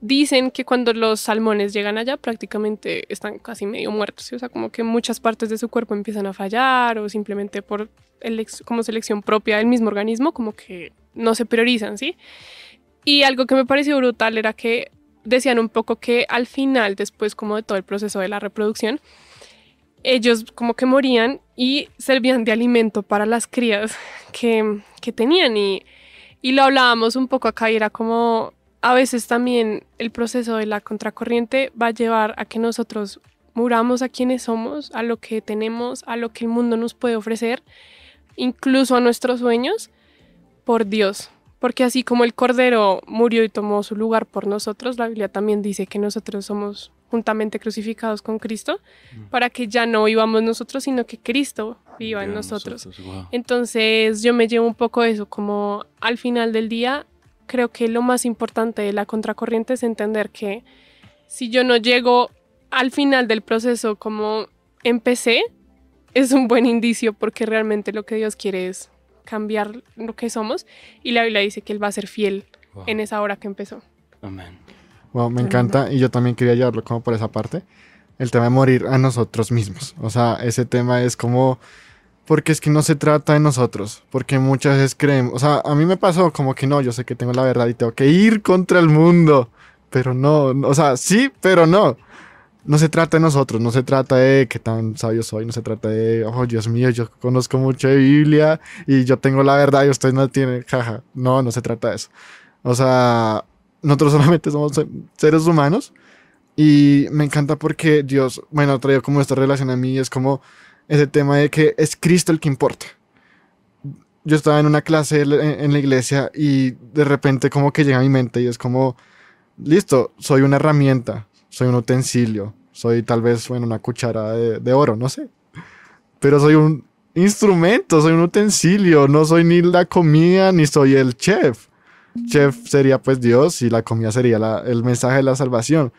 dicen 0.00 0.50
que 0.50 0.64
cuando 0.64 0.92
los 0.92 1.20
salmones 1.20 1.72
llegan 1.72 1.98
allá 1.98 2.16
prácticamente 2.16 3.04
están 3.12 3.38
casi 3.38 3.66
medio 3.66 3.90
muertos, 3.90 4.26
¿sí? 4.26 4.34
o 4.34 4.38
sea, 4.38 4.48
como 4.48 4.70
que 4.70 4.82
muchas 4.82 5.20
partes 5.20 5.50
de 5.50 5.58
su 5.58 5.68
cuerpo 5.68 5.94
empiezan 5.94 6.26
a 6.26 6.32
fallar 6.32 6.98
o 6.98 7.08
simplemente 7.08 7.62
por 7.62 7.90
como 8.64 8.82
selección 8.82 9.22
propia 9.22 9.58
del 9.58 9.66
mismo 9.66 9.88
organismo, 9.88 10.32
como 10.32 10.52
que 10.52 10.92
no 11.14 11.34
se 11.34 11.46
priorizan, 11.46 11.96
¿sí? 11.96 12.16
Y 13.04 13.22
algo 13.22 13.46
que 13.46 13.54
me 13.54 13.64
pareció 13.64 13.96
brutal 13.96 14.36
era 14.36 14.52
que 14.52 14.90
decían 15.24 15.58
un 15.58 15.68
poco 15.68 15.96
que 15.96 16.26
al 16.28 16.46
final, 16.46 16.96
después 16.96 17.34
como 17.34 17.56
de 17.56 17.62
todo 17.62 17.78
el 17.78 17.84
proceso 17.84 18.20
de 18.20 18.28
la 18.28 18.38
reproducción, 18.38 19.00
ellos 20.02 20.44
como 20.54 20.74
que 20.74 20.86
morían 20.86 21.40
y 21.56 21.88
servían 21.98 22.44
de 22.44 22.52
alimento 22.52 23.02
para 23.02 23.26
las 23.26 23.46
crías 23.46 23.96
que, 24.32 24.82
que 25.00 25.12
tenían 25.12 25.56
y, 25.56 25.82
y 26.42 26.52
lo 26.52 26.62
hablábamos 26.62 27.16
un 27.16 27.28
poco 27.28 27.48
acá 27.48 27.70
y 27.70 27.76
era 27.76 27.90
como 27.90 28.52
a 28.82 28.94
veces 28.94 29.26
también 29.26 29.84
el 29.98 30.10
proceso 30.10 30.56
de 30.56 30.66
la 30.66 30.80
contracorriente 30.80 31.72
va 31.80 31.88
a 31.88 31.90
llevar 31.92 32.34
a 32.36 32.44
que 32.44 32.58
nosotros 32.58 33.20
muramos 33.54 34.02
a 34.02 34.08
quienes 34.08 34.42
somos, 34.42 34.90
a 34.92 35.02
lo 35.02 35.18
que 35.18 35.42
tenemos, 35.42 36.02
a 36.06 36.16
lo 36.16 36.30
que 36.30 36.44
el 36.44 36.50
mundo 36.50 36.76
nos 36.76 36.94
puede 36.94 37.16
ofrecer, 37.16 37.62
incluso 38.36 38.96
a 38.96 39.00
nuestros 39.00 39.40
sueños, 39.40 39.90
por 40.64 40.86
Dios. 40.86 41.30
Porque 41.58 41.84
así 41.84 42.04
como 42.04 42.24
el 42.24 42.32
Cordero 42.32 43.02
murió 43.06 43.44
y 43.44 43.50
tomó 43.50 43.82
su 43.82 43.96
lugar 43.96 44.24
por 44.24 44.46
nosotros, 44.46 44.98
la 44.98 45.08
Biblia 45.08 45.28
también 45.28 45.60
dice 45.60 45.86
que 45.86 45.98
nosotros 45.98 46.46
somos 46.46 46.90
juntamente 47.10 47.58
crucificados 47.58 48.22
con 48.22 48.38
Cristo, 48.38 48.80
para 49.30 49.50
que 49.50 49.66
ya 49.66 49.84
no 49.84 50.04
vivamos 50.04 50.42
nosotros, 50.42 50.84
sino 50.84 51.04
que 51.06 51.18
Cristo 51.18 51.76
viva 51.98 52.24
en 52.24 52.32
nosotros. 52.32 52.88
wow. 53.04 53.26
Entonces 53.32 54.22
yo 54.22 54.32
me 54.32 54.46
llevo 54.46 54.66
un 54.66 54.76
poco 54.76 55.02
eso, 55.02 55.26
como 55.26 55.84
al 56.00 56.18
final 56.18 56.52
del 56.52 56.68
día, 56.68 57.04
creo 57.50 57.70
que 57.72 57.88
lo 57.88 58.00
más 58.00 58.24
importante 58.24 58.80
de 58.80 58.92
la 58.92 59.06
contracorriente 59.06 59.72
es 59.74 59.82
entender 59.82 60.30
que 60.30 60.62
si 61.26 61.50
yo 61.50 61.64
no 61.64 61.76
llego 61.76 62.30
al 62.70 62.92
final 62.92 63.26
del 63.26 63.42
proceso 63.42 63.96
como 63.96 64.46
empecé, 64.84 65.42
es 66.14 66.30
un 66.30 66.46
buen 66.46 66.64
indicio 66.64 67.12
porque 67.12 67.46
realmente 67.46 67.92
lo 67.92 68.04
que 68.04 68.14
Dios 68.14 68.36
quiere 68.36 68.68
es 68.68 68.88
cambiar 69.24 69.82
lo 69.96 70.14
que 70.14 70.30
somos 70.30 70.64
y 71.02 71.10
la 71.10 71.24
Biblia 71.24 71.40
dice 71.40 71.60
que 71.62 71.72
Él 71.72 71.82
va 71.82 71.88
a 71.88 71.92
ser 71.92 72.06
fiel 72.06 72.44
Wow. 72.72 72.84
en 72.86 73.00
esa 73.00 73.20
hora 73.20 73.34
que 73.34 73.48
empezó. 73.48 73.82
Amén. 74.22 74.56
Wow, 75.12 75.28
me 75.28 75.42
encanta 75.42 75.92
y 75.92 75.98
yo 75.98 76.08
también 76.08 76.36
quería 76.36 76.54
llevarlo 76.54 76.84
como 76.84 77.00
por 77.02 77.14
esa 77.14 77.26
parte. 77.26 77.64
El 78.20 78.30
tema 78.30 78.44
de 78.44 78.50
morir 78.50 78.86
a 78.86 78.96
nosotros 78.96 79.50
mismos. 79.50 79.96
O 80.00 80.08
sea, 80.08 80.38
ese 80.44 80.66
tema 80.66 81.02
es 81.02 81.16
como... 81.16 81.58
Porque 82.30 82.52
es 82.52 82.60
que 82.60 82.70
no 82.70 82.80
se 82.82 82.94
trata 82.94 83.32
de 83.32 83.40
nosotros. 83.40 84.04
Porque 84.08 84.38
muchas 84.38 84.76
veces 84.76 84.94
creemos... 84.96 85.34
O 85.34 85.40
sea, 85.40 85.62
a 85.64 85.74
mí 85.74 85.84
me 85.84 85.96
pasó 85.96 86.32
como 86.32 86.54
que 86.54 86.68
no, 86.68 86.80
yo 86.80 86.92
sé 86.92 87.04
que 87.04 87.16
tengo 87.16 87.32
la 87.32 87.42
verdad 87.42 87.66
y 87.66 87.74
tengo 87.74 87.90
que 87.90 88.06
ir 88.06 88.40
contra 88.40 88.78
el 88.78 88.86
mundo. 88.88 89.50
Pero 89.90 90.14
no, 90.14 90.44
o 90.44 90.72
sea, 90.72 90.96
sí, 90.96 91.32
pero 91.40 91.66
no. 91.66 91.96
No 92.64 92.78
se 92.78 92.88
trata 92.88 93.16
de 93.16 93.22
nosotros, 93.22 93.60
no 93.60 93.72
se 93.72 93.82
trata 93.82 94.14
de 94.14 94.46
qué 94.46 94.60
tan 94.60 94.96
sabio 94.96 95.24
soy, 95.24 95.44
no 95.44 95.50
se 95.50 95.60
trata 95.60 95.88
de, 95.88 96.24
oh 96.24 96.46
Dios 96.46 96.68
mío, 96.68 96.90
yo 96.90 97.10
conozco 97.10 97.58
mucho 97.58 97.88
de 97.88 97.96
Biblia 97.96 98.60
y 98.86 99.02
yo 99.04 99.18
tengo 99.18 99.42
la 99.42 99.56
verdad 99.56 99.84
y 99.84 99.88
usted 99.88 100.12
no 100.12 100.28
tiene, 100.28 100.62
jaja. 100.68 101.02
No, 101.12 101.42
no 101.42 101.50
se 101.50 101.62
trata 101.62 101.88
de 101.90 101.96
eso. 101.96 102.10
O 102.62 102.76
sea, 102.76 103.44
nosotros 103.82 104.12
solamente 104.16 104.52
somos 104.52 104.76
se- 104.76 104.86
seres 105.16 105.48
humanos 105.48 105.92
y 106.54 107.06
me 107.10 107.24
encanta 107.24 107.56
porque 107.56 108.04
Dios, 108.04 108.40
bueno, 108.52 108.78
traído 108.78 109.02
como 109.02 109.20
esta 109.20 109.34
relación 109.34 109.70
a 109.70 109.76
mí, 109.76 109.98
es 109.98 110.10
como 110.10 110.40
ese 110.90 111.06
tema 111.06 111.36
de 111.36 111.50
que 111.50 111.74
es 111.78 111.96
Cristo 111.96 112.32
el 112.32 112.40
que 112.40 112.48
importa. 112.48 112.86
Yo 114.24 114.36
estaba 114.36 114.58
en 114.58 114.66
una 114.66 114.82
clase 114.82 115.22
en, 115.22 115.72
la 115.72 115.78
iglesia 115.78 116.30
y 116.34 116.72
de 116.72 117.04
repente 117.04 117.48
como 117.48 117.72
que 117.72 117.84
llega 117.84 117.98
a 117.98 118.02
mi 118.02 118.08
mente 118.08 118.42
y 118.42 118.48
es 118.48 118.58
como, 118.58 118.96
listo, 119.56 120.12
soy 120.18 120.42
una 120.42 120.56
herramienta, 120.56 121.28
soy 121.48 121.68
un 121.68 121.76
utensilio, 121.76 122.52
soy 122.72 123.02
tal 123.04 123.22
vez, 123.22 123.48
bueno, 123.48 123.66
una 123.66 123.78
cuchara 123.78 124.32
de, 124.32 124.72
oro, 124.72 124.96
no 124.96 125.08
sé. 125.08 125.28
Pero 126.18 126.40
soy 126.40 126.56
un 126.56 126.84
instrumento, 127.14 128.02
soy 128.02 128.12
un 128.12 128.22
utensilio, 128.22 129.06
no 129.06 129.24
soy 129.24 129.44
ni 129.44 129.62
la 129.62 129.84
comida 129.84 130.50
ni 130.50 130.66
soy 130.66 130.96
el 130.96 131.16
chef 131.16 131.70
chef 132.26 132.66
sería 132.66 133.00
pues 133.00 133.20
Dios 133.20 133.62
y 133.62 133.70
la 133.70 133.82
comida 133.82 134.10
sería 134.10 134.36
el 134.66 134.82
mensaje 134.82 135.18
de 135.18 135.22
la 135.22 135.36
salvación. 135.36 135.92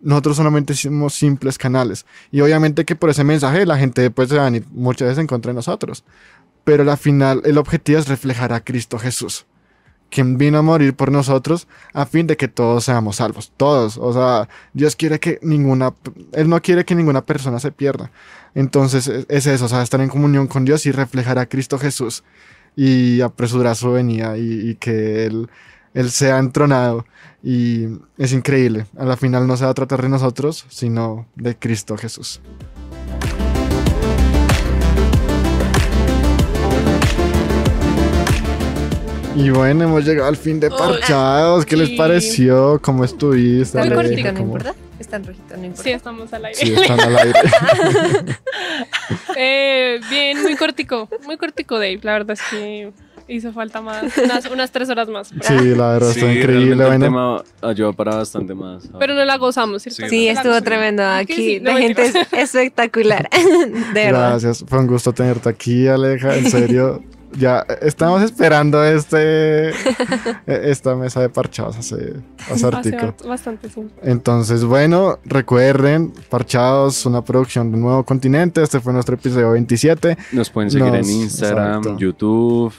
Nosotros 0.00 0.36
solamente 0.36 0.74
somos 0.74 1.14
simples 1.14 1.58
canales. 1.58 2.06
Y 2.30 2.40
obviamente 2.40 2.84
que 2.84 2.96
por 2.96 3.10
ese 3.10 3.24
mensaje 3.24 3.66
la 3.66 3.78
gente 3.78 4.10
pues 4.10 4.28
se 4.28 4.36
va 4.36 4.42
a 4.42 4.44
venir 4.46 4.64
muchas 4.72 5.08
veces 5.08 5.18
en 5.18 5.26
contra 5.26 5.50
de 5.50 5.56
nosotros. 5.56 6.04
Pero 6.64 6.90
al 6.90 6.98
final 6.98 7.42
el 7.44 7.58
objetivo 7.58 7.98
es 7.98 8.08
reflejar 8.08 8.52
a 8.52 8.60
Cristo 8.62 8.98
Jesús, 8.98 9.46
quien 10.10 10.38
vino 10.38 10.58
a 10.58 10.62
morir 10.62 10.94
por 10.94 11.10
nosotros 11.10 11.68
a 11.94 12.06
fin 12.06 12.26
de 12.26 12.36
que 12.36 12.48
todos 12.48 12.84
seamos 12.84 13.16
salvos. 13.16 13.52
Todos. 13.56 13.98
O 13.98 14.12
sea, 14.12 14.48
Dios 14.72 14.96
quiere 14.96 15.20
que 15.20 15.38
ninguna, 15.42 15.94
Él 16.32 16.48
no 16.48 16.60
quiere 16.60 16.84
que 16.84 16.94
ninguna 16.94 17.24
persona 17.24 17.58
se 17.60 17.72
pierda. 17.72 18.10
Entonces 18.54 19.08
e- 19.08 19.26
es 19.28 19.46
eso, 19.46 19.66
o 19.66 19.68
sea, 19.68 19.82
estar 19.82 20.00
en 20.00 20.08
comunión 20.08 20.46
con 20.46 20.64
Dios 20.64 20.86
y 20.86 20.92
reflejar 20.92 21.38
a 21.38 21.46
Cristo 21.46 21.78
Jesús 21.78 22.24
y 22.76 23.20
apresurar 23.20 23.76
su 23.76 23.92
venida 23.92 24.36
y, 24.38 24.70
y 24.70 24.74
que 24.76 25.26
Él, 25.26 25.48
él 25.94 26.10
sea 26.10 26.38
entronado. 26.38 27.04
Y 27.42 27.84
es 28.18 28.32
increíble. 28.32 28.86
A 28.98 29.04
la 29.04 29.16
final 29.16 29.46
no 29.46 29.56
se 29.56 29.64
va 29.64 29.70
a 29.70 29.74
tratar 29.74 30.02
de 30.02 30.08
nosotros, 30.10 30.66
sino 30.68 31.26
de 31.36 31.56
Cristo 31.56 31.96
Jesús. 31.96 32.40
Y 39.36 39.50
bueno, 39.50 39.84
hemos 39.84 40.04
llegado 40.04 40.28
al 40.28 40.36
fin 40.36 40.60
de 40.60 40.66
Hola. 40.66 40.76
Parchados. 40.76 41.64
¿Qué 41.64 41.76
les 41.76 41.90
pareció? 41.90 42.78
¿Cómo 42.82 43.04
estuviste? 43.04 43.78
Muy 43.78 43.90
cortito, 43.94 44.32
no 44.32 44.38
¿Cómo- 44.38 44.44
importa. 44.56 44.74
Está 44.98 45.16
en 45.16 45.24
rojito, 45.24 45.56
no 45.56 45.64
importa. 45.64 45.82
Sí, 45.82 45.90
estamos 45.92 46.32
al 46.34 46.44
aire. 46.44 46.58
Sí, 46.58 46.72
están 46.74 47.00
al 47.00 47.16
aire. 47.16 47.38
Eh, 49.42 50.00
bien, 50.10 50.42
muy 50.42 50.54
cortico, 50.56 51.08
muy 51.24 51.36
cortico, 51.38 51.76
Dave. 51.76 52.00
La 52.02 52.12
verdad 52.12 52.32
es 52.32 52.40
que 52.50 52.92
hizo 53.30 53.52
falta 53.52 53.80
más, 53.80 54.04
unas, 54.22 54.46
unas 54.52 54.70
tres 54.70 54.88
horas 54.90 55.08
más. 55.08 55.28
Sí, 55.28 55.54
la 55.74 55.92
verdad, 55.92 56.10
está 56.10 56.32
increíble. 56.32 56.72
el 56.84 56.90
Bueno, 56.90 57.04
tema 57.04 57.42
ayuda 57.62 57.92
para 57.92 58.16
bastante 58.16 58.54
más. 58.54 58.90
Pero 58.98 59.14
no 59.14 59.24
la 59.24 59.36
gozamos, 59.38 59.82
¿cierto? 59.82 60.02
Sí. 60.02 60.08
Sí, 60.08 60.28
estuvo 60.28 60.50
gozamos. 60.52 60.64
tremendo 60.64 61.02
Que 61.02 61.08
aquí. 61.20 61.34
sí, 61.34 61.60
no 61.60 61.72
la 61.72 61.78
gente 61.78 62.02
es 62.06 62.14
espectacular. 62.32 63.28
De 63.94 64.04
verdad. 64.04 64.30
gracias. 64.30 64.64
Fue 64.66 64.78
un 64.78 64.86
gusto 64.86 65.12
tenerte 65.12 65.48
aquí, 65.48 65.86
Aleja. 65.88 66.36
En 66.36 66.50
serio. 66.50 67.02
Ya 67.32 67.64
estamos 67.80 68.22
esperando 68.22 68.82
este 68.84 69.70
esta 70.46 70.96
mesa 70.96 71.20
de 71.20 71.28
parchados 71.28 71.76
hace, 71.78 72.14
hace 72.50 72.66
Hace 72.66 73.28
bastante, 73.28 73.68
sí. 73.70 73.86
Entonces, 74.02 74.64
bueno, 74.64 75.20
recuerden, 75.24 76.12
Parchados, 76.28 77.06
una 77.06 77.22
producción 77.24 77.70
de 77.70 77.78
Nuevo 77.78 78.04
Continente. 78.04 78.60
Este 78.64 78.80
fue 78.80 78.92
nuestro 78.92 79.14
episodio 79.14 79.52
27. 79.52 80.18
Nos 80.32 80.50
pueden 80.50 80.72
seguir 80.72 80.88
Nos- 80.92 81.08
en 81.08 81.14
Instagram, 81.20 81.78
exacto. 81.78 81.98
YouTube, 82.00 82.72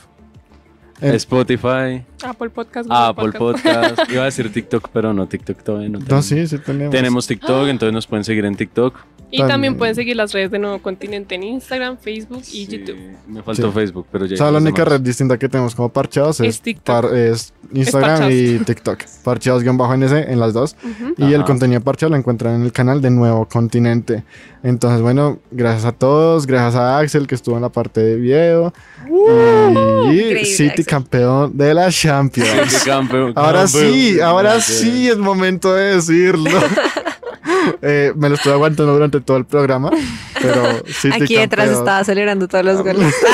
En- 1.01 1.15
Spotify, 1.15 2.03
Apple 2.23 2.49
Podcast. 2.51 2.87
Google 2.87 3.05
Apple 3.05 3.31
Podcast. 3.33 3.99
Iba 4.11 4.21
a 4.21 4.25
decir 4.25 4.51
TikTok, 4.53 4.89
pero 4.93 5.13
no, 5.13 5.27
TikTok 5.27 5.63
todavía 5.63 5.89
no 5.89 5.99
No, 5.99 6.05
tenemos. 6.05 6.25
sí, 6.25 6.47
sí 6.47 6.57
tenemos. 6.59 6.91
Tenemos 6.91 7.27
TikTok, 7.27 7.67
entonces 7.67 7.93
nos 7.93 8.07
pueden 8.07 8.23
seguir 8.23 8.45
en 8.45 8.55
TikTok. 8.55 8.95
Y 9.33 9.37
también 9.37 9.47
También. 9.53 9.77
pueden 9.77 9.95
seguir 9.95 10.15
las 10.17 10.33
redes 10.33 10.51
de 10.51 10.59
Nuevo 10.59 10.79
Continente 10.81 11.35
en 11.35 11.43
Instagram, 11.43 11.97
Facebook 11.97 12.41
y 12.41 12.65
Sí, 12.65 12.67
YouTube. 12.67 12.97
Me 13.27 13.41
faltó 13.41 13.67
Sí. 13.69 13.73
Facebook, 13.73 14.05
pero 14.11 14.25
ya. 14.25 14.33
O 14.33 14.37
sea, 14.37 14.51
la 14.51 14.57
única 14.57 14.83
red 14.83 14.99
distinta 14.99 15.37
que 15.39 15.47
tenemos 15.47 15.73
como 15.73 15.87
Parchados 15.87 16.41
es, 16.41 16.47
Es 16.55 16.61
TikTok. 16.61 16.83
par- 16.85 17.15
es 17.17 17.53
Instagram 17.73 18.09
Parchados. 18.19 18.33
y 18.33 18.59
TikTok. 18.65 18.99
Parchados-NS 19.23 20.11
en 20.31 20.39
las 20.39 20.53
dos. 20.53 20.75
Ujú. 20.83 21.13
Y 21.17 21.33
el 21.33 21.35
Ajá. 21.41 21.45
contenido 21.45 21.79
de 21.79 21.85
Parchados 21.85 22.11
lo 22.11 22.17
encuentran 22.17 22.55
en 22.55 22.63
el 22.63 22.73
canal 22.73 23.01
de 23.01 23.09
Nuevo 23.09 23.47
Continente. 23.47 24.23
Entonces, 24.63 25.01
bueno, 25.01 25.39
gracias 25.49 25.85
a 25.85 25.91
todos. 25.93 26.45
Gracias 26.45 26.75
a 26.75 26.97
Axel 26.99 27.25
que 27.25 27.35
estuvo 27.35 27.55
en 27.55 27.61
la 27.61 27.69
parte 27.69 28.01
de 28.01 28.17
video. 28.17 28.73
y 29.07 30.09
Increíble, 30.11 30.45
City 30.45 30.69
Axel. 30.69 30.85
campeón 30.85 31.57
de 31.57 31.73
la 31.73 31.89
Champions. 31.91 32.49
Sí, 32.69 32.85
campeón, 32.89 33.31
Ahora 33.35 33.63
campeón. 33.63 33.93
sí, 33.93 34.19
ahora 34.19 34.59
sí 34.59 35.07
es 35.09 35.17
momento 35.17 35.73
de 35.73 35.95
decirlo. 35.95 36.49
Eh, 37.83 38.11
me 38.15 38.29
lo 38.29 38.35
estuve 38.35 38.53
aguantando 38.53 38.93
durante 38.93 39.21
todo 39.21 39.37
el 39.37 39.45
programa, 39.45 39.89
pero 40.41 40.83
City 40.87 41.23
Aquí 41.23 41.35
detrás 41.35 41.69
estaba 41.69 42.03
celebrando 42.03 42.47
todos 42.47 42.63
los 42.65 42.77
goles. 42.83 43.13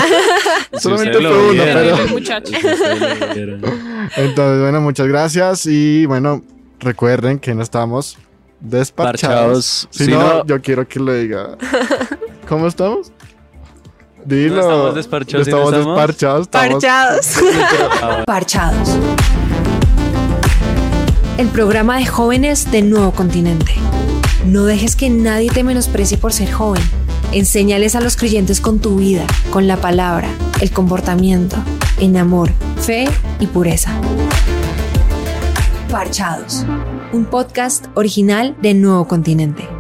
Si 0.73 0.79
Solamente 0.81 1.17
fue 1.17 1.49
uno, 1.51 1.63
pero- 1.63 2.07
muchacho. 2.09 2.51
si. 2.51 2.55
Entonces, 4.21 4.61
bueno, 4.61 4.81
muchas 4.81 5.07
gracias 5.07 5.65
y 5.65 6.05
bueno, 6.05 6.43
recuerden 6.79 7.39
que 7.39 7.53
no 7.55 7.63
estamos 7.63 8.17
despachados. 8.59 9.87
Si 9.91 10.05
Si 10.05 10.11
no, 10.11 10.19
no- 10.19 10.45
yo 10.45 10.61
quiero 10.61 10.87
que 10.87 10.99
lo 10.99 11.13
diga. 11.13 11.57
¿Cómo 12.49 12.67
estamos? 12.67 13.11
Dilo. 14.25 14.55
No 14.55 14.61
estamos 14.61 14.95
desparchados 14.95 15.47
no 15.47 15.51
Estamos 15.55 15.73
estamos- 15.73 15.95
desparchados. 15.95 16.41
estamos- 16.47 16.83
Parchados. 18.25 18.25
Parchados. 18.25 18.89
El 21.37 21.47
programa 21.49 21.97
de 21.97 22.05
jóvenes 22.07 22.69
de 22.71 22.81
Nuevo 22.81 23.11
Continente. 23.11 23.73
No 24.47 24.63
dejes 24.63 24.95
que 24.95 25.09
nadie 25.09 25.49
te 25.49 25.61
menosprecie 25.61 26.17
por 26.17 26.31
ser 26.31 26.49
joven. 26.49 26.81
Enséñales 27.33 27.95
a 27.95 28.01
los 28.01 28.15
creyentes 28.15 28.61
con 28.61 28.79
tu 28.79 28.95
vida, 28.95 29.27
con 29.51 29.67
la 29.67 29.75
palabra, 29.75 30.29
el 30.61 30.71
comportamiento, 30.71 31.57
en 31.99 32.15
amor, 32.15 32.51
fe 32.77 33.09
y 33.41 33.47
pureza. 33.47 33.91
Parchados. 35.91 36.65
Un 37.11 37.25
podcast 37.25 37.87
original 37.95 38.55
de 38.61 38.73
Nuevo 38.73 39.05
Continente. 39.09 39.76